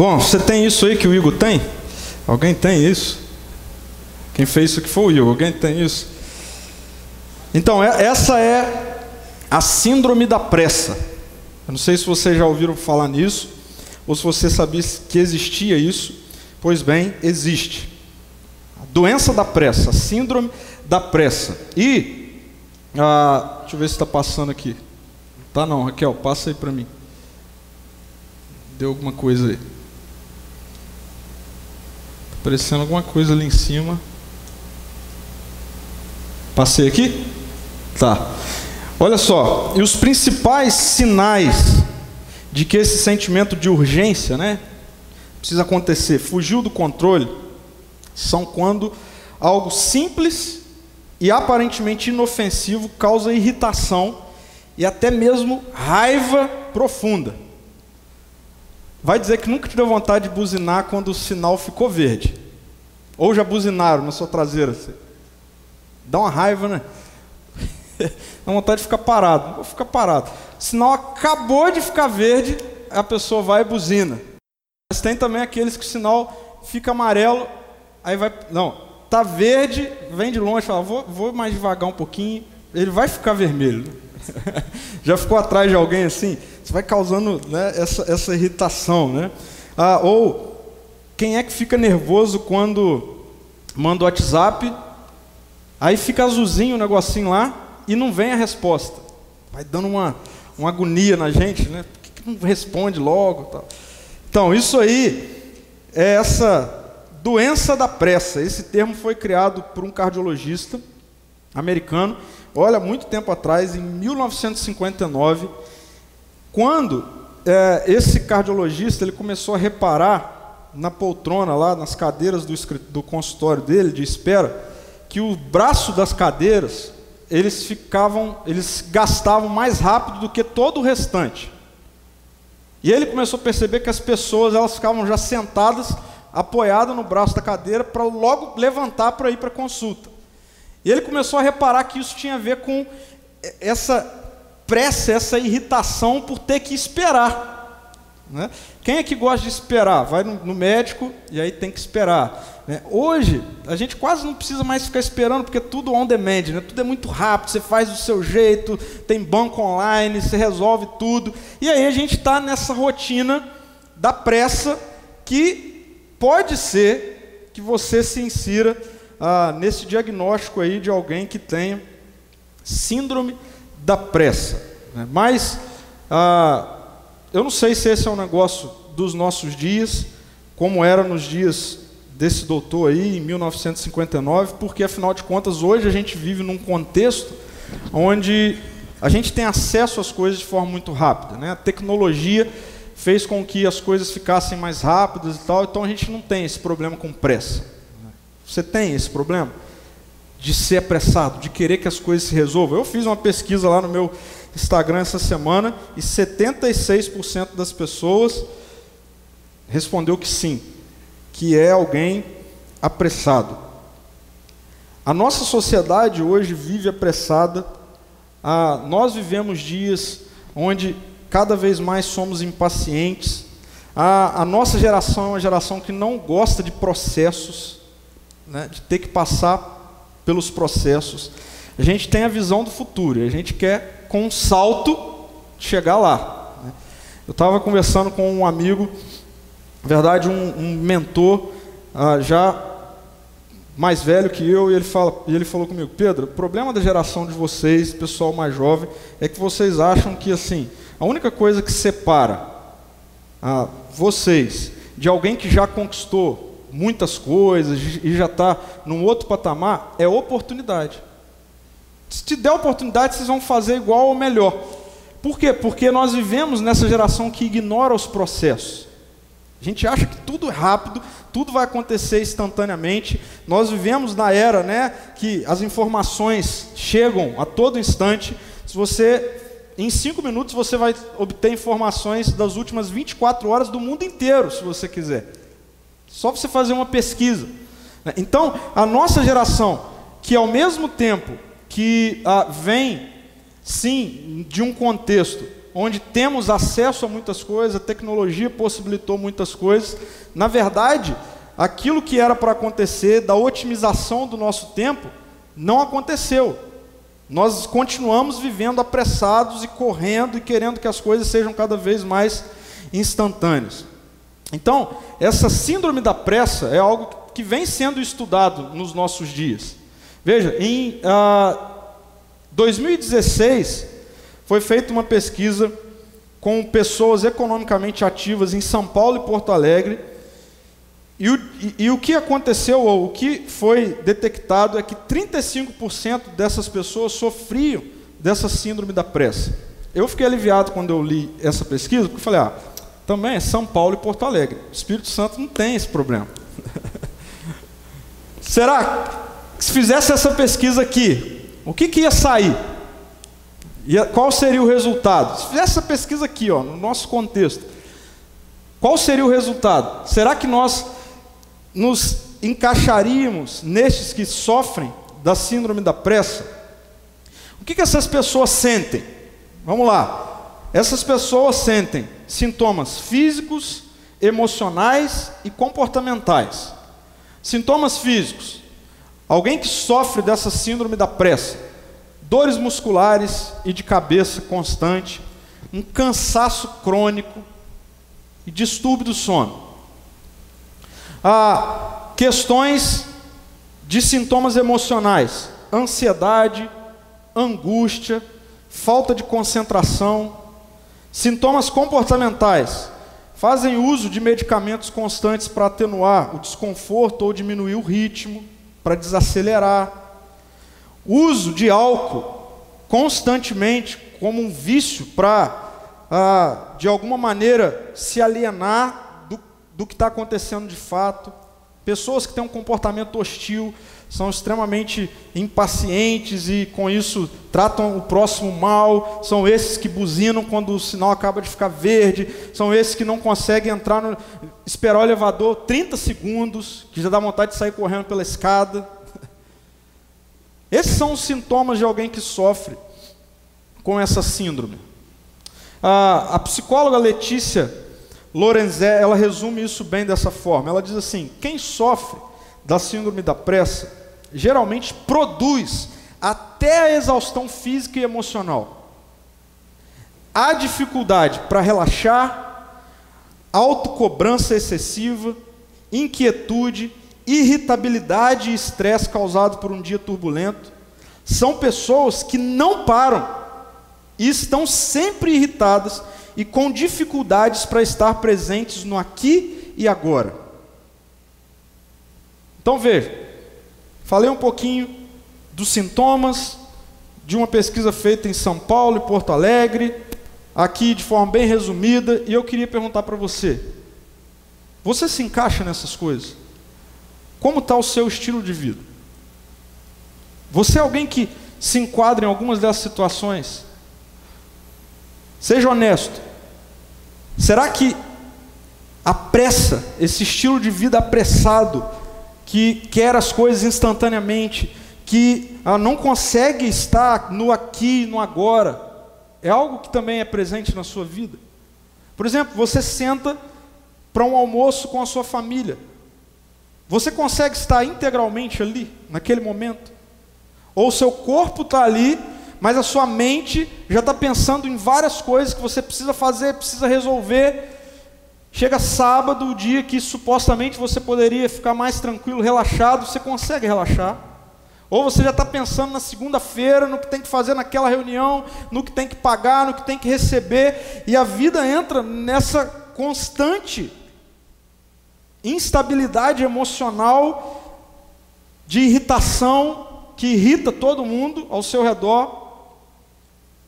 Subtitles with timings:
[0.00, 1.60] Bom, você tem isso aí que o Igor tem?
[2.26, 3.18] Alguém tem isso?
[4.32, 5.28] Quem fez isso que foi o Igor.
[5.28, 6.06] Alguém tem isso?
[7.52, 9.04] Então, é, essa é
[9.50, 10.92] a síndrome da pressa.
[11.68, 13.50] Eu não sei se vocês já ouviram falar nisso,
[14.06, 16.14] ou se você sabia que existia isso.
[16.62, 17.92] Pois bem, existe.
[18.80, 20.50] A doença da pressa, a síndrome
[20.86, 21.58] da pressa.
[21.76, 22.40] E,
[22.96, 24.74] ah, deixa eu ver se está passando aqui.
[25.52, 26.86] Tá não, Raquel, passa aí para mim.
[28.78, 29.58] Deu alguma coisa aí.
[32.40, 34.00] Aparecendo alguma coisa ali em cima.
[36.54, 37.26] Passei aqui?
[37.98, 38.34] Tá.
[38.98, 41.82] Olha só, e os principais sinais
[42.52, 44.58] de que esse sentimento de urgência, né,
[45.38, 47.28] precisa acontecer, fugiu do controle,
[48.14, 48.92] são quando
[49.38, 50.60] algo simples
[51.20, 54.18] e aparentemente inofensivo causa irritação
[54.76, 57.34] e até mesmo raiva profunda.
[59.02, 62.34] Vai dizer que nunca te deu vontade de buzinar quando o sinal ficou verde.
[63.16, 64.74] Ou já buzinaram na sua traseira.
[66.04, 66.82] Dá uma raiva, né?
[68.44, 69.54] Dá vontade de ficar parado.
[69.56, 70.30] Vou ficar parado.
[70.58, 72.58] O sinal acabou de ficar verde,
[72.90, 74.20] a pessoa vai e buzina.
[74.92, 77.46] Mas tem também aqueles que o sinal fica amarelo,
[78.04, 78.32] aí vai.
[78.50, 78.76] Não,
[79.08, 83.32] tá verde, vem de longe, fala, vou, vou mais devagar um pouquinho, ele vai ficar
[83.32, 83.84] vermelho.
[85.02, 86.36] Já ficou atrás de alguém assim?
[86.62, 89.30] Você vai causando né, essa, essa irritação, né?
[89.76, 90.50] Ah, ou
[91.16, 93.24] quem é que fica nervoso quando
[93.74, 94.72] manda o WhatsApp,
[95.80, 99.00] aí fica azulzinho o negocinho lá e não vem a resposta.
[99.52, 100.16] Vai dando uma,
[100.56, 101.82] uma agonia na gente, né?
[101.82, 103.44] Por que, que não responde logo?
[103.44, 103.68] Tal?
[104.28, 105.54] Então, isso aí
[105.92, 108.40] é essa doença da pressa.
[108.40, 110.80] Esse termo foi criado por um cardiologista
[111.54, 112.16] americano,
[112.54, 115.48] olha, muito tempo atrás, em 1959,
[116.52, 117.06] quando
[117.46, 122.54] é, esse cardiologista ele começou a reparar na poltrona lá, nas cadeiras do,
[122.88, 124.68] do consultório dele de espera,
[125.08, 126.92] que o braço das cadeiras
[127.30, 131.50] eles ficavam, eles gastavam mais rápido do que todo o restante.
[132.82, 135.94] E ele começou a perceber que as pessoas elas ficavam já sentadas,
[136.32, 140.09] apoiadas no braço da cadeira, para logo levantar para ir para a consulta.
[140.84, 142.86] E ele começou a reparar que isso tinha a ver com
[143.60, 144.18] essa
[144.66, 147.92] pressa, essa irritação por ter que esperar.
[148.30, 148.48] Né?
[148.82, 150.04] Quem é que gosta de esperar?
[150.04, 152.62] Vai no, no médico e aí tem que esperar.
[152.66, 152.80] Né?
[152.88, 156.60] Hoje, a gente quase não precisa mais ficar esperando, porque tudo on demand, né?
[156.60, 158.76] tudo é muito rápido, você faz do seu jeito,
[159.08, 161.34] tem banco online, você resolve tudo.
[161.60, 163.46] E aí a gente está nessa rotina
[163.96, 164.78] da pressa
[165.24, 168.80] que pode ser que você se insira
[169.20, 171.80] ah, nesse diagnóstico aí de alguém que tenha
[172.64, 173.36] síndrome
[173.84, 174.62] da pressa.
[174.94, 175.06] Né?
[175.12, 175.58] Mas
[176.10, 176.78] ah,
[177.32, 180.06] eu não sei se esse é um negócio dos nossos dias,
[180.56, 181.78] como era nos dias
[182.14, 187.32] desse doutor aí, em 1959, porque afinal de contas, hoje a gente vive num contexto
[187.92, 188.58] onde
[189.00, 191.38] a gente tem acesso às coisas de forma muito rápida.
[191.38, 191.50] Né?
[191.50, 192.50] A tecnologia
[192.94, 196.44] fez com que as coisas ficassem mais rápidas e tal, então a gente não tem
[196.44, 197.79] esse problema com pressa.
[198.50, 199.52] Você tem esse problema?
[200.40, 202.78] De ser apressado, de querer que as coisas se resolvam.
[202.78, 204.10] Eu fiz uma pesquisa lá no meu
[204.56, 208.44] Instagram essa semana e 76% das pessoas
[209.68, 210.60] respondeu que sim,
[211.32, 212.24] que é alguém
[212.82, 213.56] apressado.
[215.06, 217.64] A nossa sociedade hoje vive apressada.
[218.42, 220.22] Ah, nós vivemos dias
[220.56, 220.96] onde
[221.28, 223.44] cada vez mais somos impacientes.
[223.94, 227.79] A, a nossa geração é uma geração que não gosta de processos,
[228.50, 231.30] né, de ter que passar pelos processos.
[231.78, 234.98] A gente tem a visão do futuro, a gente quer com um salto
[235.56, 236.56] chegar lá.
[236.64, 236.72] Né?
[237.28, 238.90] Eu estava conversando com um amigo,
[239.82, 241.52] na verdade um, um mentor
[241.94, 242.66] ah, já
[243.76, 246.80] mais velho que eu, e ele, fala, e ele falou comigo, Pedro, o problema da
[246.80, 248.90] geração de vocês, pessoal mais jovem,
[249.20, 252.46] é que vocês acham que assim, a única coisa que separa
[253.40, 258.56] ah, vocês de alguém que já conquistou muitas coisas e já está
[258.86, 261.02] num outro patamar é oportunidade.
[262.08, 264.52] Se te der oportunidade, vocês vão fazer igual ou melhor.
[265.22, 265.52] Por quê?
[265.52, 268.88] Porque nós vivemos nessa geração que ignora os processos.
[269.60, 271.02] A gente acha que tudo é rápido,
[271.32, 273.20] tudo vai acontecer instantaneamente.
[273.46, 278.34] Nós vivemos na era, né, que as informações chegam a todo instante.
[278.66, 279.40] Se você
[279.76, 284.64] em cinco minutos você vai obter informações das últimas 24 horas do mundo inteiro, se
[284.64, 285.39] você quiser.
[286.10, 287.46] Só você fazer uma pesquisa.
[288.16, 289.86] Então, a nossa geração,
[290.20, 291.32] que ao mesmo tempo
[291.68, 293.08] que ah, vem,
[293.62, 299.96] sim, de um contexto onde temos acesso a muitas coisas, a tecnologia possibilitou muitas coisas.
[300.34, 301.16] Na verdade,
[301.56, 305.06] aquilo que era para acontecer, da otimização do nosso tempo,
[305.56, 306.58] não aconteceu.
[307.28, 312.44] Nós continuamos vivendo apressados e correndo e querendo que as coisas sejam cada vez mais
[312.92, 313.84] instantâneas.
[314.52, 319.76] Então, essa síndrome da pressa é algo que vem sendo estudado nos nossos dias.
[320.24, 321.56] Veja, em ah,
[322.52, 323.86] 2016
[324.44, 325.72] foi feita uma pesquisa
[326.40, 329.98] com pessoas economicamente ativas em São Paulo e Porto Alegre.
[331.18, 336.34] E o, e, e o que aconteceu, ou o que foi detectado, é que 35%
[336.36, 337.82] dessas pessoas sofriam
[338.18, 339.56] dessa síndrome da pressa.
[339.94, 342.52] Eu fiquei aliviado quando eu li essa pesquisa, porque eu falei, ah,
[343.10, 344.56] também é São Paulo e Porto Alegre.
[344.68, 346.28] O Espírito Santo não tem esse problema.
[348.40, 352.56] Será que se fizesse essa pesquisa aqui, o que, que ia sair?
[353.84, 355.40] Ia, qual seria o resultado?
[355.40, 357.64] Se fizesse essa pesquisa aqui, ó, no nosso contexto,
[358.80, 360.08] qual seria o resultado?
[360.08, 360.86] Será que nós
[361.74, 366.46] nos encaixaríamos nestes que sofrem da síndrome da pressa?
[367.60, 369.02] O que, que essas pessoas sentem?
[369.64, 370.30] Vamos lá.
[370.72, 373.82] Essas pessoas sentem sintomas físicos,
[374.20, 376.72] emocionais e comportamentais.
[377.42, 378.60] Sintomas físicos:
[379.28, 381.58] alguém que sofre dessa síndrome da pressa,
[382.22, 385.20] dores musculares e de cabeça constante,
[385.72, 387.42] um cansaço crônico
[388.46, 389.70] e distúrbio do sono.
[391.22, 393.06] Ah, questões
[393.88, 396.70] de sintomas emocionais: ansiedade,
[397.34, 398.22] angústia,
[398.68, 400.39] falta de concentração,
[401.12, 402.90] sintomas comportamentais,
[403.40, 408.44] Fazem uso de medicamentos constantes para atenuar o desconforto ou diminuir o ritmo,
[408.84, 409.90] para desacelerar.
[411.06, 412.34] Uso de álcool
[412.86, 415.70] constantemente como um vício para,
[416.10, 419.40] ah, de alguma maneira, se alienar do,
[419.74, 421.32] do que está acontecendo de fato.
[421.82, 423.72] Pessoas que têm um comportamento hostil,
[424.10, 430.74] são extremamente impacientes e com isso tratam o próximo mal, são esses que buzinam quando
[430.74, 434.16] o sinal acaba de ficar verde, são esses que não conseguem entrar no
[434.66, 438.86] esperar o elevador 30 segundos, que já dá vontade de sair correndo pela escada.
[440.72, 442.76] Esses são os sintomas de alguém que sofre
[443.84, 444.78] com essa síndrome.
[445.80, 447.72] A, a psicóloga Letícia
[448.34, 450.68] Lorenzé, ela resume isso bem dessa forma.
[450.68, 452.20] Ela diz assim: quem sofre
[452.64, 453.99] da síndrome da pressa
[454.32, 455.88] geralmente produz
[456.20, 458.92] até a exaustão física e emocional.
[460.34, 462.82] Há dificuldade para relaxar,
[463.52, 465.36] autocobrança excessiva,
[465.90, 466.92] inquietude,
[467.26, 470.72] irritabilidade e estresse causado por um dia turbulento.
[471.24, 473.28] São pessoas que não param
[474.18, 476.02] e estão sempre irritadas
[476.36, 480.34] e com dificuldades para estar presentes no aqui e agora.
[482.60, 483.29] Então veja,
[484.10, 484.90] Falei um pouquinho
[485.52, 486.56] dos sintomas
[487.24, 489.94] de uma pesquisa feita em São Paulo e Porto Alegre,
[490.52, 493.64] aqui de forma bem resumida, e eu queria perguntar para você:
[494.82, 496.34] você se encaixa nessas coisas?
[497.38, 498.80] Como está o seu estilo de vida?
[500.50, 501.28] Você é alguém que
[501.60, 503.64] se enquadra em algumas dessas situações?
[505.38, 506.20] Seja honesto.
[507.38, 507.96] Será que
[509.04, 511.99] a pressa, esse estilo de vida apressado,
[512.50, 514.74] que quer as coisas instantaneamente,
[515.06, 518.90] que não consegue estar no aqui, no agora,
[519.40, 521.38] é algo que também é presente na sua vida.
[522.16, 523.38] Por exemplo, você senta
[524.12, 525.78] para um almoço com a sua família.
[526.88, 529.92] Você consegue estar integralmente ali, naquele momento?
[530.74, 532.18] Ou o seu corpo está ali,
[532.60, 536.88] mas a sua mente já está pensando em várias coisas que você precisa fazer, precisa
[536.88, 537.79] resolver,
[538.52, 544.18] Chega sábado, o dia que supostamente você poderia ficar mais tranquilo, relaxado, você consegue relaxar.
[544.90, 548.82] Ou você já está pensando na segunda-feira, no que tem que fazer naquela reunião, no
[548.82, 553.92] que tem que pagar, no que tem que receber, e a vida entra nessa constante
[555.44, 557.78] instabilidade emocional,
[558.66, 562.40] de irritação, que irrita todo mundo ao seu redor.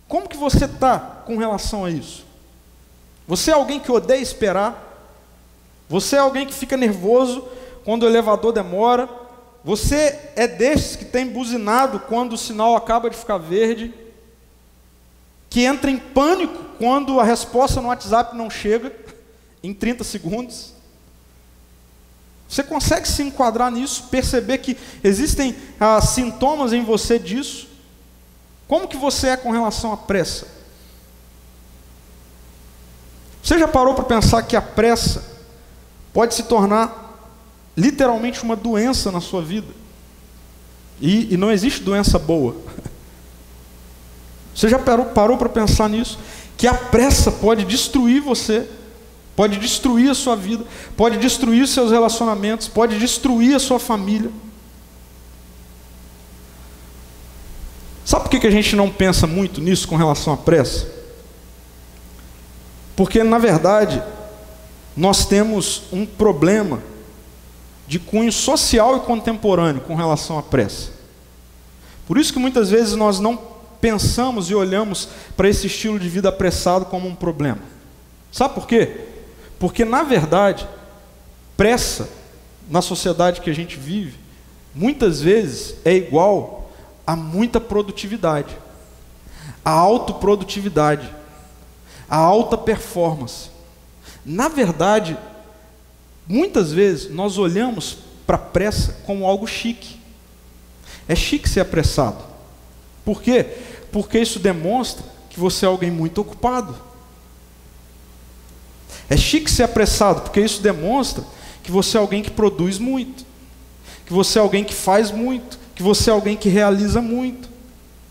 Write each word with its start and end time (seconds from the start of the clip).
Como 0.07 0.29
que 0.29 0.37
você 0.37 0.67
está 0.67 0.99
com 0.99 1.39
relação 1.39 1.85
a 1.85 1.91
isso? 1.91 2.27
Você 3.26 3.50
é 3.50 3.55
alguém 3.55 3.81
que 3.81 3.91
odeia 3.91 4.21
esperar? 4.21 4.91
Você 5.88 6.17
é 6.17 6.19
alguém 6.19 6.47
que 6.47 6.55
fica 6.55 6.76
nervoso 6.76 7.47
quando 7.85 8.02
o 8.02 8.07
elevador 8.07 8.52
demora? 8.52 9.09
Você 9.64 10.19
é 10.35 10.49
desses 10.49 10.97
que 10.97 11.05
tem 11.05 11.26
buzinado 11.26 12.00
quando 12.00 12.33
o 12.33 12.38
sinal 12.38 12.75
acaba 12.75 13.09
de 13.09 13.17
ficar 13.17 13.38
verde? 13.38 13.95
Que 15.49 15.64
entra 15.64 15.91
em 15.91 15.99
pânico 15.99 16.64
quando 16.79 17.21
a 17.21 17.25
resposta 17.25 17.81
no 17.81 17.88
WhatsApp 17.88 18.37
não 18.37 18.50
chega 18.50 18.93
em 19.62 19.73
30 19.73 20.02
segundos? 20.02 20.73
Você 22.49 22.62
consegue 22.62 23.09
se 23.09 23.23
enquadrar 23.23 23.71
nisso, 23.71 24.09
perceber 24.11 24.59
que 24.59 24.76
existem 25.02 25.57
ah, 25.81 26.00
sintomas 26.00 26.73
em 26.73 26.83
você 26.83 27.19
disso? 27.19 27.69
Como 28.69 28.88
que 28.88 28.97
você 28.97 29.29
é 29.29 29.37
com 29.37 29.50
relação 29.50 29.93
à 29.93 29.97
pressa? 29.97 30.62
Você 33.43 33.59
já 33.59 33.67
parou 33.67 33.95
para 33.95 34.05
pensar 34.05 34.43
que 34.43 34.55
a 34.55 34.63
pressa 34.63 35.25
pode 36.13 36.35
se 36.35 36.45
tornar 36.45 37.33
literalmente 37.77 38.43
uma 38.43 38.55
doença 38.55 39.11
na 39.11 39.21
sua 39.21 39.43
vida? 39.43 39.69
E, 41.01 41.35
e 41.35 41.37
não 41.37 41.51
existe 41.51 41.83
doença 41.83 42.19
boa. 42.19 42.55
Você 44.55 44.69
já 44.69 44.79
parou, 44.79 45.37
para 45.37 45.49
pensar 45.49 45.89
nisso? 45.89 46.19
Que 46.57 46.67
a 46.67 46.75
pressa 46.75 47.33
pode 47.33 47.65
destruir 47.65 48.21
você, 48.21 48.69
pode 49.35 49.59
destruir 49.59 50.11
a 50.11 50.15
sua 50.15 50.37
vida, 50.37 50.65
pode 50.97 51.17
destruir 51.17 51.67
seus 51.67 51.91
relacionamentos, 51.91 52.69
pode 52.69 52.99
destruir 52.99 53.57
a 53.57 53.59
sua 53.59 53.81
família. 53.81 54.31
Sabe 58.05 58.29
por 58.29 58.39
que 58.39 58.47
a 58.47 58.51
gente 58.51 58.77
não 58.77 58.91
pensa 58.91 59.27
muito 59.27 59.61
nisso 59.61 59.89
com 59.89 59.97
relação 59.97 60.35
à 60.35 60.37
pressa? 60.37 61.01
Porque, 62.95 63.23
na 63.23 63.39
verdade, 63.39 64.03
nós 64.97 65.25
temos 65.25 65.85
um 65.93 66.05
problema 66.05 66.81
de 67.87 67.99
cunho 67.99 68.33
social 68.33 68.97
e 68.97 69.01
contemporâneo 69.01 69.81
com 69.81 69.95
relação 69.95 70.39
à 70.39 70.43
pressa. 70.43 70.91
Por 72.07 72.19
isso 72.19 72.33
que 72.33 72.39
muitas 72.39 72.71
vezes 72.71 72.95
nós 72.95 73.19
não 73.19 73.39
pensamos 73.81 74.51
e 74.51 74.55
olhamos 74.55 75.09
para 75.37 75.49
esse 75.49 75.67
estilo 75.67 75.99
de 75.99 76.09
vida 76.09 76.29
apressado 76.29 76.85
como 76.87 77.09
um 77.09 77.15
problema. 77.15 77.61
Sabe 78.31 78.55
por 78.55 78.67
quê? 78.67 79.01
Porque, 79.59 79.85
na 79.85 80.03
verdade, 80.03 80.67
pressa 81.57 82.09
na 82.71 82.81
sociedade 82.81 83.41
que 83.41 83.51
a 83.51 83.55
gente 83.55 83.77
vive, 83.77 84.19
muitas 84.75 85.21
vezes 85.21 85.77
é 85.85 85.95
igual 85.95 86.71
a 87.07 87.15
muita 87.17 87.61
produtividade, 87.61 88.57
a 89.65 89.71
autoprodutividade, 89.71 91.09
a 92.12 92.16
alta 92.19 92.59
performance. 92.59 93.49
Na 94.23 94.47
verdade, 94.47 95.16
muitas 96.28 96.71
vezes 96.71 97.11
nós 97.11 97.38
olhamos 97.38 97.97
para 98.26 98.37
a 98.37 98.38
pressa 98.38 98.99
como 99.07 99.25
algo 99.25 99.47
chique. 99.47 99.99
É 101.09 101.14
chique 101.14 101.49
ser 101.49 101.61
apressado. 101.61 102.23
Por 103.02 103.23
quê? 103.23 103.47
Porque 103.90 104.19
isso 104.19 104.38
demonstra 104.38 105.07
que 105.31 105.40
você 105.40 105.64
é 105.64 105.69
alguém 105.71 105.90
muito 105.90 106.21
ocupado. 106.21 106.76
É 109.09 109.16
chique 109.16 109.50
ser 109.50 109.62
apressado, 109.62 110.21
porque 110.21 110.42
isso 110.42 110.61
demonstra 110.61 111.25
que 111.62 111.73
você 111.73 111.97
é 111.97 112.00
alguém 112.00 112.23
que 112.23 112.31
produz 112.31 112.78
muito, 112.78 113.25
que 114.04 114.12
você 114.12 114.38
é 114.38 114.42
alguém 114.42 114.64
que 114.64 114.75
faz 114.75 115.11
muito, 115.11 115.59
que 115.75 115.83
você 115.83 116.11
é 116.11 116.12
alguém 116.12 116.37
que 116.37 116.50
realiza 116.50 117.00
muito. 117.00 117.49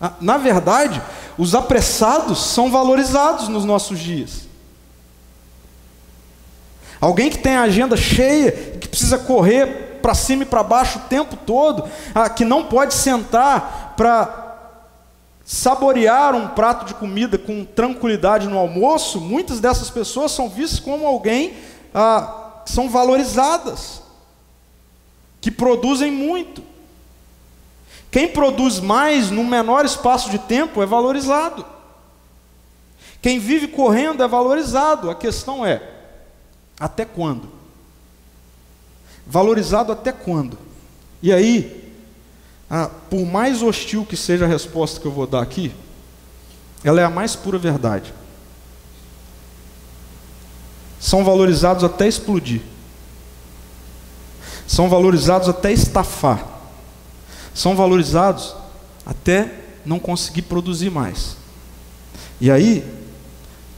Ah, 0.04 0.14
na 0.20 0.36
verdade, 0.36 1.00
os 1.38 1.54
apressados 1.54 2.42
são 2.42 2.72
valorizados 2.72 3.46
nos 3.46 3.64
nossos 3.64 4.00
dias. 4.00 4.48
Alguém 7.00 7.30
que 7.30 7.38
tem 7.38 7.54
a 7.54 7.62
agenda 7.62 7.96
cheia, 7.96 8.50
que 8.50 8.88
precisa 8.88 9.16
correr 9.16 10.00
para 10.02 10.14
cima 10.14 10.42
e 10.42 10.46
para 10.46 10.64
baixo 10.64 10.98
o 10.98 11.02
tempo 11.02 11.36
todo, 11.36 11.88
ah, 12.12 12.28
que 12.28 12.44
não 12.44 12.64
pode 12.64 12.94
sentar 12.94 13.94
para 13.96 14.40
saborear 15.44 16.34
um 16.34 16.48
prato 16.48 16.84
de 16.84 16.94
comida 16.94 17.38
com 17.38 17.64
tranquilidade 17.64 18.48
no 18.48 18.58
almoço, 18.58 19.20
muitas 19.20 19.60
dessas 19.60 19.88
pessoas 19.88 20.32
são 20.32 20.48
vistas 20.48 20.80
como 20.80 21.06
alguém 21.06 21.54
ah, 21.94 22.62
são 22.66 22.88
valorizadas, 22.88 24.02
que 25.40 25.50
produzem 25.50 26.10
muito. 26.10 26.71
Quem 28.12 28.28
produz 28.28 28.78
mais 28.78 29.30
num 29.30 29.46
menor 29.46 29.86
espaço 29.86 30.30
de 30.30 30.38
tempo 30.38 30.82
é 30.82 30.86
valorizado. 30.86 31.64
Quem 33.22 33.38
vive 33.38 33.68
correndo 33.68 34.22
é 34.22 34.28
valorizado. 34.28 35.08
A 35.08 35.14
questão 35.14 35.64
é: 35.64 35.82
até 36.78 37.06
quando? 37.06 37.48
Valorizado 39.26 39.92
até 39.92 40.12
quando? 40.12 40.58
E 41.22 41.32
aí, 41.32 41.90
ah, 42.68 42.90
por 43.08 43.24
mais 43.24 43.62
hostil 43.62 44.04
que 44.04 44.16
seja 44.16 44.44
a 44.44 44.48
resposta 44.48 45.00
que 45.00 45.06
eu 45.06 45.12
vou 45.12 45.26
dar 45.26 45.40
aqui, 45.40 45.72
ela 46.84 47.00
é 47.00 47.04
a 47.04 47.10
mais 47.10 47.34
pura 47.34 47.56
verdade. 47.56 48.12
São 51.00 51.24
valorizados 51.24 51.82
até 51.82 52.06
explodir. 52.06 52.60
São 54.66 54.90
valorizados 54.90 55.48
até 55.48 55.72
estafar 55.72 56.52
são 57.54 57.76
valorizados 57.76 58.54
até 59.04 59.52
não 59.84 59.98
conseguir 59.98 60.42
produzir 60.42 60.90
mais. 60.90 61.36
E 62.40 62.50
aí, 62.50 62.84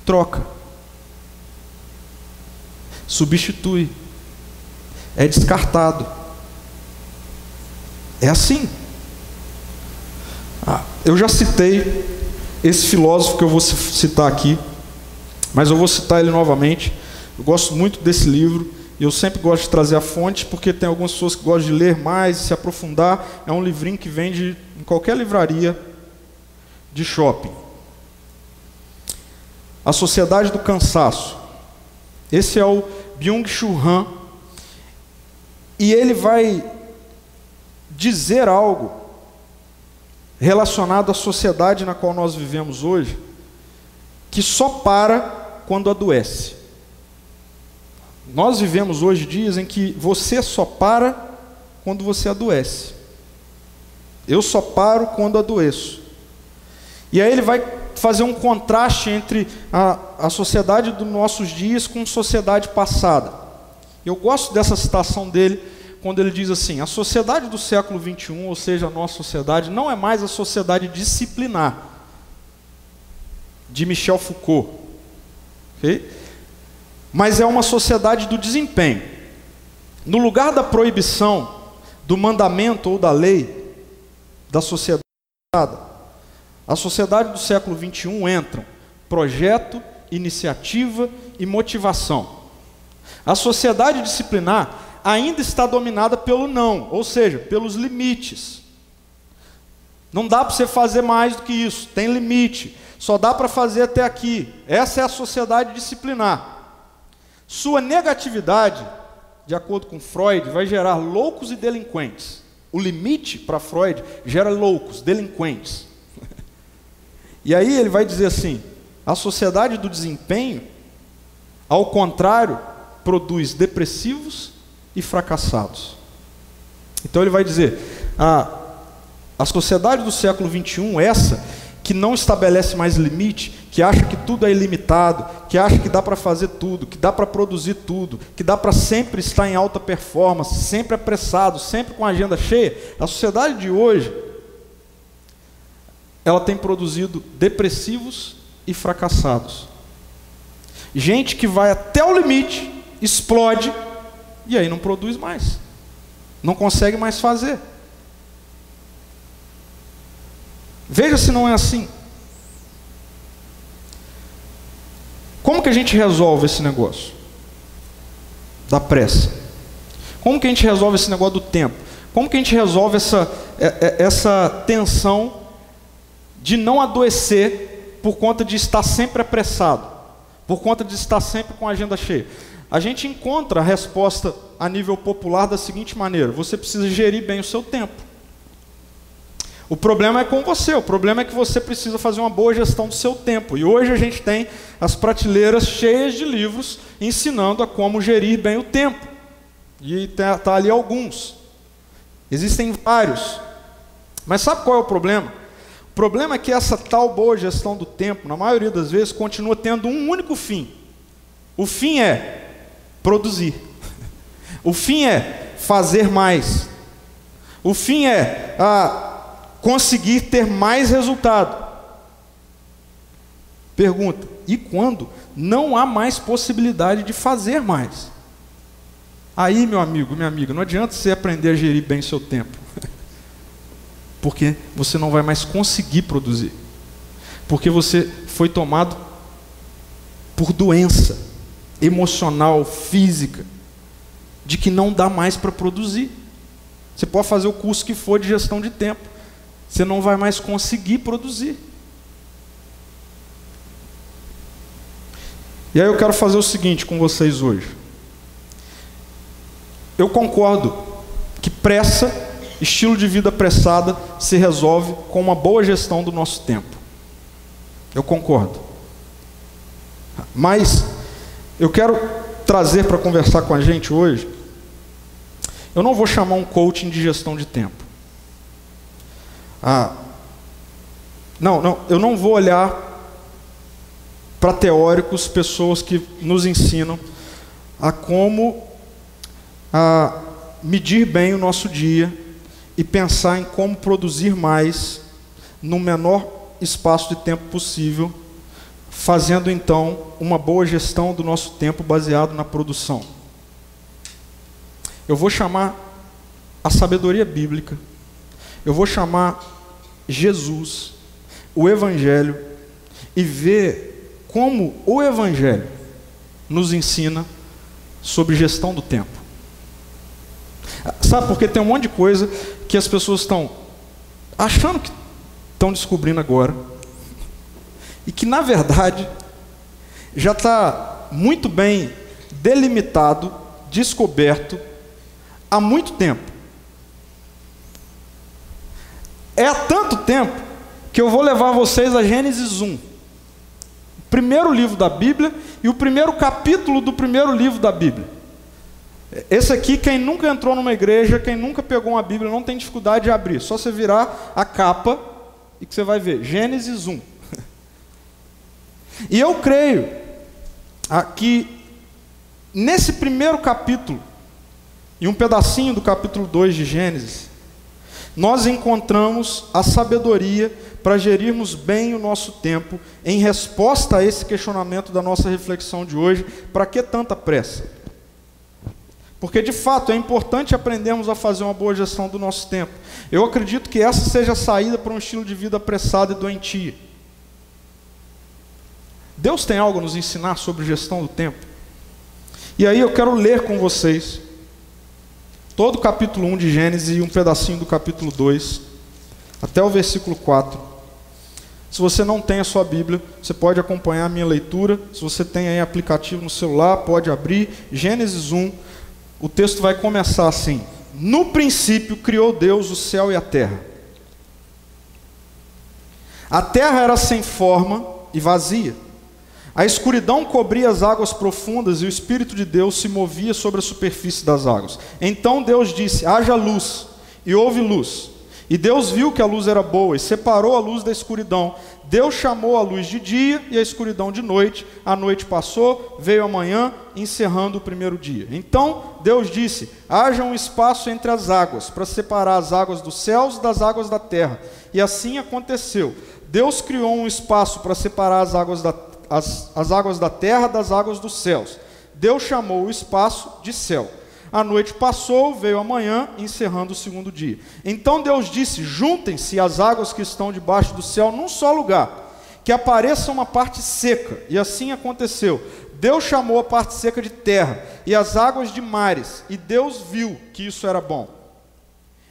troca, 0.04 0.42
substitui, 3.06 3.90
é 5.16 5.26
descartado. 5.26 6.06
É 8.20 8.28
assim. 8.28 8.68
Ah, 10.66 10.82
eu 11.04 11.16
já 11.16 11.28
citei 11.28 12.04
esse 12.62 12.86
filósofo 12.86 13.36
que 13.36 13.44
eu 13.44 13.48
vou 13.48 13.60
citar 13.60 14.26
aqui, 14.30 14.58
mas 15.52 15.70
eu 15.70 15.76
vou 15.76 15.86
citar 15.86 16.20
ele 16.20 16.30
novamente. 16.30 16.92
Eu 17.38 17.44
gosto 17.44 17.74
muito 17.74 18.00
desse 18.00 18.28
livro. 18.28 18.72
Eu 19.00 19.10
sempre 19.10 19.40
gosto 19.40 19.64
de 19.64 19.70
trazer 19.70 19.96
a 19.96 20.00
fonte, 20.00 20.46
porque 20.46 20.72
tem 20.72 20.88
algumas 20.88 21.12
pessoas 21.12 21.34
que 21.34 21.42
gostam 21.42 21.72
de 21.72 21.78
ler 21.78 21.96
mais, 21.96 22.36
se 22.36 22.54
aprofundar. 22.54 23.42
É 23.46 23.52
um 23.52 23.62
livrinho 23.62 23.98
que 23.98 24.08
vende 24.08 24.56
em 24.78 24.84
qualquer 24.84 25.16
livraria 25.16 25.78
de 26.92 27.04
shopping. 27.04 27.50
A 29.84 29.92
Sociedade 29.92 30.52
do 30.52 30.60
Cansaço. 30.60 31.36
Esse 32.30 32.58
é 32.58 32.64
o 32.64 32.84
Byung-Chul 33.18 33.76
Han. 33.84 34.06
E 35.78 35.92
ele 35.92 36.14
vai 36.14 36.62
dizer 37.90 38.48
algo 38.48 38.92
relacionado 40.40 41.10
à 41.10 41.14
sociedade 41.14 41.84
na 41.84 41.94
qual 41.94 42.14
nós 42.14 42.34
vivemos 42.34 42.84
hoje, 42.84 43.18
que 44.30 44.42
só 44.42 44.68
para 44.68 45.20
quando 45.66 45.90
adoece. 45.90 46.63
Nós 48.32 48.60
vivemos 48.60 49.02
hoje 49.02 49.26
dias 49.26 49.58
em 49.58 49.64
que 49.64 49.92
você 49.92 50.42
só 50.42 50.64
para 50.64 51.30
quando 51.82 52.02
você 52.02 52.28
adoece. 52.28 52.94
Eu 54.26 54.40
só 54.40 54.60
paro 54.60 55.08
quando 55.08 55.38
adoeço. 55.38 56.00
E 57.12 57.20
aí 57.20 57.30
ele 57.30 57.42
vai 57.42 57.62
fazer 57.94 58.22
um 58.22 58.32
contraste 58.32 59.10
entre 59.10 59.46
a, 59.72 59.98
a 60.18 60.30
sociedade 60.30 60.92
dos 60.92 61.06
nossos 61.06 61.48
dias 61.48 61.86
com 61.86 62.02
a 62.02 62.06
sociedade 62.06 62.68
passada. 62.68 63.32
Eu 64.04 64.16
gosto 64.16 64.52
dessa 64.52 64.74
citação 64.76 65.28
dele 65.28 65.62
quando 66.02 66.18
ele 66.18 66.30
diz 66.30 66.50
assim: 66.50 66.80
a 66.80 66.86
sociedade 66.86 67.48
do 67.48 67.58
século 67.58 67.98
21, 67.98 68.48
ou 68.48 68.54
seja, 68.54 68.86
a 68.86 68.90
nossa 68.90 69.14
sociedade, 69.14 69.70
não 69.70 69.90
é 69.90 69.96
mais 69.96 70.22
a 70.22 70.28
sociedade 70.28 70.88
disciplinar 70.88 71.90
de 73.70 73.86
Michel 73.86 74.18
Foucault. 74.18 74.70
Okay? 75.78 76.08
Mas 77.14 77.38
é 77.38 77.46
uma 77.46 77.62
sociedade 77.62 78.26
do 78.26 78.36
desempenho. 78.36 79.00
No 80.04 80.18
lugar 80.18 80.52
da 80.52 80.64
proibição, 80.64 81.62
do 82.04 82.16
mandamento 82.16 82.90
ou 82.90 82.98
da 82.98 83.12
lei 83.12 83.72
da 84.50 84.60
sociedade, 84.60 85.04
a 86.66 86.74
sociedade 86.74 87.30
do 87.30 87.38
século 87.38 87.76
21 87.76 88.28
entram 88.28 88.64
projeto, 89.08 89.80
iniciativa 90.10 91.08
e 91.38 91.46
motivação. 91.46 92.40
A 93.24 93.36
sociedade 93.36 94.02
disciplinar 94.02 95.00
ainda 95.04 95.40
está 95.40 95.66
dominada 95.66 96.16
pelo 96.16 96.48
não, 96.48 96.88
ou 96.90 97.04
seja, 97.04 97.38
pelos 97.38 97.76
limites. 97.76 98.62
Não 100.12 100.26
dá 100.26 100.44
para 100.44 100.52
você 100.52 100.66
fazer 100.66 101.02
mais 101.02 101.36
do 101.36 101.42
que 101.42 101.52
isso, 101.52 101.88
tem 101.94 102.12
limite. 102.12 102.76
Só 102.98 103.16
dá 103.16 103.32
para 103.32 103.48
fazer 103.48 103.82
até 103.82 104.02
aqui. 104.02 104.52
Essa 104.66 105.00
é 105.00 105.04
a 105.04 105.08
sociedade 105.08 105.74
disciplinar. 105.74 106.53
Sua 107.46 107.80
negatividade, 107.80 108.84
de 109.46 109.54
acordo 109.54 109.86
com 109.86 110.00
Freud, 110.00 110.50
vai 110.50 110.66
gerar 110.66 110.96
loucos 110.96 111.50
e 111.50 111.56
delinquentes. 111.56 112.42
O 112.72 112.80
limite 112.80 113.38
para 113.38 113.60
Freud 113.60 114.02
gera 114.26 114.50
loucos, 114.50 115.00
delinquentes. 115.00 115.86
e 117.44 117.54
aí 117.54 117.78
ele 117.78 117.88
vai 117.88 118.04
dizer 118.04 118.26
assim: 118.26 118.62
a 119.06 119.14
sociedade 119.14 119.76
do 119.78 119.88
desempenho, 119.88 120.62
ao 121.68 121.86
contrário, 121.86 122.58
produz 123.04 123.54
depressivos 123.54 124.52
e 124.96 125.02
fracassados. 125.02 125.96
Então 127.04 127.22
ele 127.22 127.30
vai 127.30 127.44
dizer: 127.44 127.78
a, 128.18 128.60
a 129.38 129.44
sociedade 129.44 130.02
do 130.02 130.10
século 130.10 130.48
21, 130.48 131.00
essa, 131.00 131.44
que 131.84 131.92
não 131.92 132.14
estabelece 132.14 132.74
mais 132.74 132.96
limite, 132.96 133.50
que 133.70 133.82
acha 133.82 134.02
que 134.04 134.16
tudo 134.16 134.46
é 134.46 134.50
ilimitado, 134.50 135.26
que 135.48 135.58
acha 135.58 135.78
que 135.78 135.88
dá 135.88 136.00
para 136.00 136.16
fazer 136.16 136.48
tudo, 136.48 136.86
que 136.86 136.96
dá 136.96 137.12
para 137.12 137.26
produzir 137.26 137.74
tudo, 137.74 138.18
que 138.34 138.42
dá 138.42 138.56
para 138.56 138.72
sempre 138.72 139.20
estar 139.20 139.48
em 139.48 139.54
alta 139.54 139.78
performance, 139.78 140.64
sempre 140.64 140.94
apressado, 140.94 141.58
sempre 141.58 141.92
com 141.92 142.04
a 142.04 142.08
agenda 142.08 142.38
cheia, 142.38 142.74
a 142.98 143.06
sociedade 143.06 143.60
de 143.60 143.70
hoje 143.70 144.10
ela 146.24 146.40
tem 146.40 146.56
produzido 146.56 147.22
depressivos 147.34 148.36
e 148.66 148.72
fracassados. 148.72 149.68
Gente 150.94 151.36
que 151.36 151.46
vai 151.46 151.70
até 151.70 152.02
o 152.02 152.18
limite, 152.18 152.72
explode 153.02 153.70
e 154.46 154.56
aí 154.56 154.70
não 154.70 154.78
produz 154.78 155.18
mais. 155.18 155.58
Não 156.42 156.54
consegue 156.54 156.96
mais 156.96 157.20
fazer. 157.20 157.58
Veja 160.88 161.16
se 161.16 161.32
não 161.32 161.48
é 161.48 161.52
assim. 161.52 161.88
Como 165.42 165.62
que 165.62 165.68
a 165.68 165.72
gente 165.72 165.96
resolve 165.96 166.46
esse 166.46 166.62
negócio? 166.62 167.12
Da 168.68 168.80
pressa. 168.80 169.30
Como 170.22 170.40
que 170.40 170.46
a 170.46 170.50
gente 170.50 170.64
resolve 170.64 170.96
esse 170.96 171.10
negócio 171.10 171.34
do 171.34 171.40
tempo? 171.40 171.74
Como 172.14 172.30
que 172.30 172.36
a 172.36 172.40
gente 172.40 172.54
resolve 172.54 172.96
essa, 172.96 173.30
é, 173.58 173.66
é, 173.66 174.02
essa 174.02 174.64
tensão 174.66 175.40
de 176.40 176.56
não 176.56 176.80
adoecer 176.80 177.98
por 178.02 178.16
conta 178.16 178.44
de 178.44 178.56
estar 178.56 178.82
sempre 178.82 179.20
apressado, 179.20 179.86
por 180.46 180.60
conta 180.60 180.84
de 180.84 180.94
estar 180.94 181.20
sempre 181.20 181.54
com 181.54 181.68
a 181.68 181.72
agenda 181.72 181.96
cheia? 181.96 182.26
A 182.70 182.80
gente 182.80 183.06
encontra 183.06 183.60
a 183.60 183.62
resposta 183.62 184.34
a 184.58 184.68
nível 184.68 184.96
popular 184.96 185.46
da 185.46 185.58
seguinte 185.58 185.96
maneira: 185.96 186.32
você 186.32 186.56
precisa 186.56 186.88
gerir 186.88 187.26
bem 187.26 187.40
o 187.40 187.44
seu 187.44 187.62
tempo. 187.62 187.92
O 189.74 189.76
problema 189.76 190.20
é 190.20 190.24
com 190.24 190.40
você, 190.40 190.72
o 190.72 190.80
problema 190.80 191.22
é 191.22 191.24
que 191.24 191.34
você 191.34 191.60
precisa 191.60 191.98
fazer 191.98 192.20
uma 192.20 192.30
boa 192.30 192.54
gestão 192.54 192.86
do 192.86 192.94
seu 192.94 193.12
tempo. 193.12 193.58
E 193.58 193.64
hoje 193.64 193.90
a 193.90 193.96
gente 193.96 194.22
tem 194.22 194.46
as 194.80 194.94
prateleiras 194.94 195.66
cheias 195.66 196.14
de 196.14 196.24
livros 196.24 196.78
ensinando 197.00 197.60
a 197.60 197.66
como 197.66 198.00
gerir 198.00 198.40
bem 198.40 198.56
o 198.56 198.62
tempo. 198.62 199.04
E 199.80 200.04
está 200.04 200.38
tá 200.38 200.54
ali 200.54 200.70
alguns. 200.70 201.34
Existem 202.30 202.70
vários. 202.70 203.40
Mas 204.24 204.42
sabe 204.42 204.62
qual 204.62 204.76
é 204.76 204.80
o 204.80 204.84
problema? 204.84 205.32
O 205.90 205.92
problema 205.92 206.36
é 206.36 206.38
que 206.38 206.52
essa 206.52 206.78
tal 206.78 207.12
boa 207.12 207.36
gestão 207.36 207.76
do 207.76 207.84
tempo, 207.84 208.28
na 208.28 208.36
maioria 208.36 208.70
das 208.70 208.92
vezes, 208.92 209.10
continua 209.10 209.56
tendo 209.56 209.88
um 209.88 210.08
único 210.08 210.36
fim. 210.36 210.70
O 211.56 211.66
fim 211.66 211.98
é 211.98 212.52
produzir. 213.02 213.54
O 214.62 214.72
fim 214.72 215.04
é 215.04 215.52
fazer 215.58 216.08
mais. 216.08 216.68
O 217.62 217.74
fim 217.74 218.06
é 218.06 218.54
ah, 218.56 219.13
conseguir 219.64 220.20
ter 220.20 220.46
mais 220.46 220.90
resultado. 220.90 221.66
Pergunta: 223.74 224.28
e 224.46 224.58
quando 224.58 225.08
não 225.34 225.74
há 225.74 225.86
mais 225.86 226.18
possibilidade 226.18 227.02
de 227.02 227.14
fazer 227.14 227.62
mais? 227.62 228.12
Aí, 229.34 229.66
meu 229.66 229.80
amigo, 229.80 230.14
minha 230.14 230.28
amiga, 230.28 230.52
não 230.52 230.60
adianta 230.60 230.92
você 230.92 231.10
aprender 231.10 231.48
a 231.48 231.54
gerir 231.56 231.82
bem 231.82 232.02
seu 232.02 232.20
tempo, 232.20 232.56
porque 234.20 234.54
você 234.76 234.98
não 234.98 235.10
vai 235.10 235.22
mais 235.22 235.44
conseguir 235.46 236.02
produzir, 236.02 236.52
porque 237.48 237.70
você 237.70 238.02
foi 238.28 238.50
tomado 238.50 238.96
por 240.36 240.52
doença 240.52 241.18
emocional, 241.80 242.66
física, 242.66 243.44
de 244.44 244.58
que 244.58 244.70
não 244.70 244.92
dá 244.92 245.08
mais 245.08 245.38
para 245.38 245.50
produzir. 245.50 246.10
Você 246.94 247.06
pode 247.06 247.26
fazer 247.26 247.48
o 247.48 247.52
curso 247.52 247.84
que 247.84 247.94
for 247.94 248.20
de 248.20 248.28
gestão 248.28 248.60
de 248.60 248.70
tempo, 248.70 249.13
você 249.74 249.84
não 249.84 250.00
vai 250.00 250.16
mais 250.16 250.38
conseguir 250.38 250.98
produzir. 250.98 251.58
E 255.74 255.80
aí 255.80 255.88
eu 255.88 255.96
quero 255.96 256.12
fazer 256.12 256.36
o 256.36 256.42
seguinte 256.44 256.86
com 256.86 256.96
vocês 256.96 257.42
hoje. 257.42 257.66
Eu 259.98 260.08
concordo 260.08 260.72
que 261.42 261.50
pressa, 261.50 262.14
estilo 262.60 262.96
de 262.96 263.08
vida 263.08 263.30
apressada, 263.30 263.96
se 264.20 264.36
resolve 264.36 264.94
com 265.10 265.20
uma 265.20 265.34
boa 265.34 265.64
gestão 265.64 266.04
do 266.04 266.12
nosso 266.12 266.42
tempo. 266.42 266.76
Eu 267.92 268.04
concordo. 268.04 268.60
Mas 270.32 270.84
eu 271.58 271.68
quero 271.68 271.98
trazer 272.46 272.84
para 272.84 272.96
conversar 272.96 273.42
com 273.42 273.54
a 273.54 273.60
gente 273.60 273.92
hoje. 273.92 274.28
Eu 275.74 275.82
não 275.82 275.96
vou 275.96 276.06
chamar 276.06 276.36
um 276.36 276.44
coaching 276.44 276.90
de 276.90 277.02
gestão 277.02 277.36
de 277.36 277.44
tempo. 277.44 277.83
Ah, 279.66 279.94
não, 281.40 281.62
não, 281.62 281.78
eu 281.88 281.98
não 281.98 282.18
vou 282.18 282.32
olhar 282.32 282.78
para 284.38 284.52
teóricos, 284.52 285.26
pessoas 285.26 285.80
que 285.80 286.06
nos 286.20 286.44
ensinam 286.44 287.00
a 287.80 287.90
como 287.90 288.62
a 289.72 290.20
medir 290.62 291.06
bem 291.06 291.32
o 291.32 291.38
nosso 291.38 291.66
dia 291.66 292.12
e 292.76 292.84
pensar 292.84 293.38
em 293.38 293.44
como 293.44 293.74
produzir 293.74 294.36
mais 294.36 295.00
no 295.62 295.80
menor 295.80 296.28
espaço 296.60 297.08
de 297.08 297.22
tempo 297.22 297.44
possível, 297.44 298.12
fazendo 298.90 299.50
então 299.50 300.08
uma 300.20 300.36
boa 300.38 300.66
gestão 300.66 301.14
do 301.14 301.24
nosso 301.24 301.52
tempo 301.52 301.82
baseado 301.82 302.34
na 302.34 302.44
produção. 302.44 303.02
Eu 305.08 305.16
vou 305.16 305.30
chamar 305.30 305.74
a 306.62 306.68
sabedoria 306.68 307.24
bíblica, 307.24 307.78
eu 308.62 308.74
vou 308.74 308.84
chamar 308.84 309.53
Jesus, 310.08 310.92
o 311.54 311.68
Evangelho, 311.68 312.36
e 313.16 313.22
ver 313.22 314.24
como 314.28 314.74
o 314.84 315.02
Evangelho 315.02 315.66
nos 316.48 316.72
ensina 316.72 317.24
sobre 318.02 318.36
gestão 318.36 318.74
do 318.74 318.82
tempo. 318.82 319.10
Sabe, 321.00 321.28
porque 321.28 321.48
tem 321.48 321.62
um 321.62 321.66
monte 321.66 321.82
de 321.82 321.88
coisa 321.88 322.28
que 322.68 322.76
as 322.76 322.88
pessoas 322.88 323.20
estão 323.20 323.50
achando 324.36 324.80
que 324.80 324.90
estão 325.52 325.72
descobrindo 325.72 326.20
agora, 326.20 326.54
e 328.06 328.12
que 328.12 328.26
na 328.26 328.42
verdade 328.42 329.08
já 330.14 330.32
está 330.32 331.08
muito 331.10 331.48
bem 331.48 331.90
delimitado, 332.32 333.32
descoberto 333.70 334.58
há 335.50 335.60
muito 335.60 335.92
tempo. 335.92 336.33
É 339.36 339.46
há 339.46 339.54
tanto 339.54 339.98
tempo 339.98 340.32
que 340.92 341.00
eu 341.00 341.10
vou 341.10 341.22
levar 341.22 341.52
vocês 341.52 341.94
a 341.94 342.02
Gênesis 342.02 342.60
1 342.60 342.94
primeiro 344.14 344.52
livro 344.52 344.76
da 344.76 344.88
Bíblia 344.88 345.34
e 345.60 345.68
o 345.68 345.74
primeiro 345.74 346.12
capítulo 346.12 346.80
do 346.80 346.92
primeiro 346.92 347.32
livro 347.34 347.58
da 347.58 347.72
Bíblia. 347.72 348.06
Esse 349.28 349.52
aqui, 349.52 349.76
quem 349.76 349.98
nunca 349.98 350.28
entrou 350.28 350.54
numa 350.54 350.72
igreja, 350.72 351.18
quem 351.18 351.34
nunca 351.34 351.60
pegou 351.60 351.94
uma 351.94 352.02
Bíblia, 352.02 352.30
não 352.30 352.40
tem 352.40 352.56
dificuldade 352.56 353.06
de 353.06 353.10
abrir. 353.10 353.40
Só 353.40 353.58
você 353.58 353.72
virar 353.72 354.32
a 354.36 354.44
capa 354.44 355.00
e 355.60 355.66
que 355.66 355.74
você 355.74 355.82
vai 355.82 355.98
ver. 355.98 356.22
Gênesis 356.22 356.86
1. 356.86 357.00
E 359.10 359.18
eu 359.18 359.34
creio 359.40 359.88
que 361.16 361.60
nesse 362.54 362.92
primeiro 362.92 363.38
capítulo, 363.38 364.00
e 365.00 365.08
um 365.08 365.14
pedacinho 365.14 365.74
do 365.74 365.80
capítulo 365.80 366.28
2 366.28 366.54
de 366.54 366.64
Gênesis, 366.64 367.28
nós 368.16 368.46
encontramos 368.46 369.46
a 369.52 369.62
sabedoria 369.62 370.52
para 370.82 370.98
gerirmos 370.98 371.54
bem 371.54 371.94
o 371.94 371.98
nosso 371.98 372.32
tempo 372.32 372.78
em 373.04 373.18
resposta 373.18 373.96
a 373.96 374.04
esse 374.04 374.24
questionamento 374.24 374.92
da 374.92 375.02
nossa 375.02 375.28
reflexão 375.28 375.84
de 375.84 375.96
hoje: 375.96 376.24
para 376.52 376.66
que 376.66 376.82
tanta 376.82 377.16
pressa? 377.16 377.64
Porque 379.18 379.40
de 379.40 379.52
fato 379.52 379.90
é 379.90 379.96
importante 379.96 380.54
aprendermos 380.54 381.08
a 381.08 381.14
fazer 381.14 381.44
uma 381.44 381.54
boa 381.54 381.74
gestão 381.74 382.08
do 382.08 382.18
nosso 382.18 382.48
tempo. 382.48 382.72
Eu 383.10 383.24
acredito 383.24 383.70
que 383.70 383.80
essa 383.80 384.08
seja 384.08 384.32
a 384.32 384.36
saída 384.36 384.76
para 384.76 384.92
um 384.92 384.98
estilo 384.98 385.24
de 385.24 385.34
vida 385.34 385.56
apressado 385.56 386.12
e 386.12 386.16
doentio. 386.16 386.74
Deus 389.16 389.44
tem 389.46 389.56
algo 389.58 389.78
a 389.78 389.82
nos 389.82 389.96
ensinar 389.96 390.36
sobre 390.36 390.66
gestão 390.66 391.02
do 391.02 391.08
tempo. 391.08 391.38
E 392.58 392.66
aí 392.66 392.78
eu 392.78 392.92
quero 392.92 393.14
ler 393.14 393.42
com 393.44 393.58
vocês 393.58 394.20
todo 395.56 395.76
o 395.76 395.80
capítulo 395.80 396.26
1 396.28 396.36
de 396.36 396.50
Gênesis 396.50 396.96
e 396.96 397.00
um 397.00 397.08
pedacinho 397.08 397.58
do 397.58 397.66
capítulo 397.66 398.10
2, 398.10 398.60
até 399.40 399.62
o 399.62 399.70
versículo 399.70 400.16
4. 400.16 400.58
Se 401.70 401.80
você 401.80 402.04
não 402.04 402.20
tem 402.20 402.40
a 402.40 402.44
sua 402.44 402.64
Bíblia, 402.64 403.00
você 403.22 403.34
pode 403.34 403.58
acompanhar 403.58 404.06
a 404.06 404.08
minha 404.08 404.26
leitura. 404.26 404.78
Se 404.92 405.00
você 405.00 405.24
tem 405.24 405.48
aí 405.48 405.60
aplicativo 405.60 406.22
no 406.22 406.30
celular, 406.30 406.78
pode 406.78 407.10
abrir. 407.10 407.48
Gênesis 407.72 408.30
1, 408.30 408.52
o 409.20 409.28
texto 409.28 409.60
vai 409.60 409.74
começar 409.74 410.28
assim: 410.28 410.60
No 410.94 411.26
princípio 411.26 411.96
criou 411.96 412.32
Deus 412.32 412.70
o 412.70 412.76
céu 412.76 413.10
e 413.10 413.16
a 413.16 413.20
terra. 413.20 413.60
A 416.30 416.42
terra 416.42 416.80
era 416.80 416.96
sem 416.96 417.22
forma 417.22 417.84
e 418.12 418.20
vazia 418.20 418.83
a 419.54 419.64
escuridão 419.64 420.24
cobria 420.24 420.68
as 420.68 420.82
águas 420.82 421.12
profundas 421.12 421.80
e 421.80 421.86
o 421.86 421.88
Espírito 421.88 422.34
de 422.34 422.44
Deus 422.44 422.80
se 422.80 422.88
movia 422.88 423.32
sobre 423.32 423.60
a 423.60 423.62
superfície 423.62 424.24
das 424.24 424.46
águas. 424.46 424.78
Então 425.00 425.42
Deus 425.42 425.72
disse: 425.72 426.04
haja 426.04 426.34
luz, 426.34 426.88
e 427.24 427.34
houve 427.34 427.60
luz. 427.60 428.10
E 428.48 428.58
Deus 428.58 428.90
viu 428.90 429.10
que 429.10 429.22
a 429.22 429.26
luz 429.26 429.48
era 429.48 429.62
boa 429.62 429.96
e 429.96 429.98
separou 429.98 430.54
a 430.54 430.60
luz 430.60 430.82
da 430.82 430.92
escuridão. 430.92 431.54
Deus 431.84 432.14
chamou 432.14 432.58
a 432.58 432.62
luz 432.62 432.86
de 432.86 433.00
dia 433.00 433.42
e 433.50 433.58
a 433.58 433.62
escuridão 433.62 434.12
de 434.12 434.20
noite. 434.20 434.66
A 434.84 434.94
noite 434.94 435.24
passou, 435.24 435.96
veio 435.98 436.24
a 436.24 436.28
manhã, 436.28 436.72
encerrando 436.94 437.56
o 437.56 437.60
primeiro 437.60 437.96
dia. 437.96 438.28
Então 438.30 438.96
Deus 439.02 439.30
disse: 439.30 439.70
haja 439.88 440.22
um 440.22 440.34
espaço 440.34 440.90
entre 440.90 441.10
as 441.10 441.30
águas, 441.30 441.70
para 441.70 441.86
separar 441.86 442.36
as 442.36 442.52
águas 442.52 442.82
dos 442.82 442.98
céus 443.00 443.38
das 443.38 443.62
águas 443.62 443.88
da 443.88 443.98
terra. 443.98 444.40
E 444.72 444.80
assim 444.80 445.16
aconteceu. 445.16 445.94
Deus 446.28 446.60
criou 446.60 446.92
um 446.92 447.06
espaço 447.06 447.60
para 447.60 447.74
separar 447.74 448.20
as 448.20 448.34
águas 448.34 448.60
da, 448.60 448.74
as, 449.08 449.50
as 449.54 449.72
águas 449.72 449.98
da 449.98 450.10
terra 450.10 450.46
das 450.46 450.72
águas 450.72 450.98
dos 450.98 451.14
céus. 451.14 451.58
Deus 451.94 452.22
chamou 452.22 452.64
o 452.64 452.70
espaço 452.70 453.30
de 453.42 453.52
céu. 453.52 453.90
A 454.32 454.42
noite 454.42 454.74
passou, 454.74 455.34
veio 455.34 455.58
a 455.58 455.64
manhã, 455.64 456.08
encerrando 456.18 456.72
o 456.72 456.76
segundo 456.76 457.12
dia. 457.12 457.38
Então 457.64 458.02
Deus 458.02 458.28
disse: 458.28 458.64
Juntem-se 458.64 459.38
as 459.38 459.60
águas 459.60 459.92
que 459.92 460.02
estão 460.02 460.32
debaixo 460.32 460.74
do 460.74 460.82
céu 460.82 461.12
num 461.12 461.28
só 461.28 461.52
lugar, 461.52 462.12
que 462.42 462.50
apareça 462.50 463.12
uma 463.12 463.24
parte 463.24 463.62
seca. 463.62 464.20
E 464.28 464.36
assim 464.36 464.72
aconteceu. 464.72 465.40
Deus 465.74 466.02
chamou 466.02 466.38
a 466.38 466.44
parte 466.44 466.74
seca 466.74 467.00
de 467.00 467.10
terra 467.10 467.62
e 467.86 467.94
as 467.94 468.16
águas 468.16 468.52
de 468.52 468.60
mares, 468.60 469.22
e 469.28 469.36
Deus 469.36 469.82
viu 469.90 470.18
que 470.32 470.46
isso 470.46 470.66
era 470.66 470.80
bom. 470.80 471.08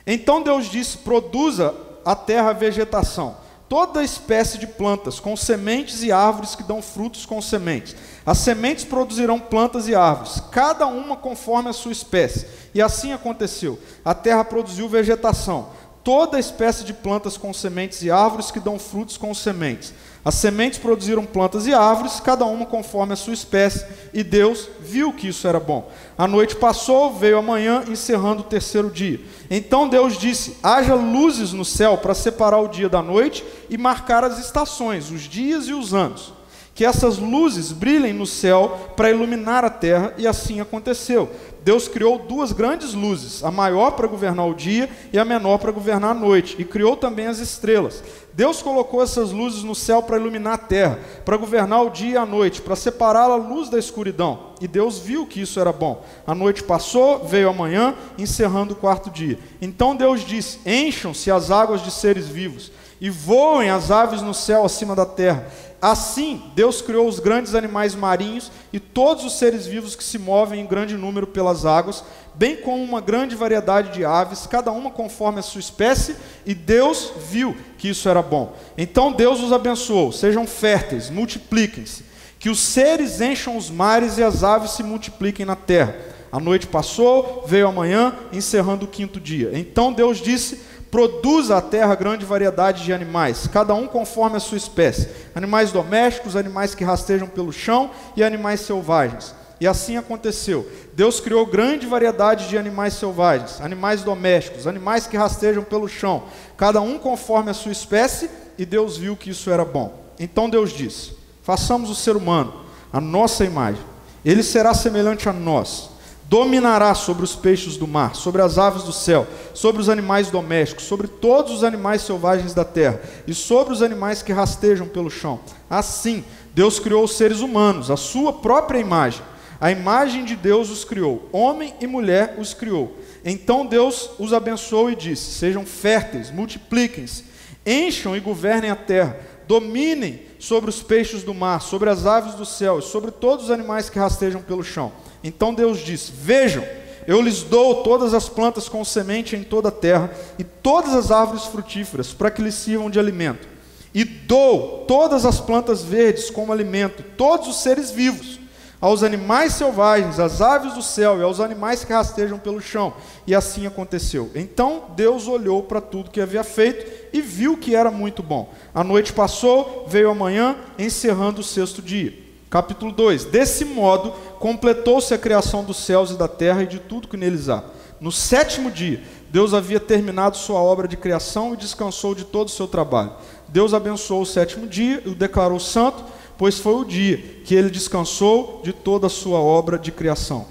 Então 0.07 0.41
Deus 0.41 0.67
disse: 0.69 0.99
Produza 0.99 1.75
a 2.05 2.15
terra 2.15 2.53
vegetação 2.53 3.42
toda 3.73 4.03
espécie 4.03 4.59
de 4.59 4.67
plantas, 4.67 5.19
com 5.19 5.35
sementes 5.35 6.03
e 6.03 6.11
árvores 6.11 6.53
que 6.53 6.61
dão 6.61 6.79
frutos 6.79 7.25
com 7.25 7.41
sementes. 7.41 7.95
As 8.23 8.37
sementes 8.37 8.85
produzirão 8.85 9.39
plantas 9.39 9.87
e 9.87 9.95
árvores, 9.95 10.39
cada 10.51 10.85
uma 10.85 11.17
conforme 11.17 11.69
a 11.69 11.73
sua 11.73 11.91
espécie. 11.91 12.45
E 12.71 12.79
assim 12.79 13.13
aconteceu. 13.13 13.79
A 14.05 14.13
terra 14.13 14.45
produziu 14.45 14.87
vegetação, 14.87 15.69
toda 16.03 16.37
espécie 16.37 16.83
de 16.83 16.93
plantas 16.93 17.35
com 17.35 17.51
sementes 17.51 18.03
e 18.03 18.11
árvores 18.11 18.51
que 18.51 18.59
dão 18.59 18.77
frutos 18.77 19.17
com 19.17 19.33
sementes. 19.33 19.91
As 20.25 20.35
sementes 20.35 20.79
produziram 20.79 21.25
plantas 21.25 21.67
e 21.67 21.73
árvores, 21.73 22.21
cada 22.21 22.45
uma 22.45 22.65
conforme 22.65 23.11
a 23.11 23.17
sua 23.17 23.33
espécie, 23.33 23.85
e 24.13 24.23
Deus 24.23 24.69
viu 24.79 25.11
que 25.11 25.27
isso 25.27 25.45
era 25.47 25.59
bom. 25.59 25.91
A 26.17 26.25
noite 26.25 26.55
passou, 26.55 27.13
veio 27.13 27.37
a 27.37 27.41
manhã, 27.41 27.83
encerrando 27.89 28.41
o 28.41 28.45
terceiro 28.45 28.89
dia. 28.89 29.19
Então 29.51 29.89
Deus 29.89 30.17
disse: 30.17 30.55
haja 30.63 30.95
luzes 30.95 31.51
no 31.51 31.65
céu 31.65 31.97
para 31.97 32.13
separar 32.13 32.59
o 32.59 32.69
dia 32.69 32.87
da 32.87 33.01
noite 33.01 33.43
e 33.69 33.77
marcar 33.77 34.23
as 34.23 34.39
estações, 34.39 35.11
os 35.11 35.23
dias 35.23 35.67
e 35.67 35.73
os 35.73 35.93
anos. 35.93 36.33
Que 36.73 36.85
essas 36.85 37.19
luzes 37.19 37.71
brilhem 37.71 38.13
no 38.13 38.25
céu 38.25 38.93
para 38.95 39.11
iluminar 39.11 39.63
a 39.63 39.69
terra, 39.69 40.13
e 40.17 40.25
assim 40.25 40.59
aconteceu. 40.59 41.29
Deus 41.63 41.87
criou 41.87 42.17
duas 42.17 42.51
grandes 42.51 42.93
luzes, 42.93 43.43
a 43.43 43.51
maior 43.51 43.91
para 43.91 44.07
governar 44.07 44.47
o 44.47 44.55
dia 44.55 44.89
e 45.13 45.19
a 45.19 45.23
menor 45.23 45.59
para 45.59 45.71
governar 45.71 46.11
a 46.11 46.19
noite, 46.19 46.55
e 46.57 46.65
criou 46.65 46.97
também 46.97 47.27
as 47.27 47.37
estrelas. 47.37 48.03
Deus 48.33 48.61
colocou 48.61 49.03
essas 49.03 49.31
luzes 49.31 49.63
no 49.63 49.75
céu 49.75 50.01
para 50.01 50.17
iluminar 50.17 50.53
a 50.53 50.57
terra, 50.57 50.99
para 51.23 51.37
governar 51.37 51.83
o 51.83 51.89
dia 51.89 52.13
e 52.13 52.17
a 52.17 52.25
noite, 52.25 52.61
para 52.61 52.75
separar 52.75 53.29
a 53.29 53.35
luz 53.35 53.69
da 53.69 53.77
escuridão. 53.77 54.53
E 54.59 54.67
Deus 54.67 54.97
viu 54.97 55.27
que 55.27 55.41
isso 55.41 55.59
era 55.59 55.71
bom. 55.71 56.03
A 56.25 56.33
noite 56.33 56.63
passou, 56.63 57.23
veio 57.25 57.49
a 57.49 57.53
manhã, 57.53 57.93
encerrando 58.17 58.73
o 58.73 58.77
quarto 58.77 59.11
dia. 59.11 59.37
Então 59.61 59.95
Deus 59.95 60.21
disse: 60.21 60.59
Encham-se 60.65 61.29
as 61.29 61.51
águas 61.51 61.81
de 61.83 61.91
seres 61.91 62.27
vivos, 62.27 62.71
e 62.99 63.09
voem 63.09 63.69
as 63.69 63.91
aves 63.91 64.21
no 64.21 64.33
céu 64.33 64.65
acima 64.65 64.95
da 64.95 65.05
terra 65.05 65.45
Assim, 65.83 66.41
Deus 66.55 66.81
criou 66.81 67.09
os 67.09 67.19
grandes 67.19 67.53
animais 67.53 67.93
marinhos 67.93 68.49
e 68.71 68.79
todos 68.79 69.25
os 69.25 69.33
seres 69.33 69.67
vivos 69.67 69.97
que 69.97 70.03
se 70.05 70.17
movem 70.17 70.61
em 70.61 70.65
grande 70.65 70.95
número 70.95 71.27
pelas 71.27 71.65
águas, 71.65 72.05
bem 72.33 72.55
como 72.55 72.81
uma 72.81 73.01
grande 73.01 73.35
variedade 73.35 73.91
de 73.91 74.05
aves, 74.05 74.47
cada 74.47 74.71
uma 74.71 74.89
conforme 74.89 75.39
a 75.39 75.43
sua 75.43 75.59
espécie, 75.59 76.15
e 76.45 76.55
Deus 76.55 77.11
viu 77.29 77.53
que 77.77 77.89
isso 77.89 78.07
era 78.07 78.21
bom. 78.21 78.55
Então 78.77 79.11
Deus 79.11 79.41
os 79.41 79.51
abençoou: 79.51 80.13
sejam 80.13 80.47
férteis, 80.47 81.09
multipliquem-se, 81.09 82.05
que 82.39 82.49
os 82.49 82.61
seres 82.61 83.19
encham 83.19 83.57
os 83.57 83.69
mares 83.69 84.17
e 84.17 84.23
as 84.23 84.41
aves 84.41 84.71
se 84.71 84.83
multipliquem 84.83 85.45
na 85.45 85.57
terra. 85.57 85.97
A 86.31 86.39
noite 86.39 86.65
passou, 86.65 87.43
veio 87.45 87.67
a 87.67 87.71
manhã, 87.73 88.15
encerrando 88.31 88.85
o 88.85 88.87
quinto 88.87 89.19
dia. 89.19 89.51
Então 89.53 89.91
Deus 89.91 90.21
disse: 90.21 90.61
Produza 90.93 91.57
a 91.57 91.61
terra 91.61 91.95
grande 91.95 92.23
variedade 92.23 92.83
de 92.83 92.93
animais, 92.93 93.47
cada 93.51 93.73
um 93.73 93.87
conforme 93.87 94.37
a 94.37 94.39
sua 94.39 94.59
espécie: 94.59 95.09
animais 95.33 95.71
domésticos, 95.71 96.35
animais 96.35 96.75
que 96.75 96.83
rastejam 96.83 97.27
pelo 97.27 97.51
chão 97.51 97.89
e 98.15 98.23
animais 98.23 98.59
selvagens. 98.59 99.33
E 99.59 99.65
assim 99.65 99.97
aconteceu. 99.97 100.69
Deus 100.93 101.19
criou 101.19 101.47
grande 101.47 101.87
variedade 101.87 102.47
de 102.47 102.59
animais 102.59 102.93
selvagens, 102.93 103.59
animais 103.59 104.03
domésticos, 104.03 104.67
animais 104.67 105.07
que 105.07 105.17
rastejam 105.17 105.63
pelo 105.63 105.87
chão, 105.87 106.25
cada 106.55 106.79
um 106.79 106.99
conforme 106.99 107.49
a 107.49 107.55
sua 107.55 107.71
espécie, 107.71 108.29
e 108.55 108.63
Deus 108.63 108.95
viu 108.95 109.15
que 109.15 109.31
isso 109.31 109.49
era 109.49 109.65
bom. 109.65 109.99
Então 110.19 110.47
Deus 110.47 110.71
disse: 110.71 111.17
Façamos 111.41 111.89
o 111.89 111.95
ser 111.95 112.15
humano, 112.15 112.53
a 112.91 113.01
nossa 113.01 113.43
imagem. 113.43 113.81
Ele 114.23 114.43
será 114.43 114.75
semelhante 114.75 115.27
a 115.27 115.33
nós 115.33 115.89
dominará 116.33 116.95
sobre 116.95 117.23
os 117.23 117.35
peixes 117.35 117.77
do 117.77 117.85
mar, 117.85 118.15
sobre 118.15 118.41
as 118.41 118.57
aves 118.57 118.81
do 118.81 118.91
céu, 118.91 119.27
sobre 119.53 119.79
os 119.79 119.87
animais 119.87 120.31
domésticos, 120.31 120.85
sobre 120.85 121.07
todos 121.07 121.51
os 121.53 121.63
animais 121.63 122.01
selvagens 122.01 122.55
da 122.55 122.65
terra 122.65 122.99
e 123.27 123.35
sobre 123.35 123.71
os 123.71 123.83
animais 123.83 124.23
que 124.23 124.33
rastejam 124.33 124.87
pelo 124.87 125.11
chão. 125.11 125.39
Assim, 125.69 126.25
Deus 126.51 126.79
criou 126.79 127.03
os 127.03 127.15
seres 127.15 127.41
humanos, 127.41 127.91
a 127.91 127.97
sua 127.97 128.33
própria 128.33 128.79
imagem. 128.79 129.21
A 129.61 129.69
imagem 129.69 130.25
de 130.25 130.35
Deus 130.35 130.71
os 130.71 130.83
criou, 130.83 131.29
homem 131.31 131.75
e 131.79 131.85
mulher 131.85 132.35
os 132.39 132.51
criou. 132.51 132.97
Então 133.23 133.63
Deus 133.63 134.09
os 134.17 134.33
abençoou 134.33 134.89
e 134.89 134.95
disse: 134.95 135.37
Sejam 135.37 135.63
férteis, 135.63 136.31
multipliquem-se, 136.31 137.25
encham 137.63 138.17
e 138.17 138.19
governem 138.19 138.71
a 138.71 138.75
terra, 138.75 139.19
dominem 139.47 140.19
sobre 140.39 140.71
os 140.71 140.81
peixes 140.81 141.21
do 141.21 141.31
mar, 141.31 141.61
sobre 141.61 141.91
as 141.91 142.07
aves 142.07 142.33
do 142.33 142.43
céu 142.43 142.79
e 142.79 142.81
sobre 142.81 143.11
todos 143.11 143.45
os 143.45 143.51
animais 143.51 143.87
que 143.87 143.99
rastejam 143.99 144.41
pelo 144.41 144.63
chão. 144.63 144.91
Então 145.23 145.53
Deus 145.53 145.79
disse: 145.79 146.11
Vejam, 146.11 146.63
eu 147.07 147.21
lhes 147.21 147.43
dou 147.43 147.83
todas 147.83 148.13
as 148.13 148.29
plantas 148.29 148.67
com 148.69 148.83
semente 148.83 149.35
em 149.35 149.43
toda 149.43 149.69
a 149.69 149.71
terra 149.71 150.11
e 150.37 150.43
todas 150.43 150.93
as 150.93 151.11
árvores 151.11 151.45
frutíferas 151.45 152.13
para 152.13 152.31
que 152.31 152.41
lhes 152.41 152.55
sirvam 152.55 152.89
de 152.89 152.99
alimento. 152.99 153.47
E 153.93 154.03
dou 154.03 154.85
todas 154.87 155.25
as 155.25 155.39
plantas 155.39 155.83
verdes 155.83 156.29
como 156.29 156.51
alimento, 156.51 157.03
todos 157.15 157.47
os 157.47 157.61
seres 157.61 157.91
vivos, 157.91 158.39
aos 158.81 159.03
animais 159.03 159.53
selvagens, 159.53 160.19
às 160.19 160.41
aves 160.41 160.73
do 160.73 160.81
céu 160.81 161.19
e 161.19 161.23
aos 161.23 161.39
animais 161.39 161.85
que 161.85 161.93
rastejam 161.93 162.39
pelo 162.39 162.59
chão. 162.59 162.93
E 163.27 163.35
assim 163.35 163.67
aconteceu. 163.67 164.31
Então 164.33 164.85
Deus 164.95 165.27
olhou 165.27 165.63
para 165.63 165.79
tudo 165.79 166.09
que 166.09 166.19
havia 166.19 166.43
feito 166.43 166.91
e 167.13 167.21
viu 167.21 167.55
que 167.55 167.75
era 167.75 167.91
muito 167.91 168.23
bom. 168.23 168.51
A 168.73 168.83
noite 168.83 169.13
passou, 169.13 169.85
veio 169.87 170.09
a 170.09 170.15
manhã, 170.15 170.57
encerrando 170.77 171.41
o 171.41 171.43
sexto 171.43 171.81
dia. 171.81 172.22
Capítulo 172.53 172.91
2: 172.91 173.25
Desse 173.25 173.65
modo 173.65 174.11
completou-se 174.37 175.11
a 175.11 175.17
criação 175.17 175.63
dos 175.63 175.77
céus 175.77 176.11
e 176.11 176.13
da 176.13 176.27
terra 176.27 176.61
e 176.61 176.67
de 176.67 176.77
tudo 176.77 177.07
que 177.07 177.17
neles 177.17 177.49
há. 177.49 177.63
No 177.99 178.11
sétimo 178.11 178.69
dia, 178.69 179.01
Deus 179.31 179.55
havia 179.55 179.79
terminado 179.79 180.37
sua 180.37 180.61
obra 180.61 180.87
de 180.87 180.95
criação 180.95 181.55
e 181.55 181.57
descansou 181.57 182.13
de 182.13 182.23
todo 182.23 182.49
o 182.49 182.51
seu 182.51 182.67
trabalho. 182.67 183.13
Deus 183.47 183.73
abençoou 183.73 184.21
o 184.21 184.25
sétimo 184.27 184.67
dia 184.67 185.01
e 185.03 185.09
o 185.09 185.15
declarou 185.15 185.59
santo, 185.59 186.03
pois 186.37 186.59
foi 186.59 186.75
o 186.75 186.85
dia 186.85 187.17
que 187.43 187.55
ele 187.55 187.71
descansou 187.71 188.61
de 188.63 188.71
toda 188.71 189.07
a 189.07 189.09
sua 189.09 189.39
obra 189.39 189.79
de 189.79 189.91
criação. 189.91 190.45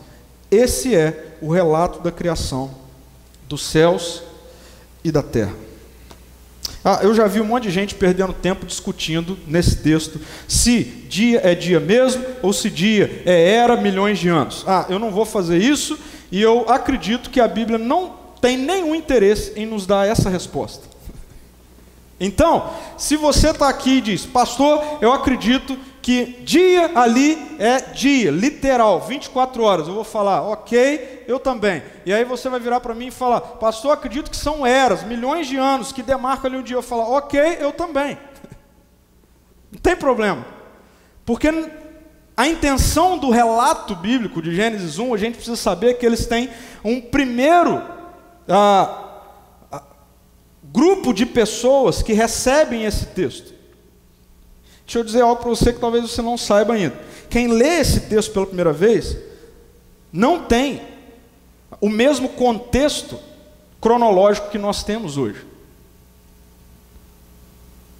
Esse 0.50 0.96
é 0.96 1.36
o 1.40 1.52
relato 1.52 2.00
da 2.00 2.10
criação 2.10 2.72
dos 3.48 3.62
céus 3.62 4.24
e 5.04 5.12
da 5.12 5.22
terra. 5.22 5.54
Ah, 6.84 7.00
eu 7.02 7.14
já 7.14 7.28
vi 7.28 7.40
um 7.40 7.44
monte 7.44 7.64
de 7.64 7.70
gente 7.70 7.94
perdendo 7.94 8.32
tempo 8.32 8.66
discutindo 8.66 9.38
nesse 9.46 9.76
texto 9.76 10.20
se 10.48 10.82
dia 10.82 11.40
é 11.44 11.54
dia 11.54 11.78
mesmo 11.78 12.24
ou 12.42 12.52
se 12.52 12.68
dia 12.68 13.22
é 13.24 13.54
era 13.54 13.76
milhões 13.76 14.18
de 14.18 14.28
anos. 14.28 14.64
Ah, 14.66 14.86
eu 14.88 14.98
não 14.98 15.10
vou 15.10 15.24
fazer 15.24 15.58
isso 15.58 15.96
e 16.30 16.42
eu 16.42 16.68
acredito 16.68 17.30
que 17.30 17.40
a 17.40 17.46
Bíblia 17.46 17.78
não 17.78 18.14
tem 18.40 18.56
nenhum 18.56 18.94
interesse 18.94 19.52
em 19.54 19.64
nos 19.64 19.86
dar 19.86 20.08
essa 20.08 20.28
resposta. 20.28 20.88
Então, 22.18 22.70
se 22.96 23.16
você 23.16 23.50
está 23.50 23.68
aqui 23.68 23.98
e 23.98 24.00
diz, 24.00 24.26
pastor, 24.26 24.98
eu 25.00 25.12
acredito 25.12 25.76
que 26.02 26.42
dia 26.42 26.90
ali 26.96 27.56
é 27.60 27.80
dia, 27.80 28.32
literal, 28.32 29.00
24 29.00 29.62
horas. 29.62 29.86
Eu 29.86 29.94
vou 29.94 30.02
falar, 30.02 30.42
ok, 30.42 31.24
eu 31.28 31.38
também. 31.38 31.80
E 32.04 32.12
aí 32.12 32.24
você 32.24 32.48
vai 32.48 32.58
virar 32.58 32.80
para 32.80 32.92
mim 32.92 33.06
e 33.06 33.12
falar, 33.12 33.40
pastor, 33.40 33.92
acredito 33.92 34.28
que 34.28 34.36
são 34.36 34.66
eras, 34.66 35.04
milhões 35.04 35.46
de 35.46 35.56
anos 35.56 35.92
que 35.92 36.02
demarcam 36.02 36.50
ali 36.50 36.58
um 36.58 36.62
dia. 36.62 36.76
Eu 36.76 36.82
falar, 36.82 37.08
ok, 37.08 37.58
eu 37.60 37.70
também. 37.70 38.18
Não 39.70 39.78
tem 39.80 39.94
problema. 39.94 40.44
Porque 41.24 41.48
a 42.36 42.48
intenção 42.48 43.16
do 43.16 43.30
relato 43.30 43.94
bíblico 43.94 44.42
de 44.42 44.52
Gênesis 44.56 44.98
1, 44.98 45.14
a 45.14 45.16
gente 45.16 45.34
precisa 45.36 45.56
saber 45.56 45.94
que 45.94 46.04
eles 46.04 46.26
têm 46.26 46.50
um 46.84 47.00
primeiro 47.00 47.80
ah, 48.48 49.20
ah 49.70 49.82
grupo 50.64 51.12
de 51.12 51.24
pessoas 51.24 52.02
que 52.02 52.12
recebem 52.12 52.84
esse 52.84 53.06
texto. 53.06 53.51
Deixa 54.92 55.00
eu 55.00 55.05
dizer 55.05 55.22
algo 55.22 55.40
para 55.40 55.48
você 55.48 55.72
que 55.72 55.81
talvez 55.81 56.05
você 56.05 56.20
não 56.20 56.37
saiba 56.37 56.74
ainda. 56.74 56.94
Quem 57.31 57.48
lê 57.48 57.81
esse 57.81 58.00
texto 58.00 58.31
pela 58.31 58.44
primeira 58.44 58.74
vez, 58.74 59.16
não 60.12 60.40
tem 60.40 60.83
o 61.81 61.88
mesmo 61.88 62.28
contexto 62.28 63.18
cronológico 63.81 64.50
que 64.50 64.59
nós 64.59 64.85
temos 64.85 65.16
hoje. 65.16 65.46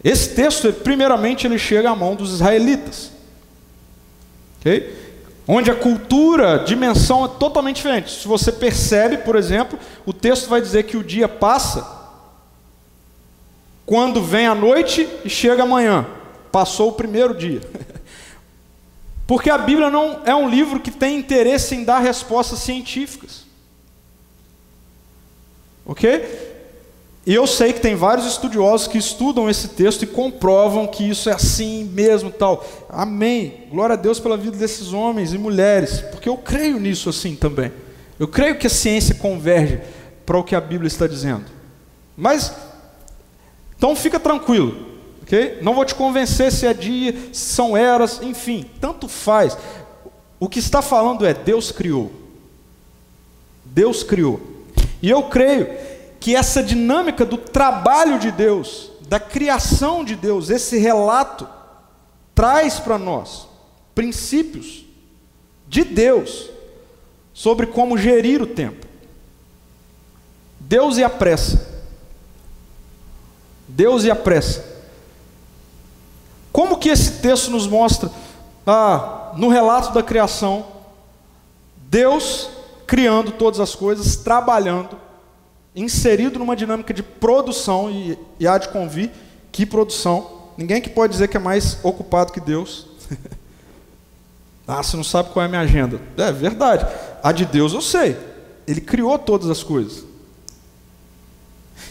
Esse 0.05 0.35
texto, 0.35 0.71
primeiramente, 0.71 1.47
ele 1.47 1.59
chega 1.59 1.89
à 1.89 1.97
mão 1.97 2.15
dos 2.15 2.35
israelitas. 2.35 3.11
Okay? 4.61 4.95
Onde 5.49 5.71
a 5.71 5.75
cultura, 5.75 6.57
a 6.57 6.59
dimensão 6.59 7.25
é 7.25 7.29
totalmente 7.29 7.77
diferente. 7.77 8.21
Se 8.21 8.29
você 8.29 8.53
percebe, 8.53 9.17
por 9.17 9.35
exemplo, 9.35 9.79
o 10.05 10.13
texto 10.13 10.47
vai 10.47 10.61
dizer 10.61 10.83
que 10.83 10.99
o 10.99 11.03
dia 11.03 11.27
passa 11.27 11.91
quando 13.87 14.23
vem 14.23 14.47
a 14.47 14.55
noite 14.55 15.09
e 15.25 15.31
chega 15.31 15.63
amanhã. 15.63 16.21
Passou 16.53 16.91
o 16.91 16.93
primeiro 16.93 17.35
dia. 17.35 17.63
Porque 19.27 19.49
a 19.49 19.57
Bíblia 19.57 19.91
não 19.91 20.21
é 20.27 20.35
um 20.35 20.49
livro 20.49 20.79
que 20.79 20.91
tem 20.91 21.19
interesse 21.19 21.75
em 21.75 21.83
dar 21.83 22.01
respostas 22.01 22.59
científicas. 22.59 23.47
Ok? 25.87 26.53
E 27.25 27.33
eu 27.33 27.47
sei 27.47 27.73
que 27.73 27.81
tem 27.81 27.95
vários 27.95 28.27
estudiosos 28.27 28.89
que 28.89 28.99
estudam 28.99 29.49
esse 29.49 29.69
texto 29.69 30.03
e 30.03 30.07
comprovam 30.07 30.89
que 30.89 31.09
isso 31.09 31.31
é 31.31 31.33
assim 31.33 31.85
mesmo, 31.85 32.31
tal. 32.31 32.67
Amém. 32.89 33.69
Glória 33.71 33.95
a 33.95 33.97
Deus 33.97 34.19
pela 34.19 34.37
vida 34.37 34.57
desses 34.57 34.93
homens 34.93 35.33
e 35.33 35.39
mulheres, 35.39 36.01
porque 36.01 36.29
eu 36.29 36.37
creio 36.37 36.81
nisso 36.81 37.09
assim 37.09 37.37
também. 37.37 37.73
Eu 38.19 38.27
creio 38.27 38.59
que 38.59 38.67
a 38.67 38.71
ciência 38.71 39.15
converge 39.15 39.81
para 40.27 40.37
o 40.37 40.45
que 40.45 40.55
a 40.55 40.61
Bíblia 40.61 40.89
está 40.89 41.07
dizendo. 41.07 41.45
Mas 42.17 42.53
então 43.77 43.97
fica 43.97 44.21
tranquilo, 44.21 44.92
Não 45.63 45.75
vou 45.75 45.85
te 45.85 45.95
convencer 45.95 46.53
se 46.53 46.67
é 46.67 46.75
dia, 46.75 47.13
se 47.33 47.55
são 47.55 47.77
eras, 47.77 48.21
enfim, 48.23 48.69
tanto 48.81 49.09
faz. 49.09 49.57
O 50.39 50.49
que 50.49 50.59
está 50.59 50.83
falando 50.83 51.25
é 51.25 51.33
Deus 51.33 51.73
criou. 51.73 52.13
Deus 53.65 54.03
criou. 54.03 54.41
E 55.01 55.09
eu 55.09 55.25
creio 55.25 55.69
que 56.21 56.37
essa 56.37 56.63
dinâmica 56.63 57.25
do 57.25 57.39
trabalho 57.39 58.19
de 58.19 58.31
Deus, 58.31 58.91
da 59.09 59.19
criação 59.19 60.05
de 60.05 60.15
Deus, 60.15 60.51
esse 60.51 60.77
relato, 60.79 61.49
traz 62.35 62.79
para 62.79 62.99
nós 62.99 63.49
princípios 63.95 64.85
de 65.67 65.85
Deus 65.85 66.51
sobre 67.33 67.67
como 67.67 67.97
gerir 67.97 68.43
o 68.43 68.47
tempo. 68.47 68.87
Deus 70.61 70.99
e 70.99 71.05
a 71.05 71.11
pressa. 71.11 71.71
Deus 73.67 74.05
e 74.05 74.11
a 74.11 74.17
pressa. 74.17 74.72
Como 76.53 76.77
que 76.77 76.91
esse 76.91 77.23
texto 77.23 77.51
nos 77.51 77.67
mostra, 77.67 78.11
ah, 78.67 79.33
no 79.37 79.49
relato 79.49 79.93
da 79.93 80.03
criação, 80.03 80.67
Deus 81.89 82.51
criando 82.87 83.33
todas 83.33 83.59
as 83.59 83.75
coisas, 83.75 84.17
trabalhando, 84.17 84.99
inserido 85.75 86.39
numa 86.39 86.55
dinâmica 86.55 86.93
de 86.93 87.03
produção, 87.03 87.91
e, 87.91 88.19
e 88.39 88.47
há 88.47 88.59
de 88.59 88.69
convir 88.69 89.11
que 89.51 89.65
produção. 89.65 90.43
Ninguém 90.59 90.83
que 90.83 90.91
pode 90.91 91.15
dizer 91.15 91.29
que 91.29 91.39
é 91.39 91.41
mais 91.41 91.79
ocupado 91.83 92.33
que 92.33 92.41
Deus. 92.41 92.87
ah, 94.69 94.83
você 94.83 94.95
não 94.95 95.05
sabe 95.05 95.31
qual 95.31 95.43
é 95.43 95.47
a 95.47 95.49
minha 95.49 95.63
agenda. 95.63 95.99
É 96.19 96.31
verdade. 96.31 96.87
A 97.23 97.33
de 97.33 97.47
Deus 97.47 97.73
eu 97.73 97.81
sei. 97.81 98.15
Ele 98.67 98.81
criou 98.83 99.19
todas 99.19 99.49
as 99.49 99.63
coisas. 99.63 100.05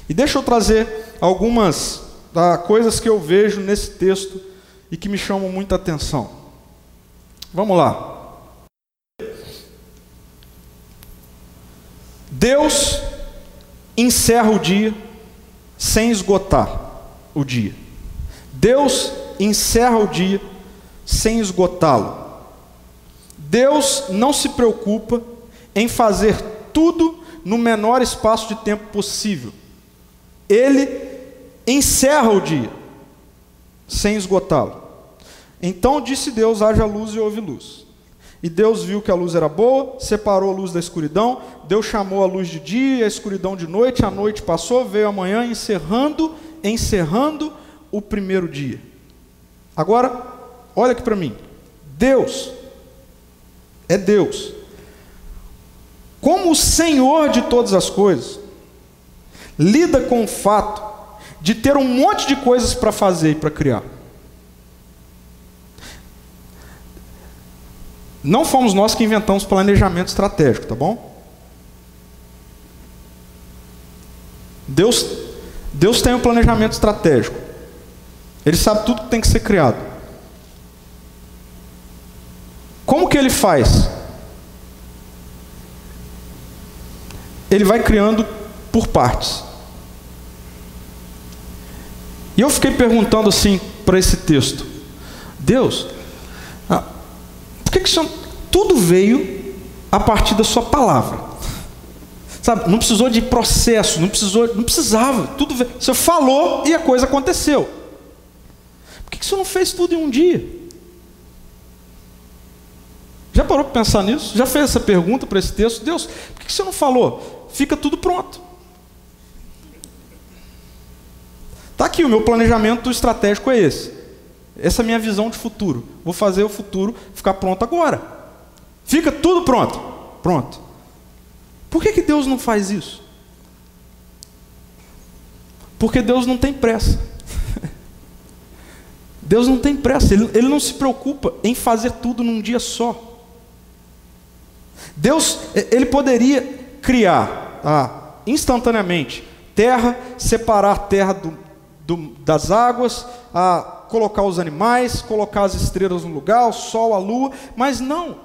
E 0.07 0.13
deixa 0.13 0.37
eu 0.37 0.43
trazer 0.43 1.15
algumas 1.19 2.03
tá, 2.31 2.59
coisas 2.59 2.99
que 2.99 3.09
eu 3.09 3.19
vejo 3.19 3.59
nesse 3.59 3.91
texto 3.91 4.50
e 4.91 4.97
que 4.97 5.07
me 5.07 5.17
chamam 5.17 5.49
muita 5.49 5.75
atenção. 5.75 6.29
Vamos 7.53 7.77
lá. 7.77 8.11
Deus 12.29 13.01
encerra 13.95 14.51
o 14.51 14.59
dia 14.59 14.93
sem 15.77 16.11
esgotar 16.11 16.79
o 17.33 17.43
dia. 17.43 17.73
Deus 18.53 19.13
encerra 19.39 19.97
o 19.97 20.07
dia 20.07 20.41
sem 21.05 21.39
esgotá-lo. 21.39 22.19
Deus 23.37 24.05
não 24.09 24.31
se 24.31 24.49
preocupa 24.49 25.21
em 25.73 25.87
fazer 25.87 26.41
tudo 26.73 27.19
no 27.43 27.57
menor 27.57 28.01
espaço 28.01 28.47
de 28.47 28.55
tempo 28.63 28.85
possível. 28.91 29.51
Ele 30.47 30.87
encerra 31.65 32.29
o 32.29 32.41
dia 32.41 32.69
sem 33.87 34.15
esgotá-lo. 34.15 34.80
Então 35.61 36.01
disse 36.01 36.31
Deus: 36.31 36.61
haja 36.61 36.85
luz 36.85 37.13
e 37.13 37.19
houve 37.19 37.39
luz. 37.39 37.85
E 38.43 38.49
Deus 38.49 38.83
viu 38.83 39.01
que 39.01 39.11
a 39.11 39.15
luz 39.15 39.35
era 39.35 39.47
boa, 39.47 39.99
separou 39.99 40.51
a 40.51 40.55
luz 40.55 40.73
da 40.73 40.79
escuridão, 40.79 41.41
Deus 41.67 41.85
chamou 41.85 42.23
a 42.23 42.25
luz 42.25 42.47
de 42.47 42.59
dia 42.59 42.97
e 42.97 43.03
a 43.03 43.07
escuridão 43.07 43.55
de 43.55 43.67
noite, 43.67 44.03
a 44.03 44.09
noite 44.09 44.41
passou, 44.41 44.83
veio 44.83 45.07
a 45.07 45.11
manhã, 45.11 45.45
encerrando, 45.45 46.33
encerrando 46.63 47.53
o 47.91 48.01
primeiro 48.01 48.47
dia. 48.47 48.81
Agora, 49.77 50.25
olha 50.75 50.93
aqui 50.93 51.03
para 51.03 51.15
mim. 51.15 51.35
Deus 51.97 52.51
é 53.87 53.95
Deus. 53.95 54.53
Como 56.19 56.51
o 56.51 56.55
Senhor 56.55 57.29
de 57.29 57.43
todas 57.43 57.73
as 57.73 57.91
coisas, 57.91 58.39
lida 59.57 60.01
com 60.01 60.23
o 60.23 60.27
fato 60.27 60.81
de 61.39 61.53
ter 61.53 61.77
um 61.77 61.83
monte 61.83 62.27
de 62.27 62.35
coisas 62.37 62.73
para 62.73 62.91
fazer 62.91 63.31
e 63.31 63.35
para 63.35 63.51
criar. 63.51 63.83
Não 68.23 68.45
fomos 68.45 68.73
nós 68.73 68.93
que 68.93 69.03
inventamos 69.03 69.43
planejamento 69.43 70.09
estratégico, 70.09 70.67
tá 70.67 70.75
bom? 70.75 71.11
Deus, 74.67 75.05
Deus 75.73 76.01
tem 76.01 76.13
um 76.13 76.19
planejamento 76.19 76.73
estratégico. 76.73 77.37
Ele 78.45 78.57
sabe 78.57 78.85
tudo 78.85 79.03
que 79.03 79.09
tem 79.09 79.21
que 79.21 79.27
ser 79.27 79.39
criado. 79.39 79.77
Como 82.85 83.07
que 83.07 83.17
ele 83.17 83.29
faz? 83.29 83.89
Ele 87.49 87.63
vai 87.63 87.83
criando 87.83 88.25
por 88.71 88.87
partes. 88.87 89.43
E 92.37 92.41
eu 92.41 92.49
fiquei 92.49 92.71
perguntando 92.71 93.29
assim 93.29 93.59
para 93.85 93.99
esse 93.99 94.17
texto: 94.17 94.65
Deus, 95.37 95.87
senhor, 97.89 98.09
tudo 98.51 98.75
veio 98.75 99.55
a 99.91 99.99
partir 99.99 100.35
da 100.35 100.43
sua 100.43 100.63
palavra? 100.63 101.31
Sabe, 102.41 102.69
não 102.69 102.79
precisou 102.79 103.09
de 103.09 103.21
processo, 103.21 104.01
não 104.01 104.09
precisou, 104.09 104.55
não 104.55 104.63
precisava, 104.63 105.27
tudo 105.37 105.53
veio. 105.53 105.69
Você 105.79 105.93
falou 105.93 106.63
e 106.65 106.73
a 106.73 106.79
coisa 106.79 107.05
aconteceu. 107.05 107.69
Por 109.05 109.11
que, 109.11 109.23
senhor 109.23 109.37
não 109.37 109.45
fez 109.45 109.71
tudo 109.71 109.93
em 109.93 109.97
um 109.97 110.09
dia? 110.09 110.43
Já 113.33 113.43
parou 113.45 113.63
para 113.63 113.81
pensar 113.81 114.03
nisso? 114.03 114.35
Já 114.35 114.45
fez 114.45 114.65
essa 114.65 114.79
pergunta 114.79 115.27
para 115.27 115.37
esse 115.37 115.53
texto? 115.53 115.83
Deus, 115.83 116.05
por 116.05 116.39
que, 116.39 116.47
que 116.47 116.51
senhor 116.51 116.65
não 116.65 116.73
falou? 116.73 117.47
Fica 117.53 117.77
tudo 117.77 117.97
pronto. 117.97 118.41
Está 121.71 121.85
aqui, 121.85 122.03
o 122.03 122.09
meu 122.09 122.21
planejamento 122.21 122.89
estratégico 122.89 123.51
é 123.51 123.59
esse. 123.59 124.00
Essa 124.57 124.81
é 124.81 124.83
a 124.83 124.85
minha 124.85 124.99
visão 124.99 125.29
de 125.29 125.37
futuro. 125.37 125.85
Vou 126.03 126.13
fazer 126.13 126.43
o 126.43 126.49
futuro 126.49 126.95
ficar 127.13 127.35
pronto 127.35 127.63
agora. 127.63 128.01
Fica 128.85 129.11
tudo 129.11 129.43
pronto. 129.43 129.79
Pronto. 130.21 130.59
Por 131.69 131.81
que, 131.81 131.93
que 131.93 132.01
Deus 132.01 132.27
não 132.27 132.37
faz 132.37 132.69
isso? 132.69 133.01
Porque 135.79 136.01
Deus 136.01 136.25
não 136.27 136.37
tem 136.37 136.53
pressa. 136.53 136.99
Deus 139.21 139.47
não 139.47 139.57
tem 139.57 139.75
pressa, 139.75 140.13
ele, 140.13 140.29
ele 140.33 140.47
não 140.47 140.59
se 140.59 140.73
preocupa 140.73 141.33
em 141.43 141.55
fazer 141.55 141.93
tudo 141.93 142.23
num 142.23 142.41
dia 142.41 142.59
só. 142.59 143.19
Deus, 144.95 145.39
ele 145.55 145.85
poderia 145.85 146.41
criar 146.81 147.61
ah, 147.63 148.15
instantaneamente 148.27 149.23
terra, 149.55 149.97
separar 150.17 150.71
a 150.73 150.77
terra 150.77 151.13
do, 151.13 151.37
do, 151.85 151.97
das 152.19 152.51
águas, 152.51 153.05
ah, 153.33 153.80
colocar 153.91 154.23
os 154.23 154.39
animais, 154.39 155.01
colocar 155.01 155.43
as 155.43 155.53
estrelas 155.53 156.05
no 156.05 156.13
lugar, 156.13 156.47
o 156.47 156.53
sol, 156.53 156.93
a 156.93 156.97
lua, 156.97 157.31
mas 157.57 157.81
não. 157.81 158.19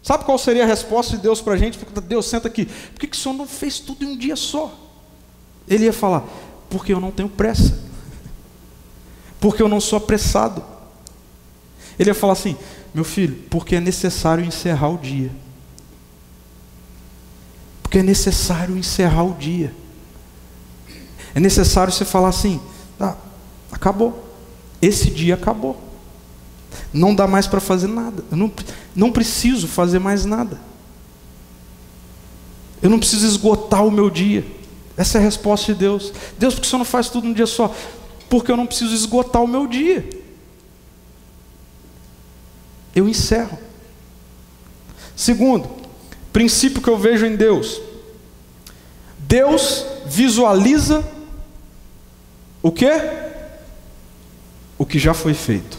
Sabe 0.00 0.24
qual 0.24 0.38
seria 0.38 0.62
a 0.62 0.66
resposta 0.66 1.16
de 1.16 1.22
Deus 1.22 1.42
para 1.42 1.54
a 1.54 1.56
gente? 1.56 1.78
Deus, 2.06 2.26
senta 2.26 2.46
aqui. 2.46 2.64
Por 2.64 3.00
que, 3.00 3.08
que 3.08 3.16
o 3.16 3.20
Senhor 3.20 3.34
não 3.34 3.48
fez 3.48 3.80
tudo 3.80 4.04
em 4.04 4.08
um 4.08 4.16
dia 4.16 4.36
só? 4.36 4.72
Ele 5.66 5.84
ia 5.84 5.92
falar, 5.92 6.24
porque 6.70 6.94
eu 6.94 7.00
não 7.00 7.10
tenho 7.10 7.28
pressa. 7.28 7.76
Porque 9.40 9.60
eu 9.60 9.68
não 9.68 9.80
sou 9.80 9.96
apressado. 9.96 10.64
Ele 11.98 12.10
ia 12.10 12.14
falar 12.14 12.34
assim, 12.34 12.56
meu 12.94 13.04
filho, 13.04 13.44
porque 13.50 13.74
é 13.74 13.80
necessário 13.80 14.44
encerrar 14.44 14.90
o 14.90 14.96
dia. 14.96 15.32
Porque 17.82 17.98
é 17.98 18.02
necessário 18.02 18.76
encerrar 18.76 19.24
o 19.24 19.34
dia. 19.34 19.74
É 21.34 21.40
necessário 21.40 21.92
você 21.92 22.04
falar 22.04 22.28
assim, 22.28 22.60
Acabou. 23.70 24.28
Esse 24.80 25.10
dia 25.10 25.34
acabou. 25.34 25.80
Não 26.92 27.14
dá 27.14 27.26
mais 27.26 27.46
para 27.46 27.60
fazer 27.60 27.86
nada. 27.86 28.24
Eu 28.30 28.36
não, 28.36 28.52
não 28.94 29.12
preciso 29.12 29.68
fazer 29.68 29.98
mais 29.98 30.24
nada. 30.24 30.58
Eu 32.82 32.88
não 32.88 32.98
preciso 32.98 33.26
esgotar 33.26 33.84
o 33.86 33.90
meu 33.90 34.08
dia. 34.08 34.44
Essa 34.96 35.18
é 35.18 35.20
a 35.20 35.24
resposta 35.24 35.72
de 35.72 35.78
Deus. 35.78 36.12
Deus, 36.38 36.54
por 36.54 36.62
que 36.62 36.66
você 36.66 36.76
não 36.76 36.84
faz 36.84 37.08
tudo 37.08 37.26
num 37.26 37.34
dia 37.34 37.46
só? 37.46 37.74
Porque 38.28 38.50
eu 38.50 38.56
não 38.56 38.66
preciso 38.66 38.94
esgotar 38.94 39.42
o 39.42 39.48
meu 39.48 39.66
dia. 39.66 40.08
Eu 42.94 43.08
encerro. 43.08 43.58
Segundo, 45.14 45.70
princípio 46.32 46.82
que 46.82 46.88
eu 46.88 46.98
vejo 46.98 47.26
em 47.26 47.36
Deus. 47.36 47.80
Deus 49.18 49.84
visualiza 50.06 51.04
o 52.62 52.72
que? 52.72 52.90
O 54.80 54.86
que 54.86 54.98
já 54.98 55.12
foi 55.12 55.34
feito. 55.34 55.76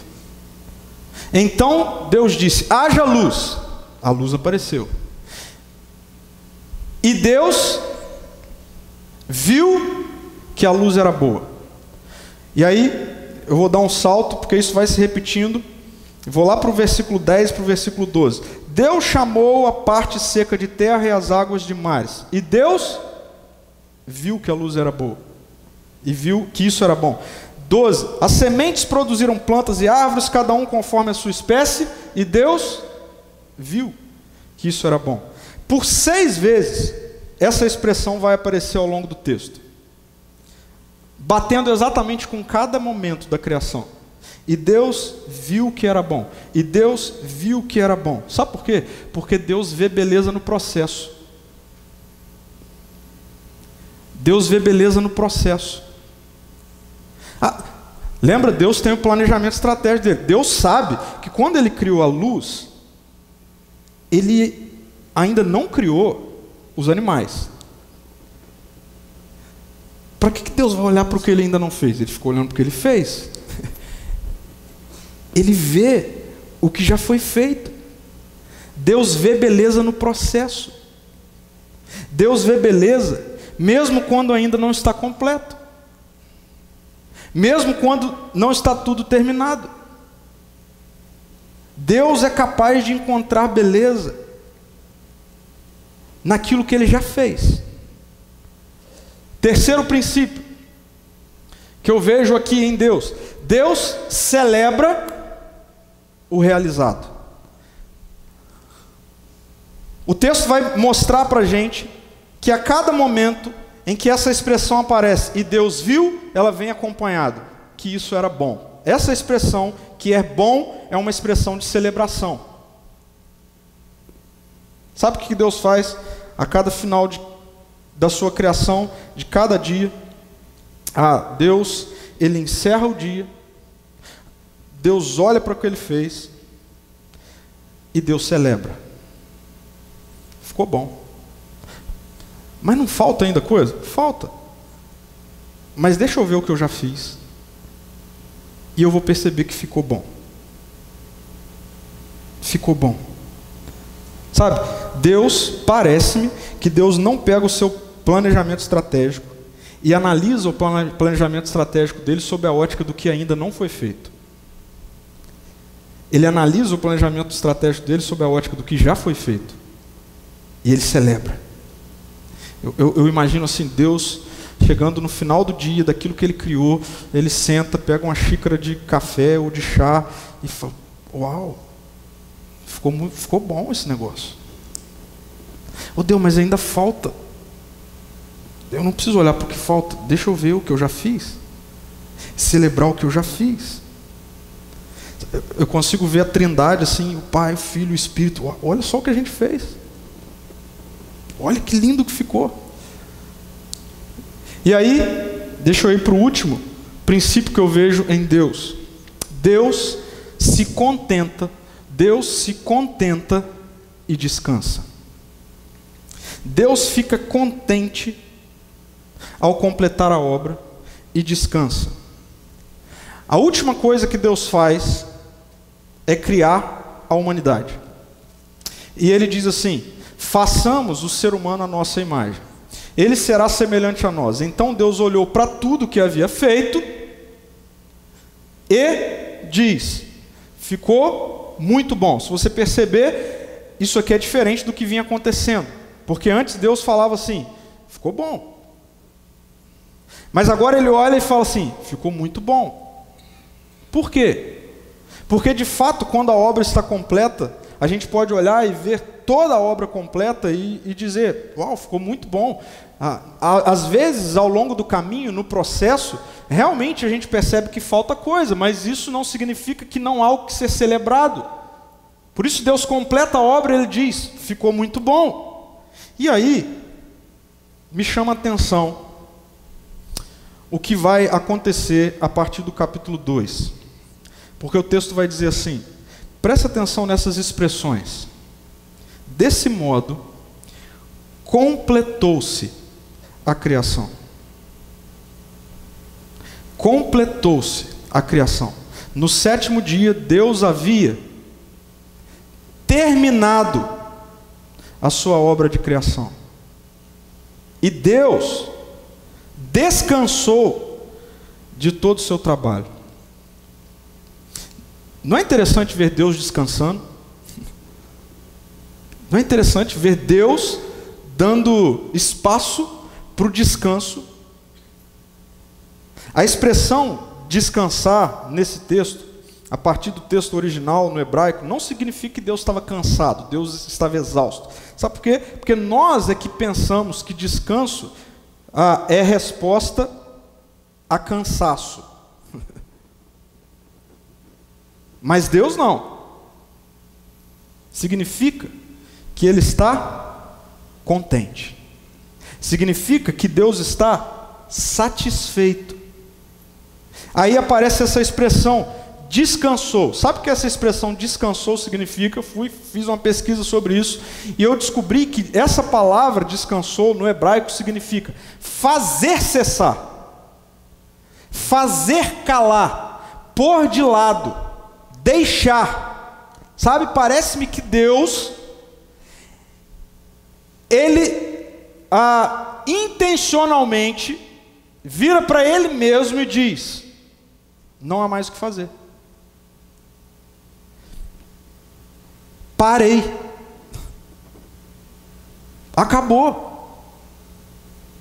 Então 1.33 2.07
Deus 2.11 2.33
disse: 2.33 2.67
haja 2.69 3.03
luz. 3.03 3.57
A 3.99 4.11
luz 4.11 4.31
apareceu. 4.31 4.87
E 7.01 7.15
Deus 7.15 7.79
viu 9.27 10.05
que 10.53 10.67
a 10.67 10.71
luz 10.71 10.97
era 10.97 11.11
boa. 11.11 11.49
E 12.55 12.63
aí, 12.63 12.91
eu 13.47 13.57
vou 13.57 13.67
dar 13.67 13.79
um 13.79 13.89
salto, 13.89 14.35
porque 14.35 14.55
isso 14.55 14.73
vai 14.73 14.85
se 14.85 15.01
repetindo. 15.01 15.63
Vou 16.27 16.45
lá 16.45 16.57
para 16.57 16.69
o 16.69 16.73
versículo 16.73 17.17
10 17.17 17.53
para 17.53 17.63
o 17.63 17.65
versículo 17.65 18.05
12. 18.05 18.43
Deus 18.67 19.03
chamou 19.03 19.65
a 19.65 19.71
parte 19.71 20.19
seca 20.19 20.55
de 20.55 20.67
terra 20.67 21.03
e 21.05 21.11
as 21.11 21.31
águas 21.31 21.63
de 21.63 21.73
mares. 21.73 22.23
E 22.31 22.39
Deus 22.39 22.99
viu 24.05 24.39
que 24.39 24.51
a 24.51 24.53
luz 24.53 24.77
era 24.77 24.91
boa. 24.91 25.17
E 26.03 26.13
viu 26.13 26.47
que 26.53 26.67
isso 26.67 26.83
era 26.83 26.93
bom. 26.93 27.19
12. 27.71 28.17
As 28.19 28.33
sementes 28.33 28.83
produziram 28.83 29.39
plantas 29.39 29.79
e 29.79 29.87
árvores, 29.87 30.27
cada 30.27 30.53
um 30.53 30.65
conforme 30.65 31.09
a 31.09 31.13
sua 31.13 31.31
espécie. 31.31 31.87
E 32.13 32.25
Deus 32.25 32.83
viu 33.57 33.93
que 34.57 34.67
isso 34.67 34.85
era 34.85 34.99
bom. 34.99 35.23
Por 35.69 35.85
seis 35.85 36.37
vezes, 36.37 36.93
essa 37.39 37.65
expressão 37.65 38.19
vai 38.19 38.35
aparecer 38.35 38.77
ao 38.77 38.85
longo 38.85 39.07
do 39.07 39.15
texto, 39.15 39.61
batendo 41.17 41.71
exatamente 41.71 42.27
com 42.27 42.43
cada 42.43 42.77
momento 42.77 43.29
da 43.29 43.37
criação. 43.37 43.85
E 44.45 44.57
Deus 44.57 45.15
viu 45.29 45.71
que 45.71 45.87
era 45.87 46.03
bom. 46.03 46.29
E 46.53 46.61
Deus 46.61 47.13
viu 47.23 47.63
que 47.63 47.79
era 47.79 47.95
bom. 47.95 48.21
Sabe 48.27 48.51
por 48.51 48.65
quê? 48.65 48.83
Porque 49.13 49.37
Deus 49.37 49.71
vê 49.71 49.87
beleza 49.87 50.29
no 50.29 50.41
processo. 50.41 51.09
Deus 54.15 54.49
vê 54.49 54.59
beleza 54.59 54.99
no 54.99 55.09
processo. 55.09 55.90
Ah, 57.41 57.63
lembra, 58.21 58.51
Deus 58.51 58.81
tem 58.81 58.93
um 58.93 58.97
planejamento 58.97 59.53
estratégico 59.53 60.05
dele. 60.05 60.25
Deus 60.25 60.47
sabe 60.47 60.97
que 61.21 61.29
quando 61.29 61.57
ele 61.57 61.69
criou 61.69 62.03
a 62.03 62.05
luz, 62.05 62.69
ele 64.11 64.71
ainda 65.15 65.43
não 65.43 65.67
criou 65.67 66.39
os 66.75 66.89
animais. 66.89 67.49
Para 70.19 70.29
que 70.29 70.51
Deus 70.51 70.73
vai 70.73 70.85
olhar 70.85 71.05
para 71.05 71.17
o 71.17 71.21
que 71.21 71.31
ele 71.31 71.41
ainda 71.41 71.57
não 71.57 71.71
fez? 71.71 71.99
Ele 71.99 72.11
ficou 72.11 72.31
olhando 72.31 72.49
para 72.49 72.53
o 72.53 72.55
que 72.55 72.61
ele 72.61 72.71
fez. 72.71 73.29
Ele 75.33 75.53
vê 75.53 76.25
o 76.59 76.69
que 76.69 76.83
já 76.83 76.97
foi 76.97 77.17
feito. 77.17 77.71
Deus 78.75 79.15
vê 79.15 79.35
beleza 79.35 79.81
no 79.81 79.93
processo. 79.93 80.73
Deus 82.11 82.43
vê 82.43 82.57
beleza 82.57 83.31
mesmo 83.61 84.01
quando 84.01 84.33
ainda 84.33 84.57
não 84.57 84.71
está 84.71 84.91
completo. 84.91 85.55
Mesmo 87.33 87.75
quando 87.75 88.17
não 88.33 88.51
está 88.51 88.75
tudo 88.75 89.03
terminado. 89.03 89.69
Deus 91.75 92.23
é 92.23 92.29
capaz 92.29 92.85
de 92.85 92.93
encontrar 92.93 93.47
beleza 93.47 94.15
naquilo 96.23 96.63
que 96.63 96.75
ele 96.75 96.85
já 96.85 97.01
fez. 97.01 97.61
Terceiro 99.39 99.83
princípio 99.85 100.43
que 101.81 101.89
eu 101.89 101.99
vejo 101.99 102.35
aqui 102.35 102.63
em 102.63 102.75
Deus: 102.75 103.13
Deus 103.43 103.95
celebra 104.09 105.07
o 106.29 106.39
realizado. 106.39 107.09
O 110.05 110.13
texto 110.13 110.47
vai 110.47 110.77
mostrar 110.77 111.25
para 111.25 111.41
a 111.41 111.45
gente 111.45 111.89
que 112.39 112.51
a 112.51 112.59
cada 112.59 112.91
momento 112.91 113.53
em 113.85 113.95
que 113.95 114.09
essa 114.09 114.31
expressão 114.31 114.79
aparece 114.79 115.31
e 115.35 115.43
Deus 115.43 115.81
viu, 115.81 116.29
ela 116.33 116.51
vem 116.51 116.69
acompanhado 116.69 117.41
que 117.81 117.93
isso 117.93 118.15
era 118.15 118.29
bom. 118.29 118.81
Essa 118.85 119.11
expressão 119.11 119.73
que 119.97 120.13
é 120.13 120.21
bom 120.21 120.87
é 120.91 120.97
uma 120.97 121.09
expressão 121.09 121.57
de 121.57 121.65
celebração. 121.65 122.39
Sabe 124.95 125.17
o 125.17 125.19
que 125.19 125.33
Deus 125.33 125.59
faz 125.59 125.97
a 126.37 126.45
cada 126.45 126.69
final 126.69 127.07
de, 127.07 127.19
da 127.95 128.07
sua 128.07 128.31
criação, 128.31 128.91
de 129.15 129.25
cada 129.25 129.57
dia? 129.57 129.91
Ah, 130.93 131.35
Deus, 131.37 131.87
ele 132.19 132.37
encerra 132.37 132.85
o 132.85 132.93
dia, 132.93 133.25
Deus 134.73 135.17
olha 135.17 135.41
para 135.41 135.53
o 135.53 135.55
que 135.55 135.65
ele 135.65 135.75
fez 135.75 136.29
e 137.93 138.01
Deus 138.01 138.27
celebra. 138.27 138.77
Ficou 140.43 140.65
bom. 140.65 141.00
Mas 142.61 142.77
não 142.77 142.87
falta 142.87 143.25
ainda 143.25 143.41
coisa? 143.41 143.73
Falta. 143.77 144.29
Mas 145.75 145.97
deixa 145.97 146.19
eu 146.19 146.25
ver 146.25 146.35
o 146.35 146.41
que 146.41 146.51
eu 146.51 146.57
já 146.57 146.67
fiz. 146.67 147.17
E 148.77 148.83
eu 148.83 148.91
vou 148.91 149.01
perceber 149.01 149.45
que 149.45 149.53
ficou 149.53 149.81
bom. 149.81 150.05
Ficou 152.41 152.75
bom. 152.75 152.97
Sabe, 154.31 154.59
Deus, 154.99 155.49
parece-me 155.65 156.29
que 156.59 156.69
Deus 156.69 156.97
não 156.97 157.17
pega 157.17 157.45
o 157.45 157.49
seu 157.49 157.69
planejamento 157.69 158.59
estratégico 158.59 159.27
e 159.83 159.93
analisa 159.93 160.49
o 160.49 160.53
planejamento 160.53 161.45
estratégico 161.45 162.01
dele 162.01 162.21
sob 162.21 162.47
a 162.47 162.51
ótica 162.51 162.83
do 162.83 162.93
que 162.93 163.09
ainda 163.09 163.35
não 163.35 163.51
foi 163.51 163.67
feito. 163.67 164.11
Ele 166.11 166.25
analisa 166.25 166.75
o 166.75 166.77
planejamento 166.77 167.31
estratégico 167.31 167.87
dele 167.87 168.01
sob 168.01 168.23
a 168.23 168.27
ótica 168.27 168.55
do 168.55 168.63
que 168.63 168.77
já 168.77 168.95
foi 168.95 169.13
feito. 169.13 169.53
E 170.63 170.71
ele 170.71 170.81
celebra. 170.81 171.39
Eu, 172.63 172.75
eu, 172.77 172.93
eu, 172.97 173.07
imagino 173.07 173.45
assim, 173.45 173.67
Deus 173.67 174.21
chegando 174.65 175.01
no 175.01 175.09
final 175.09 175.43
do 175.43 175.53
dia 175.53 175.83
daquilo 175.83 176.13
que 176.13 176.23
ele 176.23 176.33
criou, 176.33 176.81
ele 177.13 177.29
senta, 177.29 177.77
pega 177.77 178.05
uma 178.05 178.13
xícara 178.13 178.57
de 178.57 178.75
café 178.75 179.39
ou 179.39 179.49
de 179.49 179.61
chá 179.61 180.07
e 180.43 180.47
fala: 180.47 180.73
Uau, 181.13 181.57
ficou, 182.65 182.91
muito, 182.91 183.15
ficou 183.15 183.39
bom 183.39 183.71
esse 183.71 183.89
negócio. 183.89 184.35
Oh 185.95 186.03
Deus, 186.03 186.21
mas 186.21 186.37
ainda 186.37 186.57
falta. 186.57 187.11
Eu 188.71 188.83
não 188.83 188.91
preciso 188.91 189.19
olhar 189.19 189.33
para 189.33 189.45
o 189.45 189.47
que 189.47 189.57
falta, 189.57 189.97
deixa 190.07 190.29
eu 190.29 190.35
ver 190.35 190.53
o 190.53 190.61
que 190.61 190.71
eu 190.71 190.77
já 190.77 190.87
fiz, 190.87 191.35
celebrar 192.37 192.89
o 192.89 192.93
que 192.93 193.03
eu 193.03 193.11
já 193.11 193.23
fiz. 193.23 193.81
Eu 195.57 195.67
consigo 195.67 196.07
ver 196.07 196.21
a 196.21 196.25
trindade 196.25 196.83
assim, 196.83 197.15
o 197.15 197.21
Pai, 197.21 197.53
o 197.53 197.57
Filho 197.57 197.91
o 197.91 197.95
Espírito. 197.95 198.55
Olha 198.61 198.81
só 198.81 198.99
o 198.99 199.01
que 199.01 199.09
a 199.09 199.13
gente 199.13 199.29
fez. 199.29 199.80
Olha 201.41 201.59
que 201.59 201.75
lindo 201.75 202.05
que 202.05 202.11
ficou. 202.11 202.71
E 204.63 204.73
aí, 204.73 204.99
deixa 205.59 205.87
eu 205.87 205.93
ir 205.93 206.03
para 206.03 206.13
o 206.13 206.17
último 206.17 206.61
princípio 207.05 207.51
que 207.51 207.59
eu 207.59 207.67
vejo 207.67 208.05
em 208.07 208.23
Deus. 208.23 208.75
Deus 209.41 209.97
se 210.39 210.65
contenta, 210.65 211.49
Deus 211.89 212.25
se 212.43 212.53
contenta 212.53 213.43
e 214.07 214.15
descansa. 214.15 214.83
Deus 216.43 216.89
fica 216.89 217.17
contente 217.17 218.17
ao 219.39 219.55
completar 219.55 220.11
a 220.11 220.19
obra 220.19 220.57
e 221.13 221.21
descansa. 221.21 221.89
A 223.27 223.37
última 223.37 223.75
coisa 223.75 224.07
que 224.07 224.17
Deus 224.17 224.47
faz 224.47 225.05
é 226.05 226.15
criar 226.15 227.05
a 227.09 227.15
humanidade. 227.15 227.79
E 228.95 229.09
ele 229.09 229.27
diz 229.27 229.47
assim: 229.47 229.83
façamos 230.21 231.03
o 231.03 231.09
ser 231.09 231.33
humano 231.33 231.63
a 231.63 231.67
nossa 231.67 231.99
imagem. 231.99 232.39
Ele 232.95 233.15
será 233.15 233.49
semelhante 233.49 234.05
a 234.05 234.11
nós. 234.11 234.39
Então 234.39 234.73
Deus 234.73 234.99
olhou 234.99 235.25
para 235.25 235.47
tudo 235.47 235.87
que 235.87 235.99
havia 235.99 236.27
feito 236.27 236.81
e 238.69 239.45
diz: 239.49 240.03
ficou 240.59 241.55
muito 241.57 241.95
bom. 241.95 242.19
Se 242.19 242.29
você 242.29 242.49
perceber, 242.49 243.75
isso 243.79 243.97
aqui 243.97 244.13
é 244.13 244.17
diferente 244.17 244.63
do 244.63 244.71
que 244.71 244.85
vinha 244.85 245.01
acontecendo. 245.01 245.67
Porque 246.05 246.29
antes 246.29 246.55
Deus 246.55 246.83
falava 246.83 247.15
assim: 247.15 247.45
ficou 247.89 248.11
bom. 248.11 248.59
Mas 250.31 250.49
agora 250.49 250.77
ele 250.77 250.89
olha 250.89 251.17
e 251.17 251.21
fala 251.21 251.41
assim: 251.41 251.73
ficou 251.83 252.11
muito 252.11 252.39
bom. 252.39 253.07
Por 253.91 254.11
quê? 254.11 254.59
Porque 255.27 255.53
de 255.53 255.65
fato, 255.65 256.05
quando 256.05 256.31
a 256.31 256.35
obra 256.35 256.61
está 256.61 256.83
completa, 256.83 257.53
a 257.81 257.87
gente 257.87 258.07
pode 258.07 258.31
olhar 258.31 258.63
e 258.67 258.71
ver 258.71 258.99
toda 259.25 259.55
a 259.55 259.59
obra 259.59 259.87
completa 259.87 260.51
e, 260.51 260.79
e 260.85 260.93
dizer: 260.93 261.51
Uau, 261.57 261.75
ficou 261.75 261.99
muito 261.99 262.27
bom. 262.27 262.61
Ah, 262.99 263.21
às 263.41 263.87
vezes, 263.87 264.37
ao 264.37 264.47
longo 264.47 264.75
do 264.75 264.85
caminho, 264.85 265.31
no 265.31 265.43
processo, 265.43 266.19
realmente 266.47 267.07
a 267.07 267.09
gente 267.09 267.27
percebe 267.27 267.69
que 267.69 267.79
falta 267.79 268.15
coisa, 268.15 268.53
mas 268.53 268.85
isso 268.85 269.09
não 269.09 269.23
significa 269.23 269.83
que 269.83 269.97
não 269.97 270.23
há 270.23 270.29
o 270.29 270.45
que 270.45 270.53
ser 270.53 270.69
celebrado. 270.69 271.43
Por 272.35 272.45
isso, 272.45 272.63
Deus 272.63 272.85
completa 272.85 273.39
a 273.39 273.41
obra 273.41 273.73
e 273.73 273.77
Ele 273.79 273.87
diz: 273.87 274.25
ficou 274.37 274.71
muito 274.71 274.99
bom. 274.99 275.81
E 276.19 276.29
aí, 276.29 276.83
me 277.91 278.03
chama 278.03 278.33
a 278.33 278.35
atenção 278.35 279.07
o 280.69 280.77
que 280.77 280.95
vai 280.95 281.25
acontecer 281.25 282.15
a 282.21 282.29
partir 282.29 282.61
do 282.61 282.71
capítulo 282.71 283.17
2. 283.17 283.73
Porque 284.59 284.77
o 284.77 284.83
texto 284.83 285.15
vai 285.15 285.27
dizer 285.27 285.47
assim: 285.47 285.83
Presta 286.41 286.67
atenção 286.67 287.05
nessas 287.05 287.37
expressões. 287.37 288.27
Desse 289.27 289.69
modo, 289.69 290.25
completou-se 291.45 292.71
a 293.45 293.53
criação. 293.53 294.09
Completou-se 296.77 297.87
a 298.09 298.21
criação. 298.21 298.73
No 299.13 299.29
sétimo 299.29 299.81
dia, 299.81 300.13
Deus 300.13 300.63
havia 300.63 301.19
terminado 302.87 303.87
a 305.01 305.09
sua 305.09 305.37
obra 305.37 305.69
de 305.69 305.77
criação. 305.77 306.31
E 307.81 307.89
Deus 307.89 308.67
descansou 309.55 311.09
de 311.77 311.91
todo 311.91 312.17
o 312.17 312.21
seu 312.21 312.37
trabalho. 312.37 313.00
Não 315.23 315.37
é 315.37 315.41
interessante 315.41 315.95
ver 315.95 316.09
Deus 316.09 316.35
descansando? 316.35 317.01
Não 319.29 319.37
é 319.37 319.41
interessante 319.41 319.97
ver 319.97 320.15
Deus 320.15 320.79
dando 321.37 322.09
espaço 322.13 323.05
para 323.35 323.45
o 323.45 323.51
descanso? 323.51 324.25
A 326.33 326.43
expressão 326.43 327.27
descansar 327.47 328.49
nesse 328.49 328.79
texto, 328.79 329.25
a 329.69 329.77
partir 329.77 330.11
do 330.11 330.21
texto 330.21 330.55
original 330.55 331.11
no 331.11 331.19
hebraico, 331.19 331.65
não 331.65 331.79
significa 331.79 332.35
que 332.35 332.41
Deus 332.41 332.61
estava 332.61 332.81
cansado, 332.81 333.49
Deus 333.49 333.87
estava 333.87 334.17
exausto. 334.17 334.69
Sabe 334.97 335.15
por 335.15 335.21
quê? 335.21 335.39
Porque 335.39 335.75
nós 335.75 336.29
é 336.29 336.35
que 336.35 336.49
pensamos 336.49 337.21
que 337.21 337.33
descanso 337.33 338.11
ah, 338.73 339.05
é 339.07 339.21
resposta 339.21 340.09
a 341.09 341.19
cansaço. 341.19 342.10
Mas 345.21 345.47
Deus 345.47 345.75
não. 345.75 346.19
Significa 347.91 348.67
que 349.35 349.45
Ele 349.45 349.59
está 349.59 350.55
contente. 351.05 351.77
Significa 352.59 353.31
que 353.31 353.47
Deus 353.47 353.79
está 353.79 354.65
satisfeito. 354.69 355.95
Aí 357.33 357.57
aparece 357.57 358.03
essa 358.03 358.21
expressão, 358.21 358.87
descansou. 359.29 360.13
Sabe 360.13 360.39
o 360.39 360.41
que 360.41 360.49
essa 360.49 360.67
expressão 360.67 361.13
descansou 361.13 361.77
significa? 361.77 362.39
Eu 362.39 362.43
fui, 362.43 362.69
fiz 362.69 363.07
uma 363.07 363.17
pesquisa 363.17 363.63
sobre 363.63 363.97
isso 363.97 364.21
e 364.57 364.63
eu 364.63 364.75
descobri 364.75 365.25
que 365.25 365.57
essa 365.57 365.81
palavra 365.81 366.43
descansou 366.43 367.13
no 367.13 367.27
hebraico 367.27 367.71
significa 367.71 368.33
fazer 368.59 369.41
cessar, 369.41 369.97
fazer 371.49 372.43
calar, 372.45 373.51
pôr 373.55 373.87
de 373.87 374.01
lado, 374.01 374.70
deixar. 375.23 376.53
Sabe, 376.75 377.13
parece-me 377.13 377.67
que 377.67 377.81
Deus, 377.81 378.53
Ele 380.89 381.65
ah, 382.09 382.81
intencionalmente 382.87 384.39
vira 385.03 385.41
para 385.41 385.65
Ele 385.65 385.89
mesmo 385.89 386.39
e 386.39 386.45
diz: 386.45 387.03
não 388.01 388.21
há 388.21 388.27
mais 388.27 388.47
o 388.47 388.51
que 388.51 388.57
fazer. 388.57 388.89
Parei. 392.75 393.23
Acabou. 395.95 396.71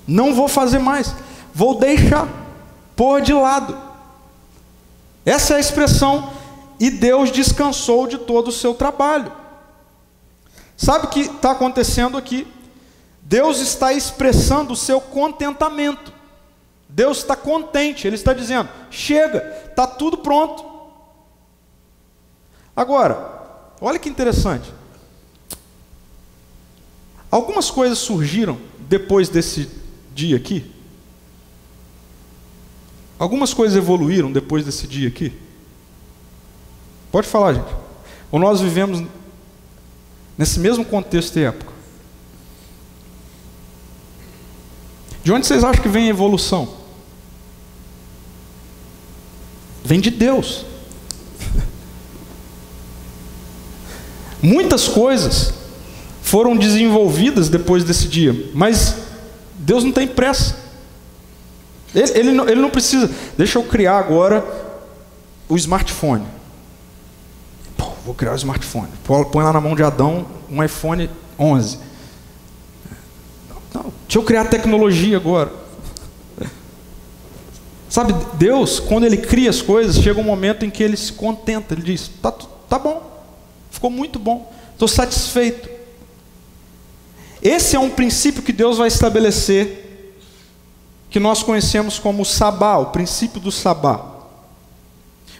Não 0.07 0.35
vou 0.35 0.47
fazer 0.47 0.77
mais. 0.77 1.15
Vou 1.51 1.79
deixar. 1.79 2.27
Pôr 2.95 3.21
de 3.21 3.33
lado. 3.33 3.75
Essa 5.25 5.53
é 5.53 5.57
a 5.57 5.59
expressão. 5.59 6.31
E 6.81 6.89
Deus 6.89 7.31
descansou 7.31 8.07
de 8.07 8.17
todo 8.17 8.47
o 8.47 8.51
seu 8.51 8.73
trabalho. 8.73 9.31
Sabe 10.75 11.05
o 11.05 11.09
que 11.09 11.19
está 11.19 11.51
acontecendo 11.51 12.17
aqui? 12.17 12.47
Deus 13.21 13.59
está 13.59 13.93
expressando 13.93 14.73
o 14.73 14.75
seu 14.75 14.99
contentamento. 14.99 16.11
Deus 16.89 17.19
está 17.19 17.35
contente, 17.35 18.07
Ele 18.07 18.15
está 18.15 18.33
dizendo: 18.33 18.67
chega, 18.89 19.63
está 19.69 19.85
tudo 19.85 20.17
pronto. 20.17 20.65
Agora, 22.75 23.69
olha 23.79 23.99
que 23.99 24.09
interessante. 24.09 24.73
Algumas 27.29 27.69
coisas 27.69 27.99
surgiram 27.99 28.59
depois 28.79 29.29
desse 29.29 29.69
dia 30.15 30.35
aqui. 30.35 30.73
Algumas 33.19 33.53
coisas 33.53 33.77
evoluíram 33.77 34.31
depois 34.31 34.65
desse 34.65 34.87
dia 34.87 35.07
aqui. 35.07 35.50
Pode 37.11 37.27
falar, 37.27 37.53
gente. 37.53 37.73
Ou 38.31 38.39
nós 38.39 38.61
vivemos 38.61 39.03
nesse 40.37 40.59
mesmo 40.59 40.85
contexto 40.85 41.37
e 41.37 41.43
época. 41.43 41.71
De 45.23 45.31
onde 45.31 45.45
vocês 45.45 45.63
acham 45.63 45.81
que 45.81 45.89
vem 45.89 46.05
a 46.05 46.09
evolução? 46.09 46.67
Vem 49.83 49.99
de 49.99 50.09
Deus. 50.09 50.65
Muitas 54.41 54.87
coisas 54.87 55.53
foram 56.23 56.55
desenvolvidas 56.55 57.49
depois 57.49 57.83
desse 57.83 58.07
dia, 58.07 58.49
mas 58.53 58.95
Deus 59.55 59.83
não 59.83 59.91
tem 59.91 60.07
pressa. 60.07 60.57
Ele, 61.93 62.11
ele, 62.17 62.31
não, 62.31 62.47
ele 62.47 62.61
não 62.61 62.69
precisa. 62.69 63.11
Deixa 63.37 63.59
eu 63.59 63.63
criar 63.63 63.99
agora 63.99 64.43
o 65.47 65.55
smartphone. 65.57 66.25
Vou 68.05 68.15
criar 68.15 68.33
o 68.33 68.35
smartphone. 68.35 68.89
Põe 69.03 69.43
lá 69.43 69.53
na 69.53 69.61
mão 69.61 69.75
de 69.75 69.83
Adão 69.83 70.25
um 70.49 70.63
iPhone 70.63 71.09
11. 71.37 71.79
Não, 73.73 73.83
deixa 73.83 74.17
eu 74.17 74.23
criar 74.23 74.45
tecnologia 74.45 75.17
agora. 75.17 75.51
Sabe, 77.91 78.15
Deus, 78.35 78.79
quando 78.79 79.05
Ele 79.05 79.17
cria 79.17 79.49
as 79.49 79.61
coisas, 79.61 80.01
chega 80.01 80.19
um 80.19 80.23
momento 80.23 80.65
em 80.65 80.69
que 80.69 80.81
Ele 80.81 80.95
se 80.95 81.11
contenta, 81.11 81.73
Ele 81.73 81.81
diz: 81.83 82.09
tá, 82.21 82.31
tá 82.31 82.79
bom, 82.79 83.25
ficou 83.69 83.89
muito 83.89 84.17
bom, 84.17 84.51
estou 84.71 84.87
satisfeito. 84.87 85.69
Esse 87.41 87.75
é 87.75 87.79
um 87.79 87.89
princípio 87.89 88.43
que 88.43 88.53
Deus 88.53 88.77
vai 88.77 88.87
estabelecer, 88.87 90.15
que 91.09 91.19
nós 91.19 91.43
conhecemos 91.43 91.99
como 91.99 92.21
o 92.21 92.25
sabá, 92.25 92.77
o 92.77 92.87
princípio 92.87 93.41
do 93.41 93.51
sabá. 93.51 94.05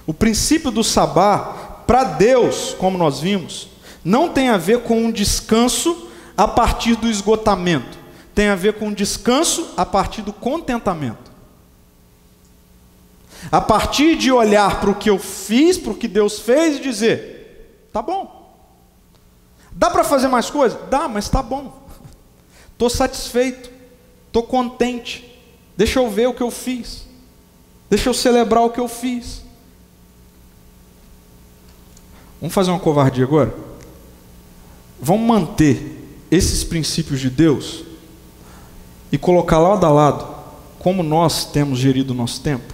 O 0.06 0.14
princípio 0.14 0.72
do 0.72 0.84
sabá, 0.84 1.71
para 1.86 2.04
Deus, 2.04 2.76
como 2.78 2.98
nós 2.98 3.20
vimos, 3.20 3.68
não 4.04 4.30
tem 4.30 4.50
a 4.50 4.58
ver 4.58 4.84
com 4.84 5.06
um 5.06 5.12
descanso 5.12 6.10
a 6.36 6.48
partir 6.48 6.96
do 6.96 7.10
esgotamento, 7.10 7.98
tem 8.34 8.48
a 8.50 8.56
ver 8.56 8.74
com 8.74 8.88
um 8.88 8.94
descanso 8.94 9.74
a 9.78 9.86
partir 9.86 10.22
do 10.22 10.34
contentamento. 10.34 11.32
A 13.52 13.60
partir 13.60 14.16
de 14.16 14.32
olhar 14.32 14.80
para 14.80 14.90
o 14.90 14.96
que 14.96 15.10
eu 15.10 15.18
fiz, 15.18 15.78
para 15.78 15.92
o 15.92 15.96
que 15.96 16.08
Deus 16.08 16.40
fez 16.40 16.78
e 16.78 16.82
dizer: 16.82 17.88
tá 17.92 18.02
bom. 18.02 18.40
Dá 19.72 19.90
para 19.90 20.04
fazer 20.04 20.28
mais 20.28 20.50
coisa? 20.50 20.80
Dá, 20.90 21.08
mas 21.08 21.30
tá 21.30 21.42
bom. 21.42 21.82
Estou 22.74 22.90
satisfeito, 22.90 23.70
estou 24.28 24.44
contente. 24.44 25.40
Deixa 25.78 26.00
eu 26.00 26.10
ver 26.10 26.28
o 26.28 26.34
que 26.34 26.42
eu 26.42 26.52
fiz. 26.52 27.06
Deixa 27.90 28.10
eu 28.10 28.14
celebrar 28.14 28.64
o 28.64 28.70
que 28.70 28.80
eu 28.80 28.88
fiz. 28.88 29.42
Vamos 32.42 32.56
fazer 32.56 32.72
uma 32.72 32.80
covardia 32.80 33.24
agora? 33.24 33.56
Vamos 35.00 35.28
manter 35.28 36.26
esses 36.32 36.64
princípios 36.64 37.20
de 37.20 37.30
Deus 37.30 37.84
e 39.12 39.18
colocar 39.18 39.60
lado 39.60 39.86
a 39.86 39.90
lado 39.90 40.32
como 40.80 41.04
nós 41.04 41.46
temos 41.46 41.78
gerido 41.78 42.12
o 42.12 42.16
nosso 42.16 42.42
tempo? 42.42 42.74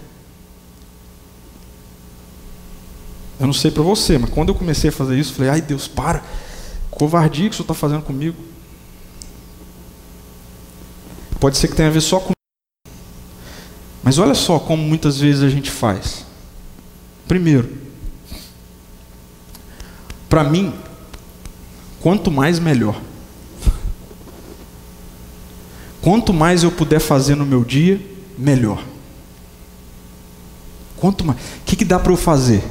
Eu 3.38 3.46
não 3.46 3.52
sei 3.52 3.70
para 3.70 3.82
você, 3.82 4.16
mas 4.16 4.30
quando 4.30 4.48
eu 4.48 4.54
comecei 4.54 4.88
a 4.88 4.92
fazer 4.92 5.18
isso, 5.18 5.34
falei: 5.34 5.50
ai 5.50 5.60
Deus, 5.60 5.86
para, 5.86 6.24
covardia 6.90 7.48
que 7.48 7.54
o 7.54 7.56
senhor 7.56 7.64
está 7.64 7.74
fazendo 7.74 8.02
comigo. 8.02 8.36
Pode 11.38 11.58
ser 11.58 11.68
que 11.68 11.76
tenha 11.76 11.88
a 11.88 11.92
ver 11.92 12.00
só 12.00 12.18
com. 12.18 12.32
Mas 14.02 14.18
olha 14.18 14.34
só 14.34 14.58
como 14.58 14.82
muitas 14.82 15.18
vezes 15.18 15.42
a 15.42 15.50
gente 15.50 15.70
faz. 15.70 16.24
Primeiro, 17.28 17.87
para 20.38 20.48
mim, 20.48 20.72
quanto 22.00 22.30
mais 22.30 22.60
melhor. 22.60 23.00
Quanto 26.00 26.32
mais 26.32 26.62
eu 26.62 26.70
puder 26.70 27.00
fazer 27.00 27.34
no 27.34 27.44
meu 27.44 27.64
dia, 27.64 28.00
melhor. 28.38 28.80
Quanto 30.96 31.24
mais. 31.24 31.40
O 31.40 31.64
que, 31.66 31.74
que 31.74 31.84
dá 31.84 31.98
para 31.98 32.12
eu 32.12 32.16
fazer? 32.16 32.62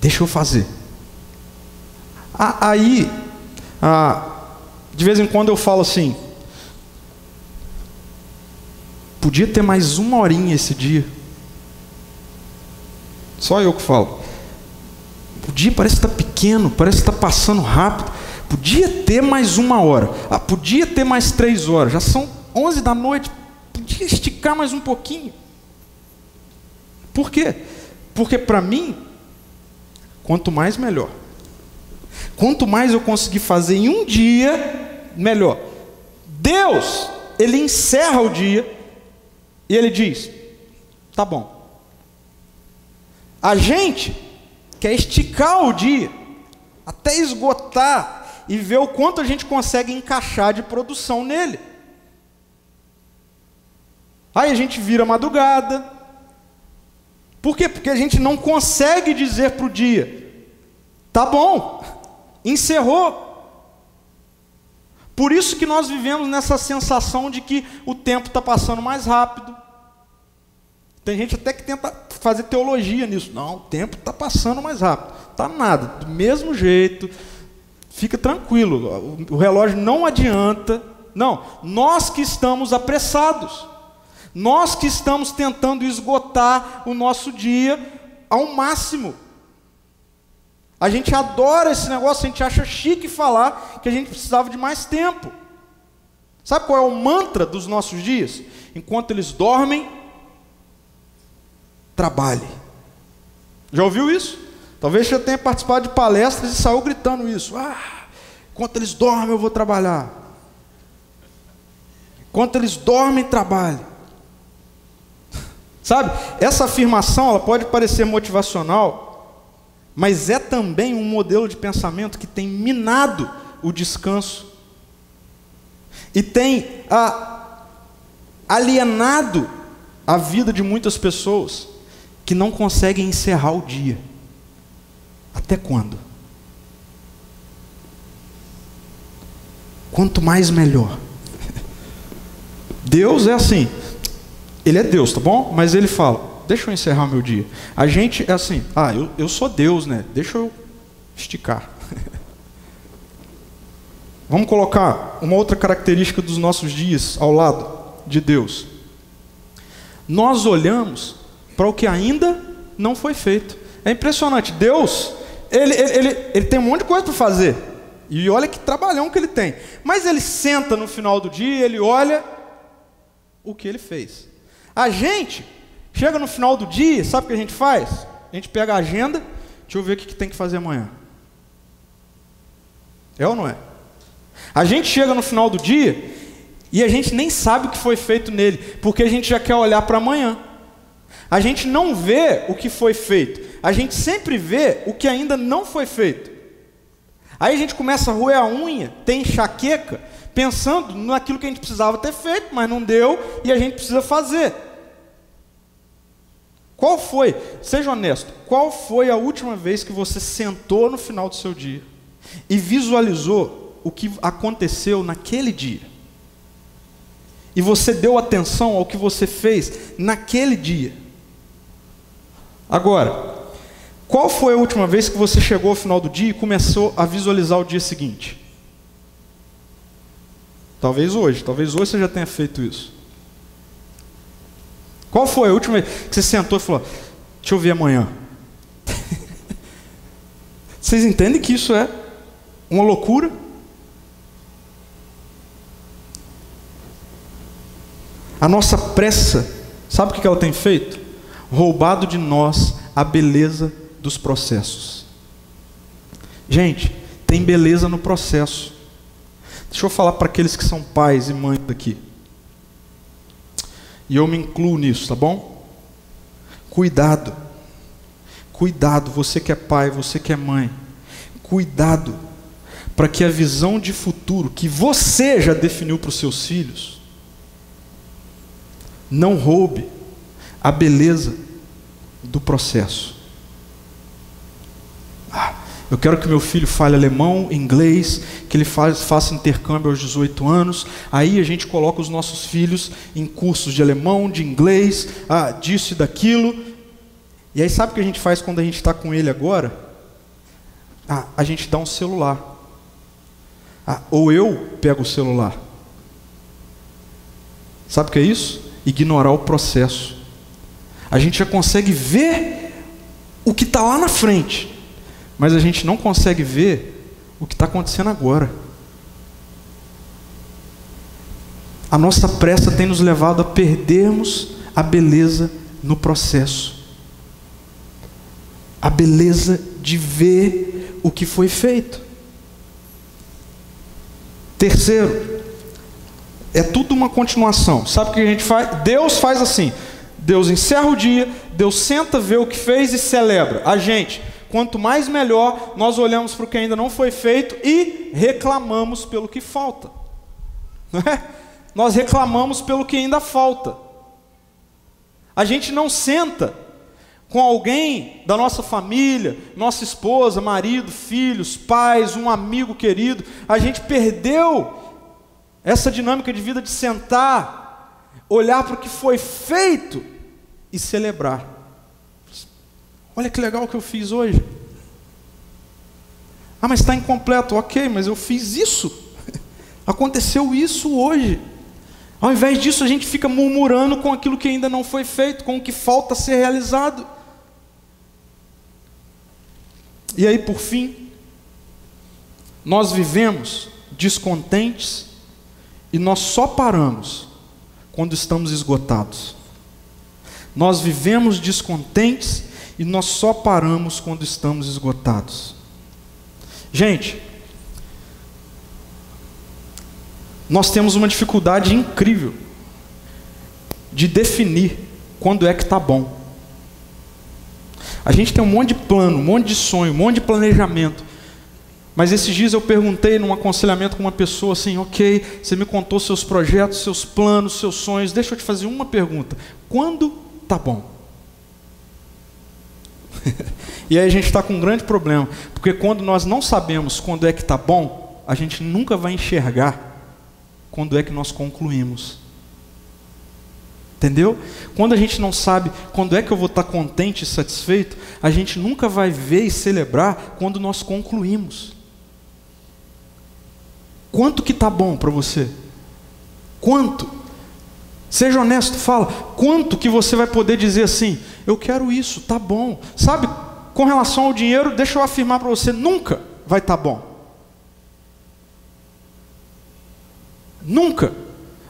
Deixa 0.00 0.22
eu 0.22 0.26
fazer. 0.26 0.66
Aí, 2.32 3.10
de 4.94 5.04
vez 5.04 5.20
em 5.20 5.26
quando 5.26 5.50
eu 5.50 5.56
falo 5.56 5.82
assim: 5.82 6.16
podia 9.20 9.46
ter 9.46 9.60
mais 9.60 9.98
uma 9.98 10.16
horinha 10.16 10.54
esse 10.54 10.74
dia. 10.74 11.06
Só 13.38 13.60
eu 13.60 13.74
que 13.74 13.82
falo. 13.82 14.26
O 15.48 15.52
dia 15.52 15.72
parece 15.72 15.96
estar 15.96 16.08
tá 16.08 16.14
pequeno, 16.38 16.70
parece 16.70 16.98
estar 16.98 17.12
tá 17.12 17.18
passando 17.18 17.60
rápido. 17.62 18.12
Podia 18.48 18.88
ter 19.02 19.20
mais 19.20 19.58
uma 19.58 19.82
hora. 19.82 20.08
Ah, 20.30 20.38
podia 20.38 20.86
ter 20.86 21.04
mais 21.04 21.32
três 21.32 21.68
horas. 21.68 21.92
Já 21.92 22.00
são 22.00 22.28
onze 22.54 22.80
da 22.80 22.94
noite. 22.94 23.30
Podia 23.72 24.06
esticar 24.06 24.54
mais 24.54 24.72
um 24.72 24.80
pouquinho. 24.80 25.32
Por 27.12 27.30
quê? 27.30 27.54
Porque 28.14 28.38
para 28.38 28.60
mim 28.60 28.96
Quanto 30.28 30.52
mais, 30.52 30.76
melhor. 30.76 31.08
Quanto 32.36 32.66
mais 32.66 32.92
eu 32.92 33.00
conseguir 33.00 33.38
fazer 33.38 33.76
em 33.76 33.88
um 33.88 34.04
dia, 34.04 35.08
melhor. 35.16 35.58
Deus, 36.26 37.08
ele 37.38 37.56
encerra 37.56 38.20
o 38.20 38.28
dia 38.28 38.70
e 39.66 39.74
ele 39.74 39.90
diz: 39.90 40.28
tá 41.16 41.24
bom. 41.24 41.72
A 43.40 43.56
gente 43.56 44.14
quer 44.78 44.92
esticar 44.92 45.64
o 45.64 45.72
dia 45.72 46.10
até 46.88 47.18
esgotar 47.18 48.44
e 48.48 48.56
ver 48.56 48.78
o 48.78 48.88
quanto 48.88 49.20
a 49.20 49.24
gente 49.24 49.44
consegue 49.44 49.92
encaixar 49.92 50.54
de 50.54 50.62
produção 50.62 51.22
nele. 51.22 51.60
Aí 54.34 54.50
a 54.50 54.54
gente 54.54 54.80
vira 54.80 55.04
madrugada. 55.04 55.84
Por 57.42 57.54
quê? 57.58 57.68
Porque 57.68 57.90
a 57.90 57.94
gente 57.94 58.18
não 58.18 58.38
consegue 58.38 59.12
dizer 59.12 59.50
para 59.50 59.66
o 59.66 59.70
dia: 59.70 60.46
tá 61.12 61.26
bom, 61.26 61.84
encerrou. 62.42 63.26
Por 65.14 65.30
isso 65.30 65.56
que 65.56 65.66
nós 65.66 65.90
vivemos 65.90 66.26
nessa 66.26 66.56
sensação 66.56 67.30
de 67.30 67.42
que 67.42 67.66
o 67.84 67.94
tempo 67.94 68.28
está 68.28 68.40
passando 68.40 68.80
mais 68.80 69.04
rápido. 69.04 69.54
Tem 71.04 71.18
gente 71.18 71.34
até 71.34 71.52
que 71.52 71.64
tenta 71.64 71.92
fazer 72.18 72.44
teologia 72.44 73.06
nisso. 73.06 73.30
Não, 73.34 73.56
o 73.56 73.60
tempo 73.60 73.96
está 73.98 74.12
passando 74.12 74.62
mais 74.62 74.80
rápido. 74.80 75.27
Está 75.38 75.48
nada, 75.48 76.04
do 76.04 76.08
mesmo 76.08 76.52
jeito. 76.52 77.08
Fica 77.90 78.18
tranquilo, 78.18 79.24
o 79.30 79.36
relógio 79.36 79.76
não 79.76 80.04
adianta. 80.04 80.82
Não, 81.14 81.44
nós 81.62 82.10
que 82.10 82.20
estamos 82.20 82.72
apressados. 82.72 83.64
Nós 84.34 84.74
que 84.74 84.88
estamos 84.88 85.30
tentando 85.30 85.84
esgotar 85.84 86.82
o 86.86 86.92
nosso 86.92 87.30
dia 87.30 87.78
ao 88.28 88.52
máximo. 88.52 89.14
A 90.80 90.90
gente 90.90 91.14
adora 91.14 91.70
esse 91.70 91.88
negócio, 91.88 92.26
a 92.26 92.30
gente 92.30 92.42
acha 92.42 92.64
chique 92.64 93.06
falar 93.06 93.78
que 93.80 93.88
a 93.88 93.92
gente 93.92 94.10
precisava 94.10 94.50
de 94.50 94.56
mais 94.56 94.86
tempo. 94.86 95.30
Sabe 96.42 96.66
qual 96.66 96.82
é 96.82 96.84
o 96.84 96.96
mantra 96.96 97.46
dos 97.46 97.68
nossos 97.68 98.02
dias? 98.02 98.42
Enquanto 98.74 99.12
eles 99.12 99.30
dormem, 99.30 99.88
trabalhe. 101.94 102.48
Já 103.72 103.84
ouviu 103.84 104.10
isso? 104.10 104.47
Talvez 104.80 105.08
você 105.08 105.18
tenha 105.18 105.38
participado 105.38 105.88
de 105.88 105.94
palestras 105.94 106.52
e 106.52 106.54
saiu 106.54 106.80
gritando 106.80 107.28
isso. 107.28 107.56
Ah, 107.56 108.06
enquanto 108.52 108.76
eles 108.76 108.94
dormem, 108.94 109.30
eu 109.30 109.38
vou 109.38 109.50
trabalhar. 109.50 110.08
Enquanto 112.30 112.56
eles 112.56 112.76
dormem, 112.76 113.24
trabalhe. 113.24 113.80
Sabe, 115.82 116.10
essa 116.40 116.66
afirmação 116.66 117.30
ela 117.30 117.40
pode 117.40 117.64
parecer 117.64 118.04
motivacional, 118.04 119.48
mas 119.96 120.28
é 120.28 120.38
também 120.38 120.94
um 120.94 121.02
modelo 121.02 121.48
de 121.48 121.56
pensamento 121.56 122.18
que 122.18 122.26
tem 122.26 122.46
minado 122.46 123.28
o 123.62 123.72
descanso 123.72 124.52
e 126.14 126.22
tem 126.22 126.84
ah, 126.90 127.64
alienado 128.48 129.48
a 130.06 130.16
vida 130.16 130.52
de 130.52 130.62
muitas 130.62 130.96
pessoas 130.96 131.68
que 132.24 132.34
não 132.34 132.50
conseguem 132.50 133.08
encerrar 133.08 133.52
o 133.52 133.62
dia. 133.62 133.98
Até 135.38 135.56
quando? 135.56 135.96
Quanto 139.90 140.20
mais 140.20 140.50
melhor. 140.50 140.98
Deus 142.84 143.26
é 143.26 143.32
assim. 143.32 143.68
Ele 144.64 144.78
é 144.78 144.82
Deus, 144.82 145.12
tá 145.12 145.20
bom? 145.20 145.52
Mas 145.54 145.74
ele 145.74 145.86
fala: 145.86 146.42
deixa 146.46 146.68
eu 146.68 146.74
encerrar 146.74 147.06
meu 147.06 147.22
dia. 147.22 147.46
A 147.76 147.86
gente 147.86 148.24
é 148.28 148.32
assim, 148.32 148.62
ah, 148.74 148.94
eu, 148.94 149.08
eu 149.16 149.28
sou 149.28 149.48
Deus, 149.48 149.86
né? 149.86 150.04
Deixa 150.14 150.38
eu 150.38 150.52
esticar. 151.16 151.70
Vamos 154.28 154.48
colocar 154.48 155.18
uma 155.22 155.36
outra 155.36 155.56
característica 155.56 156.20
dos 156.20 156.36
nossos 156.36 156.72
dias 156.72 157.16
ao 157.20 157.32
lado 157.32 157.66
de 158.06 158.20
Deus. 158.20 158.66
Nós 160.06 160.46
olhamos 160.46 161.16
para 161.56 161.68
o 161.68 161.72
que 161.72 161.86
ainda 161.86 162.42
não 162.76 162.94
foi 162.94 163.14
feito. 163.14 163.56
É 163.84 163.90
impressionante. 163.90 164.52
Deus, 164.52 165.14
ele, 165.50 165.74
ele, 165.74 165.98
ele, 165.98 166.16
ele 166.34 166.46
tem 166.46 166.58
um 166.58 166.62
monte 166.62 166.80
de 166.80 166.86
coisa 166.86 167.04
para 167.04 167.12
fazer. 167.12 167.56
E 168.10 168.28
olha 168.30 168.48
que 168.48 168.58
trabalhão 168.58 169.10
que 169.10 169.18
ele 169.18 169.28
tem. 169.28 169.54
Mas 169.84 170.06
ele 170.06 170.20
senta 170.20 170.76
no 170.76 170.88
final 170.88 171.20
do 171.20 171.28
dia, 171.28 171.64
ele 171.64 171.78
olha 171.78 172.24
o 173.44 173.54
que 173.54 173.68
ele 173.68 173.78
fez. 173.78 174.28
A 174.74 174.88
gente 174.88 175.44
Chega 175.98 176.16
no 176.16 176.28
final 176.28 176.56
do 176.56 176.64
dia, 176.64 177.02
sabe 177.02 177.24
o 177.24 177.26
que 177.26 177.34
a 177.34 177.36
gente 177.36 177.52
faz? 177.52 178.06
A 178.32 178.36
gente 178.36 178.48
pega 178.48 178.72
a 178.72 178.76
agenda, 178.76 179.20
deixa 179.62 179.78
eu 179.78 179.82
ver 179.82 179.94
o 179.94 179.96
que 179.96 180.14
tem 180.14 180.28
que 180.28 180.36
fazer 180.36 180.58
amanhã. 180.58 180.88
É 183.18 183.26
ou 183.26 183.34
não 183.34 183.48
é? 183.48 183.56
A 184.54 184.64
gente 184.64 184.86
chega 184.86 185.12
no 185.12 185.22
final 185.22 185.50
do 185.50 185.58
dia 185.58 186.14
e 186.70 186.84
a 186.84 186.88
gente 186.88 187.12
nem 187.12 187.28
sabe 187.28 187.66
o 187.66 187.70
que 187.70 187.78
foi 187.78 187.96
feito 187.96 188.30
nele, 188.30 188.58
porque 188.80 189.02
a 189.02 189.08
gente 189.08 189.28
já 189.28 189.40
quer 189.40 189.56
olhar 189.56 189.82
para 189.82 189.98
amanhã. 189.98 190.38
A 191.28 191.40
gente 191.40 191.66
não 191.66 191.96
vê 191.96 192.44
o 192.48 192.54
que 192.54 192.70
foi 192.70 192.94
feito, 192.94 193.40
a 193.62 193.72
gente 193.72 193.94
sempre 193.94 194.38
vê 194.38 194.78
o 194.86 194.94
que 194.94 195.08
ainda 195.08 195.36
não 195.36 195.64
foi 195.64 195.86
feito. 195.86 196.30
Aí 197.40 197.54
a 197.54 197.58
gente 197.58 197.74
começa 197.74 198.10
a 198.10 198.14
roer 198.14 198.36
a 198.36 198.46
unha, 198.46 198.92
tem 199.04 199.22
enxaqueca, 199.22 200.00
pensando 200.34 200.94
naquilo 200.94 201.38
que 201.38 201.46
a 201.46 201.48
gente 201.48 201.60
precisava 201.60 201.98
ter 201.98 202.12
feito, 202.12 202.54
mas 202.54 202.68
não 202.68 202.82
deu 202.82 203.18
e 203.44 203.52
a 203.52 203.58
gente 203.58 203.74
precisa 203.74 204.02
fazer. 204.02 204.54
Qual 206.76 206.96
foi, 206.96 207.34
seja 207.60 207.90
honesto, 207.90 208.32
qual 208.46 208.70
foi 208.70 209.10
a 209.10 209.16
última 209.16 209.56
vez 209.56 209.82
que 209.82 209.92
você 209.92 210.20
sentou 210.20 210.90
no 210.90 210.96
final 210.96 211.28
do 211.28 211.34
seu 211.34 211.52
dia 211.52 211.82
e 212.48 212.56
visualizou 212.56 213.80
o 213.82 213.90
que 213.90 214.12
aconteceu 214.22 215.02
naquele 215.02 215.50
dia? 215.50 215.80
E 217.56 217.60
você 217.60 217.92
deu 217.92 218.16
atenção 218.16 218.76
ao 218.76 218.86
que 218.86 218.96
você 218.96 219.26
fez 219.26 219.98
naquele 219.98 220.54
dia? 220.54 220.92
Agora, 222.68 223.37
qual 224.08 224.30
foi 224.30 224.54
a 224.54 224.56
última 224.56 224.86
vez 224.86 225.10
que 225.10 225.18
você 225.18 225.38
chegou 225.38 225.68
ao 225.68 225.76
final 225.76 226.00
do 226.00 226.08
dia 226.08 226.30
e 226.30 226.34
começou 226.34 226.94
a 226.96 227.04
visualizar 227.04 227.58
o 227.58 227.64
dia 227.64 227.78
seguinte? 227.78 228.42
Talvez 230.80 231.14
hoje, 231.14 231.44
talvez 231.44 231.74
hoje 231.74 231.90
você 231.90 231.98
já 231.98 232.08
tenha 232.08 232.24
feito 232.24 232.62
isso. 232.62 232.94
Qual 235.10 235.26
foi 235.26 235.50
a 235.50 235.52
última 235.52 235.80
vez 235.80 236.08
que 236.08 236.14
você 236.14 236.22
sentou 236.22 236.58
e 236.58 236.60
falou: 236.60 236.86
Deixa 237.42 237.54
eu 237.54 237.58
ver 237.58 237.72
amanhã? 237.72 238.08
Vocês 240.80 241.04
entendem 241.04 241.40
que 241.40 241.52
isso 241.52 241.74
é 241.74 241.88
uma 242.70 242.84
loucura? 242.84 243.30
A 248.40 248.48
nossa 248.48 248.78
pressa, 248.78 249.50
sabe 249.88 250.12
o 250.12 250.14
que 250.14 250.26
ela 250.26 250.36
tem 250.36 250.52
feito? 250.52 250.98
Roubado 251.50 252.06
de 252.06 252.16
nós 252.16 252.74
a 252.94 253.02
beleza 253.02 253.72
dos 254.00 254.16
processos. 254.16 255.04
Gente, 256.48 256.94
tem 257.26 257.44
beleza 257.44 257.88
no 257.88 257.98
processo. 257.98 258.72
Deixa 259.70 259.84
eu 259.84 259.90
falar 259.90 260.12
para 260.12 260.26
aqueles 260.26 260.56
que 260.56 260.64
são 260.64 260.82
pais 260.82 261.28
e 261.28 261.34
mães 261.34 261.60
aqui. 261.68 261.96
E 264.08 264.16
eu 264.16 264.26
me 264.26 264.38
incluo 264.38 264.78
nisso, 264.78 265.08
tá 265.08 265.14
bom? 265.14 265.66
Cuidado. 266.70 267.34
Cuidado, 268.52 269.10
você 269.10 269.40
que 269.40 269.52
é 269.52 269.54
pai, 269.54 269.90
você 269.90 270.18
que 270.18 270.32
é 270.32 270.36
mãe. 270.36 270.70
Cuidado 271.42 272.18
para 272.96 273.08
que 273.08 273.22
a 273.22 273.28
visão 273.28 273.78
de 273.78 273.92
futuro 273.92 274.50
que 274.50 274.66
você 274.66 275.40
já 275.40 275.54
definiu 275.54 275.98
para 275.98 276.08
os 276.08 276.16
seus 276.16 276.46
filhos 276.46 277.00
não 279.10 279.36
roube 279.36 279.88
a 280.60 280.72
beleza 280.72 281.36
do 282.22 282.40
processo. 282.40 283.17
Ah, 285.32 285.54
eu 285.90 285.96
quero 285.96 286.18
que 286.18 286.28
meu 286.28 286.38
filho 286.38 286.66
fale 286.66 286.94
alemão, 286.94 287.48
inglês, 287.50 288.20
que 288.48 288.56
ele 288.56 288.64
faz, 288.64 289.02
faça 289.02 289.34
intercâmbio 289.34 289.90
aos 289.90 289.98
18 289.98 290.46
anos. 290.46 290.86
Aí 291.10 291.40
a 291.40 291.42
gente 291.42 291.66
coloca 291.66 292.00
os 292.00 292.10
nossos 292.10 292.44
filhos 292.44 292.90
em 293.16 293.24
cursos 293.24 293.72
de 293.72 293.80
alemão, 293.80 294.30
de 294.30 294.44
inglês, 294.44 295.08
ah, 295.28 295.50
disso 295.50 295.94
e 295.94 295.96
daquilo. 295.96 296.54
E 297.54 297.62
aí 297.62 297.70
sabe 297.70 297.92
o 297.92 297.94
que 297.94 298.00
a 298.00 298.04
gente 298.04 298.20
faz 298.20 298.42
quando 298.42 298.58
a 298.58 298.64
gente 298.64 298.74
está 298.74 298.92
com 298.92 299.14
ele 299.14 299.30
agora? 299.30 299.74
Ah, 301.08 301.24
a 301.34 301.42
gente 301.42 301.68
dá 301.68 301.78
um 301.78 301.86
celular. 301.86 302.56
Ah, 303.86 304.02
ou 304.10 304.30
eu 304.30 304.76
pego 304.82 305.00
o 305.00 305.06
celular. 305.06 305.56
Sabe 307.88 308.10
o 308.10 308.12
que 308.12 308.18
é 308.18 308.22
isso? 308.22 308.60
Ignorar 308.84 309.30
o 309.30 309.38
processo. 309.38 310.18
A 311.10 311.18
gente 311.18 311.38
já 311.38 311.46
consegue 311.46 311.92
ver 311.92 312.74
o 313.42 313.54
que 313.54 313.64
está 313.64 313.80
lá 313.80 313.96
na 313.96 314.08
frente 314.08 314.77
mas 315.38 315.54
a 315.54 315.58
gente 315.58 315.86
não 315.86 315.96
consegue 315.96 316.42
ver 316.42 317.16
o 317.38 317.46
que 317.46 317.54
está 317.54 317.66
acontecendo 317.66 318.10
agora. 318.10 318.50
A 321.90 321.96
nossa 321.96 322.28
pressa 322.28 322.70
tem 322.70 322.86
nos 322.86 323.00
levado 323.00 323.40
a 323.40 323.44
perdermos 323.44 324.56
a 324.74 324.82
beleza 324.82 325.50
no 325.82 325.96
processo, 325.96 326.84
a 328.82 328.90
beleza 328.90 329.60
de 329.80 329.96
ver 329.96 330.98
o 331.02 331.10
que 331.10 331.24
foi 331.24 331.48
feito. 331.48 332.00
Terceiro, 334.58 335.40
é 336.52 336.62
tudo 336.62 336.92
uma 336.92 337.08
continuação. 337.08 337.86
Sabe 337.86 338.10
o 338.10 338.12
que 338.14 338.20
a 338.20 338.26
gente 338.26 338.42
faz? 338.42 338.82
Deus 338.82 339.18
faz 339.18 339.40
assim: 339.40 339.72
Deus 340.18 340.50
encerra 340.50 340.88
o 340.88 340.96
dia, 340.96 341.28
Deus 341.54 341.78
senta, 341.78 342.20
vê 342.20 342.36
o 342.36 342.46
que 342.46 342.56
fez 342.56 342.92
e 342.92 342.98
celebra. 342.98 343.62
A 343.64 343.76
gente, 343.78 344.20
quanto 344.50 344.78
mais 344.78 345.08
melhor, 345.08 345.74
nós 345.76 345.98
olhamos 345.98 346.34
para 346.34 346.44
o 346.44 346.48
que 346.48 346.58
ainda 346.58 346.76
não 346.76 346.88
foi 346.90 347.10
feito 347.10 347.56
e 347.66 348.10
reclamamos 348.14 349.04
pelo 349.04 349.28
que 349.28 349.40
falta. 349.40 349.90
Não 350.92 351.00
é? 351.00 351.22
Nós 351.74 351.94
reclamamos 351.94 352.60
pelo 352.60 352.84
que 352.84 352.96
ainda 352.96 353.20
falta. 353.20 353.76
A 355.36 355.44
gente 355.44 355.70
não 355.70 355.88
senta 355.88 356.54
com 357.28 357.40
alguém 357.40 358.22
da 358.26 358.36
nossa 358.36 358.62
família, 358.62 359.36
nossa 359.54 359.84
esposa, 359.84 360.40
marido, 360.40 360.90
filhos, 360.90 361.56
pais, 361.56 362.16
um 362.16 362.28
amigo 362.30 362.74
querido. 362.74 363.22
A 363.46 363.58
gente 363.58 363.82
perdeu 363.82 364.74
essa 365.62 365.90
dinâmica 365.90 366.32
de 366.32 366.40
vida 366.40 366.62
de 366.62 366.70
sentar, 366.70 368.22
olhar 368.28 368.64
para 368.64 368.74
o 368.74 368.78
que 368.78 368.88
foi 368.88 369.18
feito 369.18 370.02
e 370.72 370.78
celebrar. 370.78 371.57
Olha 373.18 373.28
que 373.28 373.40
legal 373.40 373.66
que 373.66 373.74
eu 373.74 373.80
fiz 373.80 374.12
hoje. 374.12 374.40
Ah, 376.62 376.68
mas 376.68 376.78
está 376.78 376.94
incompleto. 376.94 377.56
Ok, 377.56 377.88
mas 377.88 378.06
eu 378.06 378.14
fiz 378.14 378.54
isso. 378.54 378.96
Aconteceu 379.84 380.54
isso 380.54 380.96
hoje. 380.96 381.40
Ao 382.20 382.30
invés 382.30 382.62
disso, 382.62 382.84
a 382.84 382.86
gente 382.86 383.04
fica 383.04 383.28
murmurando 383.28 383.96
com 383.96 384.12
aquilo 384.12 384.38
que 384.38 384.46
ainda 384.46 384.68
não 384.68 384.84
foi 384.84 385.02
feito, 385.02 385.42
com 385.42 385.56
o 385.56 385.60
que 385.60 385.72
falta 385.72 386.14
ser 386.14 386.36
realizado. 386.36 387.04
E 390.16 390.24
aí, 390.24 390.38
por 390.38 390.60
fim, 390.60 391.08
nós 392.64 392.92
vivemos 392.92 393.68
descontentes 393.90 395.06
e 395.92 395.98
nós 395.98 396.20
só 396.20 396.46
paramos 396.46 397.26
quando 397.90 398.12
estamos 398.12 398.52
esgotados. 398.52 399.34
Nós 400.54 400.80
vivemos 400.80 401.40
descontentes 401.40 402.46
e 402.78 402.84
nós 402.84 403.06
só 403.06 403.32
paramos 403.32 403.98
quando 403.98 404.22
estamos 404.22 404.68
esgotados. 404.68 405.54
Gente, 406.72 407.20
nós 410.48 410.70
temos 410.70 410.94
uma 410.94 411.08
dificuldade 411.08 411.74
incrível 411.74 412.32
de 413.92 414.06
definir 414.06 414.78
quando 415.18 415.46
é 415.46 415.52
que 415.52 415.62
está 415.62 415.78
bom. 415.78 416.16
A 418.04 418.12
gente 418.12 418.32
tem 418.32 418.42
um 418.42 418.46
monte 418.46 418.68
de 418.68 418.74
plano, 418.74 419.18
um 419.18 419.24
monte 419.24 419.48
de 419.48 419.54
sonho, 419.54 419.92
um 419.92 419.96
monte 419.96 420.16
de 420.16 420.20
planejamento. 420.20 421.04
Mas 421.96 422.12
esses 422.12 422.32
dias 422.32 422.52
eu 422.52 422.60
perguntei 422.60 423.18
num 423.18 423.32
aconselhamento 423.32 423.96
com 423.96 424.04
uma 424.04 424.12
pessoa 424.12 424.52
assim: 424.52 424.78
ok, 424.78 425.40
você 425.42 425.56
me 425.56 425.64
contou 425.64 425.98
seus 425.98 426.22
projetos, 426.22 426.78
seus 426.78 427.04
planos, 427.04 427.58
seus 427.58 427.74
sonhos, 427.74 428.12
deixa 428.12 428.34
eu 428.34 428.38
te 428.38 428.44
fazer 428.44 428.66
uma 428.66 428.84
pergunta: 428.84 429.36
quando 429.68 430.10
tá 430.46 430.56
bom? 430.56 430.97
e 433.90 433.98
aí 433.98 434.06
a 434.06 434.10
gente 434.10 434.24
está 434.24 434.42
com 434.42 434.54
um 434.54 434.60
grande 434.60 434.84
problema, 434.84 435.28
porque 435.54 435.72
quando 435.72 436.02
nós 436.02 436.24
não 436.24 436.40
sabemos 436.42 437.00
quando 437.00 437.26
é 437.26 437.32
que 437.32 437.42
está 437.42 437.56
bom, 437.56 438.22
a 438.26 438.34
gente 438.34 438.62
nunca 438.62 438.96
vai 438.96 439.12
enxergar 439.12 439.88
quando 440.70 440.98
é 440.98 441.02
que 441.02 441.12
nós 441.12 441.32
concluímos. 441.32 442.18
Entendeu? 443.96 444.38
Quando 444.76 444.92
a 444.92 444.96
gente 444.96 445.20
não 445.20 445.32
sabe 445.32 445.72
quando 445.92 446.14
é 446.14 446.22
que 446.22 446.30
eu 446.30 446.36
vou 446.36 446.46
estar 446.46 446.62
contente 446.62 447.24
e 447.24 447.26
satisfeito, 447.26 447.96
a 448.22 448.30
gente 448.30 448.56
nunca 448.56 448.88
vai 448.88 449.10
ver 449.10 449.42
e 449.42 449.50
celebrar 449.50 450.36
quando 450.38 450.60
nós 450.60 450.84
concluímos. 450.84 451.72
Quanto 454.12 454.42
que 454.42 454.52
está 454.52 454.70
bom 454.70 454.96
para 454.96 455.10
você? 455.10 455.48
Quanto? 456.60 457.17
Seja 458.10 458.40
honesto, 458.40 458.76
fala. 458.78 459.06
Quanto 459.36 459.76
que 459.76 459.88
você 459.88 460.16
vai 460.16 460.26
poder 460.26 460.56
dizer 460.56 460.84
assim? 460.84 461.18
Eu 461.46 461.56
quero 461.56 461.92
isso, 461.92 462.22
tá 462.22 462.38
bom. 462.38 462.80
Sabe, 462.96 463.28
com 463.74 463.84
relação 463.84 464.26
ao 464.26 464.32
dinheiro, 464.32 464.74
deixa 464.74 464.98
eu 464.98 465.02
afirmar 465.02 465.38
para 465.38 465.48
você, 465.48 465.72
nunca 465.72 466.20
vai 466.46 466.58
estar 466.58 466.76
tá 466.76 466.82
bom. 466.82 467.02
Nunca. 470.62 471.12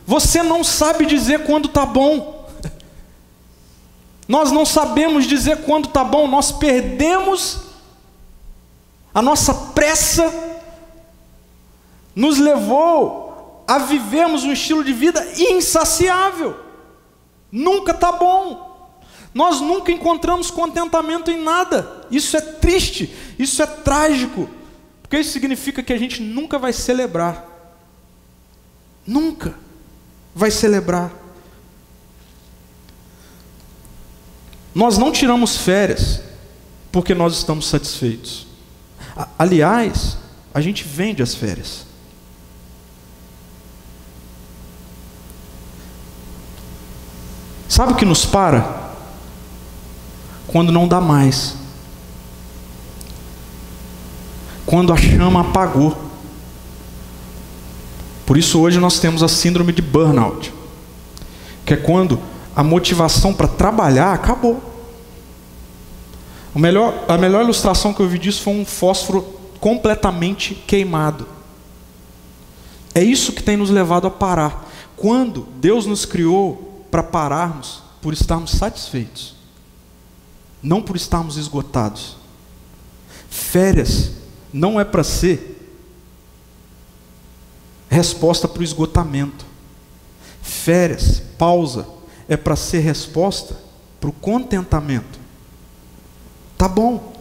Você 0.07 0.43
não 0.43 0.65
sabe 0.65 1.07
dizer 1.07 1.45
quando 1.45 1.67
está 1.67 1.85
bom. 1.85 2.49
Nós 4.27 4.51
não 4.51 4.65
sabemos 4.65 5.27
dizer 5.27 5.63
quando 5.65 5.87
está 5.89 6.05
bom, 6.05 6.27
nós 6.27 6.53
perdemos 6.53 7.69
a 9.15 9.23
nossa 9.23 9.53
pressa 9.55 10.33
nos 12.15 12.39
levou 12.39 13.28
a 13.69 13.77
vivermos 13.77 14.45
um 14.45 14.53
estilo 14.53 14.83
de 14.83 14.95
vida 14.95 15.23
insaciável. 15.37 16.59
Nunca 17.53 17.93
está 17.93 18.11
bom. 18.11 18.67
Nós 19.35 19.61
nunca 19.61 19.93
encontramos 19.93 20.51
contentamento 20.51 21.31
em 21.31 21.39
nada. 21.39 22.07
Isso 22.11 22.35
é 22.35 22.41
triste, 22.41 23.15
isso 23.39 23.63
é 23.63 23.67
trágico, 23.67 24.49
porque 25.03 25.19
isso 25.19 25.33
significa 25.33 25.83
que 25.83 25.93
a 25.93 25.99
gente 25.99 26.23
nunca 26.23 26.59
vai 26.59 26.73
celebrar. 26.73 27.45
Nunca 29.07 29.55
vai 30.35 30.51
celebrar. 30.51 31.13
Nós 34.75 34.97
não 34.97 35.13
tiramos 35.13 35.59
férias 35.59 36.23
porque 36.91 37.15
nós 37.15 37.37
estamos 37.37 37.67
satisfeitos. 37.67 38.47
Aliás, 39.39 40.17
a 40.55 40.61
gente 40.63 40.85
vende 40.85 41.23
as 41.23 41.35
férias. 41.35 41.88
Sabe 47.69 47.93
o 47.93 47.97
que 47.97 48.05
nos 48.05 48.25
para? 48.25 48.95
Quando 50.47 50.73
não 50.73 50.89
dá 50.89 51.01
mais. 51.01 51.55
Quando 54.65 54.93
a 54.93 54.97
chama 54.97 55.43
apagou. 55.43 55.97
Por 58.25 58.37
isso 58.37 58.59
hoje 58.61 58.79
nós 58.79 58.99
temos 58.99 59.23
a 59.23 59.29
síndrome 59.29 59.73
de 59.73 59.81
burnout, 59.81 60.53
que 61.65 61.75
é 61.75 61.77
quando 61.77 62.21
a 62.55 62.63
motivação 62.63 63.33
para 63.33 63.49
trabalhar 63.49 64.13
acabou. 64.13 64.63
Melhor, 66.55 67.05
a 67.07 67.17
melhor 67.17 67.45
ilustração 67.45 67.95
que 67.95 68.01
eu 68.01 68.09
vi 68.09 68.19
disso 68.19 68.43
foi 68.43 68.53
um 68.53 68.65
fósforo 68.65 69.23
completamente 69.61 70.55
queimado. 70.55 71.27
É 72.95 73.03
isso 73.03 73.33
que 73.33 73.43
tem 73.43 73.57
nos 73.57 73.71
levado 73.71 74.07
a 74.07 74.11
parar. 74.11 74.69
Quando 74.97 75.47
Deus 75.61 75.87
nos 75.87 76.05
criou 76.05 76.68
para 76.91 77.03
pararmos 77.03 77.83
por 78.01 78.13
estarmos 78.13 78.53
satisfeitos, 78.53 79.35
não 80.63 80.83
por 80.83 80.97
estarmos 80.97 81.37
esgotados. 81.37 82.17
Férias 83.29 84.13
não 84.53 84.81
é 84.81 84.85
para 84.85 85.05
ser 85.05 85.57
resposta 87.89 88.47
para 88.47 88.61
o 88.61 88.65
esgotamento. 88.65 89.47
Férias, 90.43 91.23
pausa, 91.37 91.87
é 92.29 92.37
para 92.37 92.57
ser 92.57 92.81
resposta 92.81 93.57
para 94.01 94.11
o 94.11 94.13
contentamento. 94.13 95.19
Tá 96.57 96.69
bom. 96.69 97.13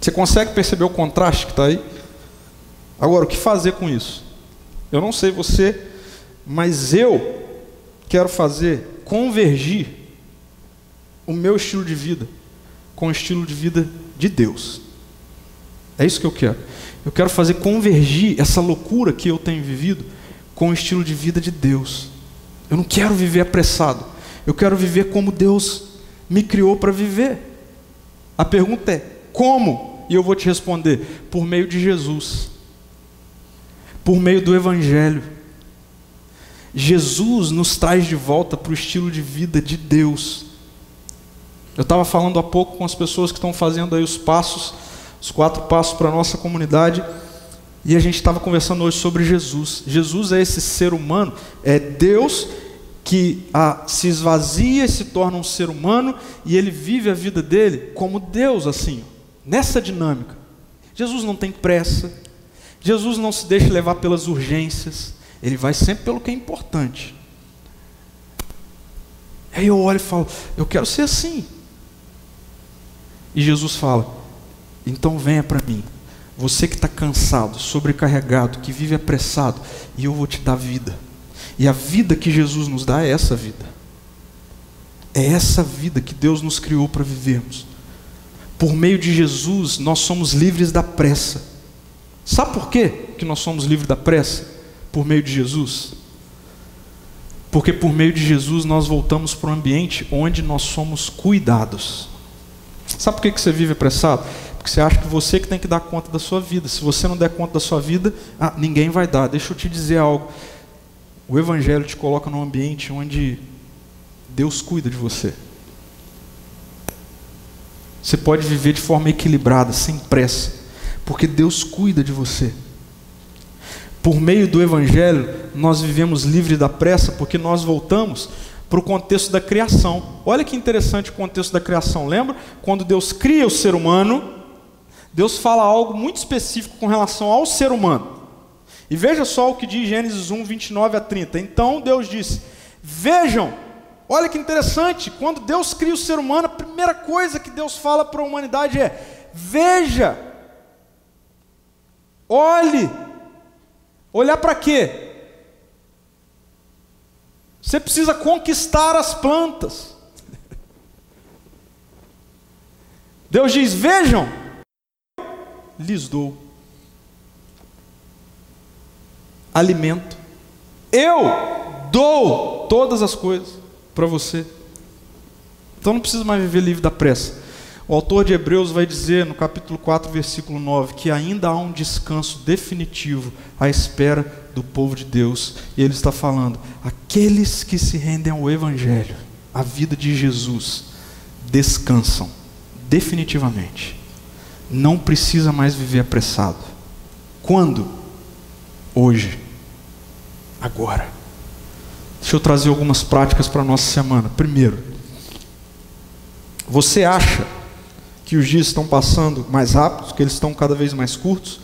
Você 0.00 0.10
consegue 0.10 0.52
perceber 0.52 0.84
o 0.84 0.90
contraste 0.90 1.46
que 1.46 1.52
está 1.52 1.66
aí? 1.66 1.82
Agora, 3.00 3.24
o 3.24 3.28
que 3.28 3.36
fazer 3.36 3.72
com 3.72 3.88
isso? 3.88 4.24
Eu 4.90 5.00
não 5.00 5.12
sei 5.12 5.30
você, 5.30 5.88
mas 6.46 6.92
eu 6.92 7.41
quero 8.12 8.28
fazer 8.28 9.00
convergir 9.06 9.86
o 11.26 11.32
meu 11.32 11.56
estilo 11.56 11.82
de 11.82 11.94
vida 11.94 12.28
com 12.94 13.06
o 13.06 13.10
estilo 13.10 13.46
de 13.46 13.54
vida 13.54 13.88
de 14.18 14.28
Deus. 14.28 14.82
É 15.98 16.04
isso 16.04 16.20
que 16.20 16.26
eu 16.26 16.30
quero. 16.30 16.58
Eu 17.06 17.10
quero 17.10 17.30
fazer 17.30 17.54
convergir 17.54 18.38
essa 18.38 18.60
loucura 18.60 19.14
que 19.14 19.30
eu 19.30 19.38
tenho 19.38 19.64
vivido 19.64 20.04
com 20.54 20.68
o 20.68 20.74
estilo 20.74 21.02
de 21.02 21.14
vida 21.14 21.40
de 21.40 21.50
Deus. 21.50 22.10
Eu 22.68 22.76
não 22.76 22.84
quero 22.84 23.14
viver 23.14 23.40
apressado. 23.40 24.04
Eu 24.46 24.52
quero 24.52 24.76
viver 24.76 25.04
como 25.04 25.32
Deus 25.32 25.84
me 26.28 26.42
criou 26.42 26.76
para 26.76 26.92
viver. 26.92 27.38
A 28.36 28.44
pergunta 28.44 28.92
é: 28.92 29.06
como? 29.32 30.04
E 30.10 30.14
eu 30.14 30.22
vou 30.22 30.34
te 30.34 30.44
responder: 30.44 31.24
por 31.30 31.46
meio 31.46 31.66
de 31.66 31.80
Jesus, 31.80 32.50
por 34.04 34.20
meio 34.20 34.42
do 34.42 34.54
Evangelho. 34.54 35.22
Jesus 36.74 37.50
nos 37.50 37.76
traz 37.76 38.06
de 38.06 38.16
volta 38.16 38.56
para 38.56 38.70
o 38.70 38.74
estilo 38.74 39.10
de 39.10 39.20
vida 39.20 39.60
de 39.60 39.76
Deus. 39.76 40.46
Eu 41.76 41.82
estava 41.82 42.04
falando 42.04 42.38
há 42.38 42.42
pouco 42.42 42.76
com 42.76 42.84
as 42.84 42.94
pessoas 42.94 43.30
que 43.30 43.38
estão 43.38 43.52
fazendo 43.52 43.94
aí 43.94 44.02
os 44.02 44.16
passos, 44.16 44.74
os 45.20 45.30
quatro 45.30 45.62
passos 45.64 45.96
para 45.96 46.08
a 46.08 46.12
nossa 46.12 46.38
comunidade, 46.38 47.02
e 47.84 47.96
a 47.96 48.00
gente 48.00 48.14
estava 48.14 48.38
conversando 48.38 48.84
hoje 48.84 48.98
sobre 48.98 49.24
Jesus. 49.24 49.82
Jesus 49.86 50.32
é 50.32 50.40
esse 50.40 50.60
ser 50.60 50.94
humano, 50.94 51.32
é 51.62 51.78
Deus 51.78 52.46
que 53.04 53.42
a, 53.52 53.84
se 53.86 54.06
esvazia 54.06 54.84
e 54.84 54.88
se 54.88 55.06
torna 55.06 55.36
um 55.36 55.42
ser 55.42 55.68
humano, 55.68 56.14
e 56.44 56.56
ele 56.56 56.70
vive 56.70 57.10
a 57.10 57.14
vida 57.14 57.42
dele 57.42 57.92
como 57.94 58.20
Deus, 58.20 58.66
assim, 58.66 59.02
nessa 59.44 59.80
dinâmica. 59.80 60.36
Jesus 60.94 61.24
não 61.24 61.34
tem 61.34 61.50
pressa, 61.50 62.12
Jesus 62.80 63.18
não 63.18 63.32
se 63.32 63.46
deixa 63.46 63.72
levar 63.72 63.96
pelas 63.96 64.28
urgências, 64.28 65.14
ele 65.42 65.56
vai 65.56 65.74
sempre 65.74 66.04
pelo 66.04 66.20
que 66.20 66.30
é 66.30 66.34
importante. 66.34 67.14
Aí 69.52 69.66
eu 69.66 69.78
olho 69.78 69.96
e 69.96 70.00
falo, 70.00 70.26
eu 70.56 70.64
quero 70.64 70.86
ser 70.86 71.02
assim. 71.02 71.44
E 73.34 73.42
Jesus 73.42 73.76
fala, 73.76 74.14
então 74.86 75.18
venha 75.18 75.42
para 75.42 75.60
mim, 75.66 75.82
você 76.36 76.66
que 76.68 76.74
está 76.74 76.88
cansado, 76.88 77.58
sobrecarregado, 77.58 78.60
que 78.60 78.72
vive 78.72 78.94
apressado, 78.94 79.60
e 79.96 80.04
eu 80.04 80.14
vou 80.14 80.26
te 80.26 80.38
dar 80.38 80.56
vida. 80.56 80.96
E 81.58 81.68
a 81.68 81.72
vida 81.72 82.16
que 82.16 82.30
Jesus 82.30 82.68
nos 82.68 82.84
dá 82.84 83.02
é 83.02 83.10
essa 83.10 83.36
vida. 83.36 83.64
É 85.14 85.26
essa 85.26 85.62
vida 85.62 86.00
que 86.00 86.14
Deus 86.14 86.40
nos 86.40 86.58
criou 86.58 86.88
para 86.88 87.04
vivermos. 87.04 87.66
Por 88.58 88.72
meio 88.74 88.98
de 88.98 89.14
Jesus, 89.14 89.78
nós 89.78 89.98
somos 89.98 90.32
livres 90.32 90.72
da 90.72 90.82
pressa. 90.82 91.42
Sabe 92.24 92.52
por 92.54 92.70
quê 92.70 92.88
que 93.18 93.24
nós 93.24 93.40
somos 93.40 93.64
livres 93.64 93.86
da 93.86 93.96
pressa? 93.96 94.51
Por 94.92 95.04
meio 95.04 95.22
de 95.22 95.32
Jesus. 95.32 95.94
Porque 97.50 97.72
por 97.72 97.92
meio 97.92 98.12
de 98.12 98.24
Jesus 98.24 98.64
nós 98.64 98.86
voltamos 98.86 99.34
para 99.34 99.50
um 99.50 99.54
ambiente 99.54 100.06
onde 100.12 100.42
nós 100.42 100.62
somos 100.62 101.08
cuidados. 101.08 102.08
Sabe 102.86 103.16
por 103.16 103.32
que 103.32 103.40
você 103.40 103.50
vive 103.50 103.72
apressado? 103.72 104.24
Porque 104.56 104.70
você 104.70 104.80
acha 104.80 104.98
que 104.98 105.08
você 105.08 105.40
que 105.40 105.48
tem 105.48 105.58
que 105.58 105.66
dar 105.66 105.80
conta 105.80 106.10
da 106.10 106.18
sua 106.18 106.40
vida. 106.40 106.68
Se 106.68 106.80
você 106.82 107.08
não 107.08 107.16
der 107.16 107.30
conta 107.30 107.54
da 107.54 107.60
sua 107.60 107.80
vida, 107.80 108.14
ah, 108.38 108.54
ninguém 108.56 108.90
vai 108.90 109.06
dar. 109.06 109.26
Deixa 109.26 109.52
eu 109.52 109.56
te 109.56 109.68
dizer 109.68 109.98
algo. 109.98 110.30
O 111.28 111.38
Evangelho 111.38 111.84
te 111.84 111.96
coloca 111.96 112.30
num 112.30 112.42
ambiente 112.42 112.92
onde 112.92 113.38
Deus 114.28 114.62
cuida 114.62 114.88
de 114.88 114.96
você. 114.96 115.34
Você 118.02 118.16
pode 118.16 118.46
viver 118.46 118.72
de 118.72 118.80
forma 118.80 119.10
equilibrada, 119.10 119.72
sem 119.72 119.98
pressa, 119.98 120.52
porque 121.04 121.26
Deus 121.26 121.62
cuida 121.62 122.02
de 122.02 122.12
você. 122.12 122.52
Por 124.02 124.20
meio 124.20 124.48
do 124.48 124.60
Evangelho, 124.60 125.32
nós 125.54 125.80
vivemos 125.80 126.24
livre 126.24 126.56
da 126.56 126.68
pressa, 126.68 127.12
porque 127.12 127.38
nós 127.38 127.62
voltamos 127.62 128.28
para 128.68 128.80
o 128.80 128.82
contexto 128.82 129.30
da 129.30 129.40
criação. 129.40 130.20
Olha 130.26 130.42
que 130.42 130.56
interessante 130.56 131.10
o 131.10 131.12
contexto 131.12 131.52
da 131.52 131.60
criação. 131.60 132.08
Lembra? 132.08 132.34
Quando 132.62 132.84
Deus 132.84 133.12
cria 133.12 133.46
o 133.46 133.50
ser 133.50 133.74
humano, 133.74 134.42
Deus 135.12 135.38
fala 135.38 135.62
algo 135.62 135.94
muito 135.94 136.16
específico 136.16 136.78
com 136.78 136.86
relação 136.86 137.28
ao 137.28 137.46
ser 137.46 137.70
humano. 137.70 138.22
E 138.90 138.96
veja 138.96 139.24
só 139.24 139.50
o 139.50 139.54
que 139.54 139.66
diz 139.66 139.88
Gênesis 139.88 140.30
1, 140.30 140.44
29 140.44 140.96
a 140.96 141.00
30. 141.00 141.38
Então 141.38 141.80
Deus 141.80 142.08
disse: 142.08 142.40
Vejam, 142.82 143.52
olha 144.08 144.28
que 144.28 144.38
interessante, 144.38 145.10
quando 145.10 145.42
Deus 145.42 145.74
cria 145.74 145.94
o 145.94 145.98
ser 145.98 146.18
humano, 146.18 146.46
a 146.46 146.50
primeira 146.50 146.94
coisa 146.94 147.38
que 147.38 147.50
Deus 147.50 147.76
fala 147.76 148.04
para 148.04 148.20
a 148.20 148.24
humanidade 148.24 148.80
é: 148.80 149.28
Veja, 149.32 150.18
olhe. 152.28 152.90
Olhar 154.12 154.36
para 154.36 154.54
quê? 154.54 155.10
Você 157.62 157.80
precisa 157.80 158.12
conquistar 158.12 158.96
as 158.96 159.14
plantas. 159.14 159.96
Deus 163.30 163.52
diz: 163.52 163.72
Vejam, 163.72 164.28
lhes 165.78 166.08
dou 166.08 166.36
alimento. 169.54 170.16
Eu 170.90 171.22
dou 171.90 172.66
todas 172.68 173.00
as 173.00 173.14
coisas 173.14 173.48
para 173.94 174.06
você. 174.06 174.46
Então 175.78 175.94
não 175.94 176.00
precisa 176.00 176.24
mais 176.24 176.42
viver 176.42 176.60
livre 176.60 176.82
da 176.82 176.90
pressa. 176.90 177.40
O 177.88 177.94
autor 177.94 178.24
de 178.24 178.32
Hebreus 178.32 178.70
vai 178.70 178.86
dizer 178.86 179.26
no 179.26 179.34
capítulo 179.34 179.78
4, 179.78 180.10
versículo 180.10 180.58
9, 180.58 180.94
que 180.94 181.10
ainda 181.10 181.48
há 181.48 181.56
um 181.56 181.72
descanso 181.72 182.40
definitivo 182.44 183.32
à 183.58 183.68
espera 183.68 184.50
do 184.54 184.62
povo 184.62 184.94
de 184.94 185.04
Deus. 185.04 185.56
E 185.76 185.82
ele 185.82 185.92
está 185.92 186.12
falando: 186.12 186.58
aqueles 186.84 187.64
que 187.64 187.78
se 187.78 187.96
rendem 187.96 188.32
ao 188.32 188.50
Evangelho, 188.50 189.16
à 189.52 189.62
vida 189.62 189.96
de 189.96 190.16
Jesus, 190.16 190.84
descansam 191.50 192.30
definitivamente 192.88 194.02
não 194.72 194.98
precisa 194.98 195.52
mais 195.52 195.74
viver 195.74 196.00
apressado. 196.00 196.56
Quando? 197.42 197.86
Hoje. 198.94 199.38
Agora. 200.60 201.08
Deixa 202.20 202.36
eu 202.36 202.40
trazer 202.40 202.70
algumas 202.70 203.02
práticas 203.02 203.48
para 203.48 203.60
a 203.60 203.64
nossa 203.64 203.90
semana. 203.90 204.30
Primeiro, 204.30 204.78
você 206.66 207.04
acha 207.04 207.46
que 208.32 208.36
os 208.38 208.48
dias 208.48 208.68
estão 208.68 208.86
passando 208.86 209.44
mais 209.50 209.74
rápidos, 209.74 210.12
que 210.12 210.22
eles 210.22 210.32
estão 210.32 210.54
cada 210.54 210.74
vez 210.74 210.94
mais 210.94 211.14
curtos? 211.16 211.60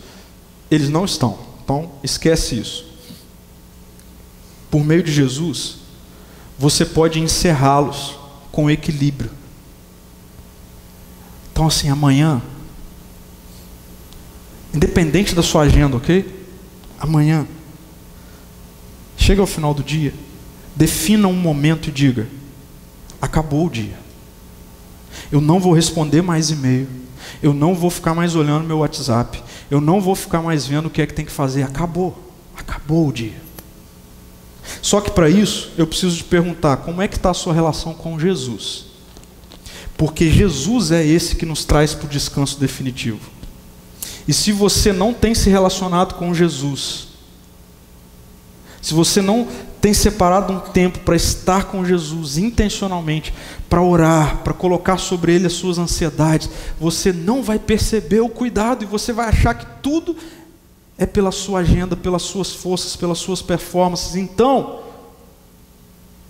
Eles 0.69 0.87
não 0.87 1.03
estão. 1.03 1.39
Então, 1.63 1.89
esquece 2.03 2.59
isso. 2.59 2.85
Por 4.69 4.85
meio 4.85 5.01
de 5.01 5.11
Jesus, 5.11 5.77
você 6.59 6.85
pode 6.85 7.19
encerrá-los 7.19 8.19
com 8.51 8.69
equilíbrio. 8.69 9.31
Então, 11.51 11.65
assim, 11.65 11.89
amanhã 11.89 12.39
Independente 14.71 15.33
da 15.33 15.41
sua 15.41 15.63
agenda, 15.63 15.97
ok? 15.97 16.45
Amanhã. 16.99 17.47
Chega 19.17 19.41
ao 19.41 19.47
final 19.47 19.73
do 19.73 19.81
dia. 19.81 20.13
Defina 20.75 21.27
um 21.27 21.33
momento 21.33 21.89
e 21.89 21.91
diga: 21.91 22.27
acabou 23.19 23.65
o 23.65 23.69
dia. 23.71 23.97
Eu 25.31 25.41
não 25.41 25.59
vou 25.59 25.73
responder 25.73 26.21
mais 26.21 26.49
e-mail. 26.49 26.87
Eu 27.41 27.53
não 27.53 27.75
vou 27.75 27.89
ficar 27.89 28.13
mais 28.13 28.35
olhando 28.35 28.65
meu 28.65 28.79
WhatsApp. 28.79 29.41
Eu 29.69 29.79
não 29.79 30.01
vou 30.01 30.15
ficar 30.15 30.41
mais 30.41 30.65
vendo 30.65 30.87
o 30.87 30.89
que 30.89 31.01
é 31.01 31.07
que 31.07 31.13
tem 31.13 31.25
que 31.25 31.31
fazer. 31.31 31.63
Acabou. 31.63 32.17
Acabou 32.57 33.07
o 33.07 33.13
dia. 33.13 33.41
Só 34.81 35.01
que 35.01 35.11
para 35.11 35.29
isso, 35.29 35.71
eu 35.77 35.87
preciso 35.87 36.17
te 36.17 36.23
perguntar: 36.23 36.77
como 36.77 37.01
é 37.01 37.07
que 37.07 37.15
está 37.15 37.31
a 37.31 37.33
sua 37.33 37.53
relação 37.53 37.93
com 37.93 38.19
Jesus? 38.19 38.85
Porque 39.97 40.29
Jesus 40.29 40.91
é 40.91 41.05
esse 41.05 41.35
que 41.35 41.45
nos 41.45 41.65
traz 41.65 41.93
para 41.93 42.05
o 42.05 42.09
descanso 42.09 42.59
definitivo. 42.59 43.19
E 44.27 44.33
se 44.33 44.51
você 44.51 44.93
não 44.93 45.13
tem 45.13 45.33
se 45.33 45.49
relacionado 45.49 46.13
com 46.13 46.33
Jesus, 46.33 47.07
se 48.81 48.93
você 48.93 49.21
não 49.21 49.47
tem 49.81 49.93
separado 49.93 50.51
um 50.51 50.59
tempo 50.59 50.99
para 50.99 51.15
estar 51.15 51.65
com 51.65 51.85
Jesus 51.85 52.37
intencionalmente, 52.37 53.33
para 53.69 53.81
orar, 53.81 54.37
para 54.43 54.53
colocar 54.53 54.97
sobre 54.97 55.33
ele 55.33 55.47
as 55.47 55.53
suas 55.53 55.77
ansiedades, 55.77 56.49
você 56.79 57.13
não 57.13 57.41
vai 57.41 57.57
perceber 57.57 58.19
o 58.19 58.29
cuidado 58.29 58.83
e 58.83 58.87
você 58.87 59.13
vai 59.13 59.29
achar 59.29 59.53
que 59.53 59.65
tudo 59.81 60.15
é 60.97 61.05
pela 61.05 61.31
sua 61.31 61.59
agenda, 61.59 61.95
pelas 61.95 62.23
suas 62.23 62.53
forças, 62.53 62.95
pelas 62.95 63.19
suas 63.19 63.41
performances. 63.41 64.15
Então, 64.15 64.81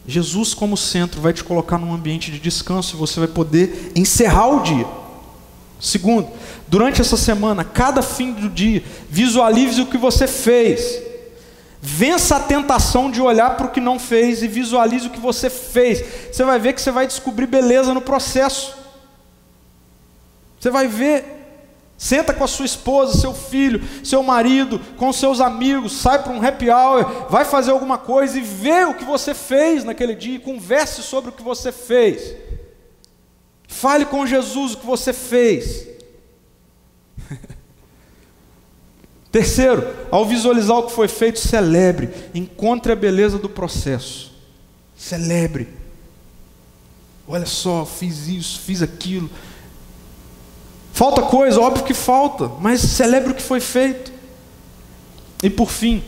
Jesus 0.08 0.54
como 0.54 0.78
centro 0.78 1.20
vai 1.20 1.34
te 1.34 1.44
colocar 1.44 1.78
num 1.78 1.94
ambiente 1.94 2.32
de 2.32 2.40
descanso 2.40 2.96
e 2.96 3.00
você 3.00 3.20
vai 3.20 3.30
poder 3.30 3.92
encerrar 3.96 4.48
o 4.48 4.62
dia. 4.62 4.86
Segundo, 5.80 6.28
durante 6.68 7.02
essa 7.02 7.16
semana, 7.18 7.64
cada 7.64 8.02
fim 8.02 8.34
do 8.34 8.50
dia, 8.50 8.84
visualize 9.10 9.82
o 9.82 9.88
que 9.88 9.98
você 9.98 10.28
fez. 10.28 11.09
Vença 11.82 12.36
a 12.36 12.40
tentação 12.42 13.10
de 13.10 13.22
olhar 13.22 13.56
para 13.56 13.68
o 13.68 13.72
que 13.72 13.80
não 13.80 13.98
fez 13.98 14.44
e 14.44 14.48
visualize 14.48 15.08
o 15.08 15.12
que 15.12 15.20
você 15.20 15.50
fez. 15.50 16.04
Você 16.32 16.44
vai 16.44 16.60
ver 16.60 16.74
que 16.74 16.82
você 16.82 16.92
vai 16.92 17.08
descobrir 17.08 17.48
beleza 17.48 17.94
no 17.94 18.02
processo. 18.02 18.76
Você 20.60 20.70
vai 20.70 20.88
ver. 20.88 21.38
Senta 21.98 22.34
com 22.34 22.46
a 22.46 22.48
sua 22.48 22.66
esposa, 22.66 23.20
seu 23.20 23.34
filho, 23.34 23.82
seu 24.06 24.24
marido, 24.24 24.80
com 24.96 25.12
seus 25.12 25.42
amigos, 25.42 25.92
sai 25.92 26.24
para 26.24 26.32
um 26.32 26.42
happy 26.42 26.70
hour, 26.70 27.28
vai 27.30 27.44
fazer 27.44 27.72
alguma 27.72 27.98
coisa 27.98 28.40
e 28.40 28.42
vê 28.42 28.86
o 28.86 28.94
que 28.94 29.04
você 29.04 29.34
fez 29.34 29.84
naquele 29.84 30.16
dia 30.16 30.36
e 30.38 30.40
converse 30.40 31.04
sobre 31.04 31.30
o 31.30 31.34
que 31.34 31.44
você 31.44 31.74
fez. 31.74 32.38
Fale 33.68 34.06
com 34.06 34.26
Jesus 34.26 34.76
o 34.76 34.78
que 34.78 34.86
você 34.86 35.12
fez. 35.12 35.90
Terceiro, 39.32 39.86
ao 40.10 40.26
visualizar 40.26 40.78
o 40.78 40.84
que 40.84 40.92
foi 40.92 41.08
feito, 41.08 41.40
celebre. 41.40 42.10
Encontre 42.34 42.92
a 42.92 42.96
beleza 42.96 43.38
do 43.38 43.50
processo. 43.50 44.32
Celebre. 44.98 45.68
Olha 47.28 47.46
só, 47.46 47.86
fiz 47.86 48.28
isso, 48.28 48.60
fiz 48.60 48.82
aquilo. 48.82 49.30
Falta 50.92 51.22
coisa, 51.22 51.62
óbvio 51.62 51.86
que 51.86 51.94
falta, 51.94 52.52
mas 52.60 52.82
celebre 52.82 53.32
o 53.32 53.36
que 53.36 53.42
foi 53.42 53.60
feito. 53.60 54.12
E 55.42 55.50
por 55.50 55.70
fim, 55.70 56.04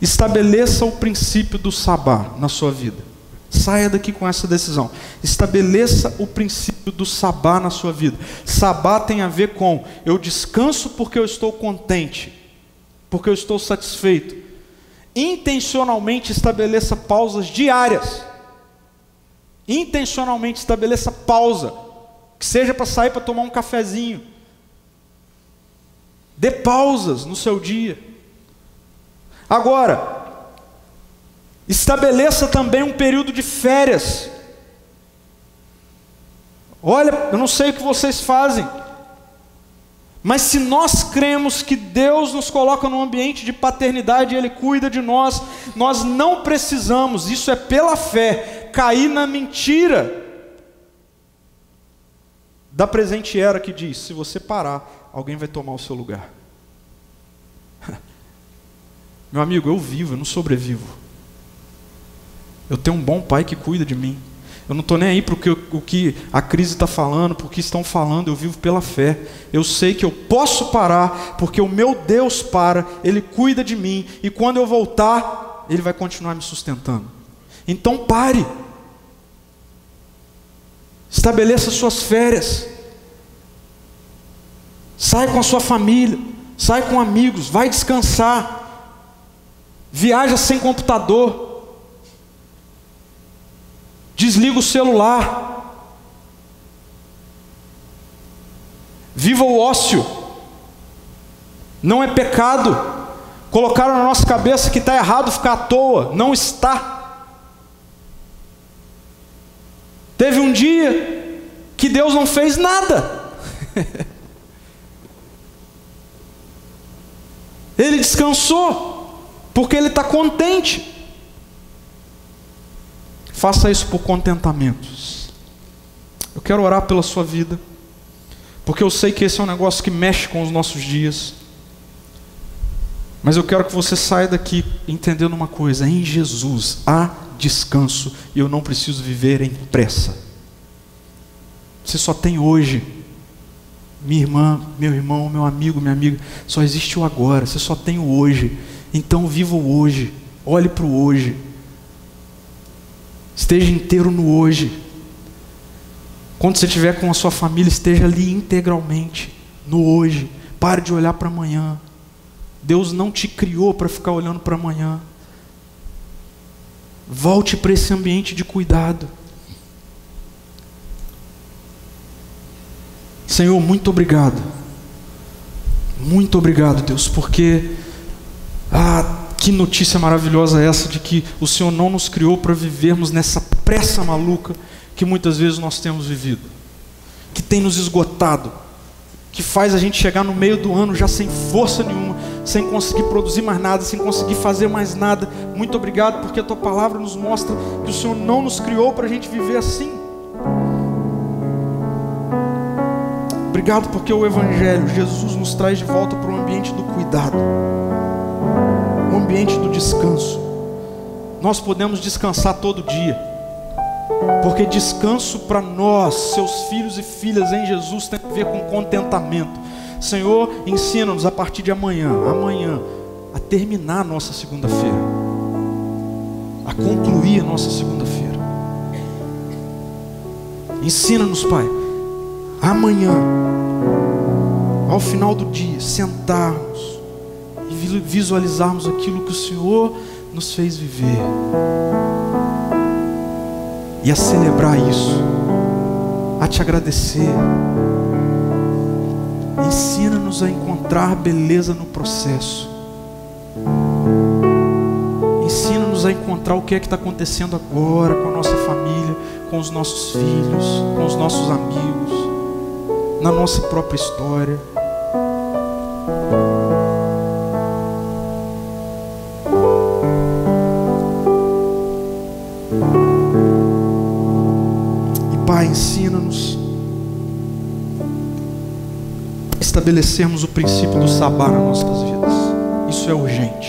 estabeleça 0.00 0.84
o 0.84 0.92
princípio 0.92 1.58
do 1.58 1.72
sabá 1.72 2.34
na 2.38 2.48
sua 2.48 2.70
vida. 2.70 3.02
Saia 3.48 3.88
daqui 3.88 4.12
com 4.12 4.28
essa 4.28 4.46
decisão. 4.46 4.90
Estabeleça 5.22 6.14
o 6.18 6.26
princípio 6.26 6.92
do 6.92 7.06
sabá 7.06 7.58
na 7.58 7.70
sua 7.70 7.92
vida. 7.92 8.18
Sabá 8.44 9.00
tem 9.00 9.22
a 9.22 9.28
ver 9.28 9.54
com 9.54 9.84
eu 10.04 10.18
descanso 10.18 10.90
porque 10.90 11.18
eu 11.18 11.24
estou 11.24 11.52
contente, 11.52 12.32
porque 13.08 13.28
eu 13.28 13.34
estou 13.34 13.58
satisfeito. 13.58 14.36
Intencionalmente 15.14 16.32
estabeleça 16.32 16.94
pausas 16.94 17.46
diárias. 17.46 18.24
Intencionalmente 19.66 20.58
estabeleça 20.58 21.10
pausa, 21.10 21.72
que 22.38 22.46
seja 22.46 22.74
para 22.74 22.86
sair 22.86 23.10
para 23.10 23.20
tomar 23.20 23.42
um 23.42 23.50
cafezinho. 23.50 24.22
Dê 26.36 26.50
pausas 26.50 27.24
no 27.24 27.34
seu 27.34 27.58
dia. 27.58 27.98
Agora, 29.48 30.26
estabeleça 31.68 32.46
também 32.46 32.82
um 32.82 32.92
período 32.92 33.32
de 33.32 33.42
férias. 33.42 34.30
Olha, 36.82 37.10
eu 37.32 37.38
não 37.38 37.46
sei 37.46 37.70
o 37.70 37.72
que 37.72 37.82
vocês 37.82 38.20
fazem, 38.20 38.68
mas 40.26 40.42
se 40.42 40.58
nós 40.58 41.04
cremos 41.04 41.62
que 41.62 41.76
Deus 41.76 42.32
nos 42.32 42.50
coloca 42.50 42.88
num 42.88 43.00
ambiente 43.00 43.44
de 43.44 43.52
paternidade 43.52 44.34
e 44.34 44.36
Ele 44.36 44.50
cuida 44.50 44.90
de 44.90 45.00
nós, 45.00 45.40
nós 45.76 46.02
não 46.02 46.42
precisamos, 46.42 47.30
isso 47.30 47.48
é 47.48 47.54
pela 47.54 47.94
fé, 47.94 48.68
cair 48.72 49.08
na 49.08 49.24
mentira 49.24 50.24
da 52.72 52.88
presente 52.88 53.38
era 53.38 53.60
que 53.60 53.72
diz: 53.72 53.98
se 53.98 54.12
você 54.12 54.40
parar, 54.40 55.08
alguém 55.12 55.36
vai 55.36 55.46
tomar 55.46 55.74
o 55.74 55.78
seu 55.78 55.94
lugar. 55.94 56.28
Meu 59.30 59.40
amigo, 59.40 59.68
eu 59.68 59.78
vivo, 59.78 60.14
eu 60.14 60.18
não 60.18 60.24
sobrevivo. 60.24 60.88
Eu 62.68 62.76
tenho 62.76 62.96
um 62.96 63.00
bom 63.00 63.22
pai 63.22 63.44
que 63.44 63.54
cuida 63.54 63.84
de 63.84 63.94
mim. 63.94 64.18
Eu 64.68 64.74
não 64.74 64.80
estou 64.80 64.98
nem 64.98 65.10
aí 65.10 65.22
para 65.22 65.34
o 65.34 65.80
que, 65.80 66.14
a 66.32 66.42
crise 66.42 66.72
está 66.72 66.88
falando, 66.88 67.36
para 67.36 67.46
o 67.46 67.50
que 67.50 67.60
estão 67.60 67.84
falando, 67.84 68.28
eu 68.28 68.34
vivo 68.34 68.58
pela 68.58 68.80
fé. 68.80 69.16
Eu 69.52 69.62
sei 69.62 69.94
que 69.94 70.04
eu 70.04 70.10
posso 70.10 70.66
parar, 70.66 71.36
porque 71.38 71.60
o 71.60 71.68
meu 71.68 71.94
Deus 71.94 72.42
para, 72.42 72.84
Ele 73.04 73.20
cuida 73.20 73.62
de 73.62 73.76
mim, 73.76 74.06
e 74.22 74.30
quando 74.30 74.56
eu 74.56 74.66
voltar, 74.66 75.66
Ele 75.70 75.80
vai 75.82 75.92
continuar 75.92 76.34
me 76.34 76.42
sustentando. 76.42 77.04
Então 77.66 77.98
pare. 77.98 78.44
Estabeleça 81.08 81.70
suas 81.70 82.02
férias. 82.02 82.66
Sai 84.98 85.30
com 85.30 85.38
a 85.38 85.44
sua 85.44 85.60
família, 85.60 86.18
sai 86.58 86.88
com 86.88 86.98
amigos, 86.98 87.48
vai 87.48 87.68
descansar. 87.68 88.64
Viaja 89.92 90.36
sem 90.36 90.58
computador. 90.58 91.45
Desliga 94.16 94.58
o 94.58 94.62
celular. 94.62 95.52
Viva 99.14 99.44
o 99.44 99.60
ócio. 99.60 100.04
Não 101.82 102.02
é 102.02 102.08
pecado. 102.08 102.96
Colocaram 103.50 103.98
na 103.98 104.04
nossa 104.04 104.24
cabeça 104.24 104.70
que 104.70 104.78
está 104.78 104.96
errado 104.96 105.30
ficar 105.30 105.52
à 105.52 105.56
toa. 105.58 106.14
Não 106.14 106.32
está. 106.32 107.26
Teve 110.16 110.40
um 110.40 110.50
dia 110.50 111.52
que 111.76 111.90
Deus 111.90 112.14
não 112.14 112.26
fez 112.26 112.56
nada. 112.56 113.34
ele 117.76 117.98
descansou, 117.98 119.28
porque 119.52 119.76
ele 119.76 119.88
está 119.88 120.02
contente. 120.02 120.95
Faça 123.36 123.70
isso 123.70 123.88
por 123.88 123.98
contentamento. 123.98 124.88
Eu 126.34 126.40
quero 126.40 126.62
orar 126.62 126.86
pela 126.86 127.02
sua 127.02 127.22
vida, 127.22 127.60
porque 128.64 128.82
eu 128.82 128.88
sei 128.88 129.12
que 129.12 129.26
esse 129.26 129.38
é 129.38 129.44
um 129.44 129.46
negócio 129.46 129.84
que 129.84 129.90
mexe 129.90 130.26
com 130.26 130.42
os 130.42 130.50
nossos 130.50 130.82
dias. 130.82 131.34
Mas 133.22 133.36
eu 133.36 133.44
quero 133.44 133.64
que 133.64 133.74
você 133.74 133.94
saia 133.94 134.26
daqui 134.26 134.64
entendendo 134.88 135.34
uma 135.34 135.46
coisa: 135.46 135.86
em 135.86 136.02
Jesus 136.02 136.78
há 136.86 137.10
descanso 137.36 138.16
e 138.34 138.38
eu 138.38 138.48
não 138.48 138.62
preciso 138.62 139.02
viver 139.02 139.42
em 139.42 139.50
pressa. 139.50 140.16
Você 141.84 141.98
só 141.98 142.14
tem 142.14 142.38
hoje, 142.38 142.82
minha 144.02 144.22
irmã, 144.22 144.62
meu 144.78 144.94
irmão, 144.94 145.28
meu 145.28 145.44
amigo, 145.44 145.78
minha 145.78 145.92
amiga, 145.92 146.18
só 146.46 146.62
existe 146.62 146.98
o 146.98 147.04
agora, 147.04 147.44
você 147.44 147.58
só 147.58 147.74
tem 147.74 147.98
o 147.98 148.16
hoje. 148.16 148.58
Então 148.94 149.26
viva 149.28 149.54
o 149.54 149.78
hoje, 149.78 150.14
olhe 150.46 150.70
para 150.70 150.86
o 150.86 151.04
hoje. 151.04 151.36
Esteja 153.36 153.70
inteiro 153.70 154.10
no 154.10 154.34
hoje. 154.34 154.82
Quando 156.38 156.56
você 156.56 156.64
estiver 156.64 156.98
com 156.98 157.10
a 157.10 157.14
sua 157.14 157.30
família, 157.30 157.68
esteja 157.68 158.06
ali 158.06 158.32
integralmente 158.32 159.32
no 159.66 159.84
hoje. 159.84 160.30
Pare 160.58 160.80
de 160.80 160.92
olhar 160.94 161.12
para 161.12 161.28
amanhã. 161.28 161.78
Deus 162.62 162.92
não 162.92 163.12
te 163.12 163.28
criou 163.28 163.74
para 163.74 163.88
ficar 163.88 164.12
olhando 164.12 164.40
para 164.40 164.54
amanhã. 164.54 165.00
Volte 167.06 167.56
para 167.56 167.72
esse 167.72 167.92
ambiente 167.92 168.34
de 168.34 168.42
cuidado. 168.42 169.06
Senhor, 173.26 173.60
muito 173.60 173.90
obrigado. 173.90 174.42
Muito 176.00 176.38
obrigado, 176.38 176.82
Deus, 176.82 177.06
porque 177.06 177.76
ah, 178.70 179.25
que 179.46 179.52
notícia 179.52 179.96
maravilhosa 180.00 180.60
é 180.60 180.66
essa 180.66 180.88
de 180.88 180.98
que 180.98 181.24
o 181.40 181.46
Senhor 181.46 181.70
não 181.70 181.88
nos 181.88 182.08
criou 182.08 182.36
para 182.36 182.52
vivermos 182.52 183.12
nessa 183.12 183.40
pressa 183.64 184.02
maluca 184.02 184.56
que 184.96 185.04
muitas 185.04 185.38
vezes 185.38 185.56
nós 185.56 185.78
temos 185.78 186.06
vivido, 186.06 186.40
que 187.32 187.40
tem 187.40 187.60
nos 187.60 187.76
esgotado, 187.76 188.50
que 189.30 189.44
faz 189.44 189.72
a 189.72 189.78
gente 189.78 190.02
chegar 190.02 190.24
no 190.24 190.34
meio 190.34 190.56
do 190.56 190.74
ano 190.74 190.96
já 190.96 191.06
sem 191.06 191.28
força 191.28 191.84
nenhuma, 191.84 192.16
sem 192.44 192.68
conseguir 192.68 193.04
produzir 193.04 193.40
mais 193.40 193.60
nada, 193.60 193.84
sem 193.84 194.00
conseguir 194.00 194.34
fazer 194.34 194.66
mais 194.66 194.96
nada. 194.96 195.28
Muito 195.54 195.76
obrigado, 195.76 196.22
porque 196.22 196.40
a 196.40 196.42
tua 196.42 196.56
palavra 196.56 196.98
nos 196.98 197.14
mostra 197.14 197.54
que 197.84 197.90
o 197.92 197.94
Senhor 197.94 198.16
não 198.16 198.42
nos 198.42 198.58
criou 198.58 198.94
para 198.94 199.06
a 199.06 199.08
gente 199.08 199.28
viver 199.28 199.58
assim. 199.58 199.92
Obrigado 203.50 203.90
porque 203.90 204.12
o 204.12 204.26
Evangelho, 204.26 204.88
Jesus 204.88 205.36
nos 205.36 205.54
traz 205.54 205.78
de 205.78 205.84
volta 205.84 206.16
para 206.16 206.32
o 206.32 206.36
ambiente 206.36 206.72
do 206.72 206.82
cuidado 206.82 207.36
ambiente 209.26 209.58
do 209.58 209.68
descanso. 209.70 210.40
Nós 211.42 211.60
podemos 211.60 212.00
descansar 212.00 212.54
todo 212.54 212.82
dia, 212.82 213.18
porque 214.42 214.64
descanso 214.64 215.40
para 215.40 215.60
nós, 215.60 216.14
seus 216.34 216.52
filhos 216.68 216.96
e 216.96 217.02
filhas 217.02 217.52
em 217.52 217.66
Jesus, 217.66 218.06
tem 218.06 218.20
a 218.22 218.32
ver 218.32 218.46
com 218.46 218.60
contentamento. 218.70 219.58
Senhor, 220.00 220.48
ensina-nos 220.64 221.26
a 221.26 221.30
partir 221.30 221.62
de 221.62 221.72
amanhã, 221.72 222.08
amanhã, 222.08 222.80
a 223.34 223.38
terminar 223.38 224.00
a 224.00 224.04
nossa 224.04 224.32
segunda-feira, 224.32 224.96
a 226.64 226.72
concluir 226.72 227.40
a 227.40 227.44
nossa 227.44 227.68
segunda-feira. 227.68 228.36
Ensina-nos, 230.82 231.42
Pai, 231.44 231.66
amanhã, 232.62 233.12
ao 234.88 235.00
final 235.00 235.34
do 235.34 235.46
dia, 235.46 235.80
sentarmos 235.80 236.95
visualizarmos 237.76 238.86
aquilo 238.86 239.22
que 239.22 239.30
o 239.30 239.34
Senhor 239.34 239.96
nos 240.32 240.54
fez 240.54 240.76
viver 240.76 241.18
e 244.06 244.12
a 244.12 244.14
celebrar 244.14 244.78
isso, 244.78 245.20
a 246.40 246.46
te 246.46 246.62
agradecer. 246.62 247.28
Ensina-nos 249.66 250.44
a 250.44 250.48
encontrar 250.48 251.16
beleza 251.16 251.74
no 251.74 251.86
processo. 251.86 252.70
Ensina-nos 255.44 256.06
a 256.06 256.12
encontrar 256.12 256.54
o 256.54 256.62
que 256.62 256.76
é 256.76 256.78
que 256.78 256.86
está 256.86 256.94
acontecendo 256.94 257.56
agora 257.56 258.14
com 258.14 258.28
a 258.28 258.30
nossa 258.30 258.54
família, 258.58 259.16
com 259.50 259.58
os 259.58 259.70
nossos 259.70 260.12
filhos, 260.12 260.64
com 260.94 261.04
os 261.04 261.16
nossos 261.16 261.50
amigos, 261.50 262.12
na 263.22 263.32
nossa 263.32 263.60
própria 263.62 263.96
história. 263.96 264.75
Estabelecermos 279.76 280.42
o 280.42 280.48
princípio 280.48 280.98
do 280.98 281.06
sabá 281.06 281.48
nas 281.48 281.82
nossas 281.82 282.02
vidas. 282.10 282.32
Isso 282.88 283.10
é 283.10 283.14
urgente. 283.14 283.65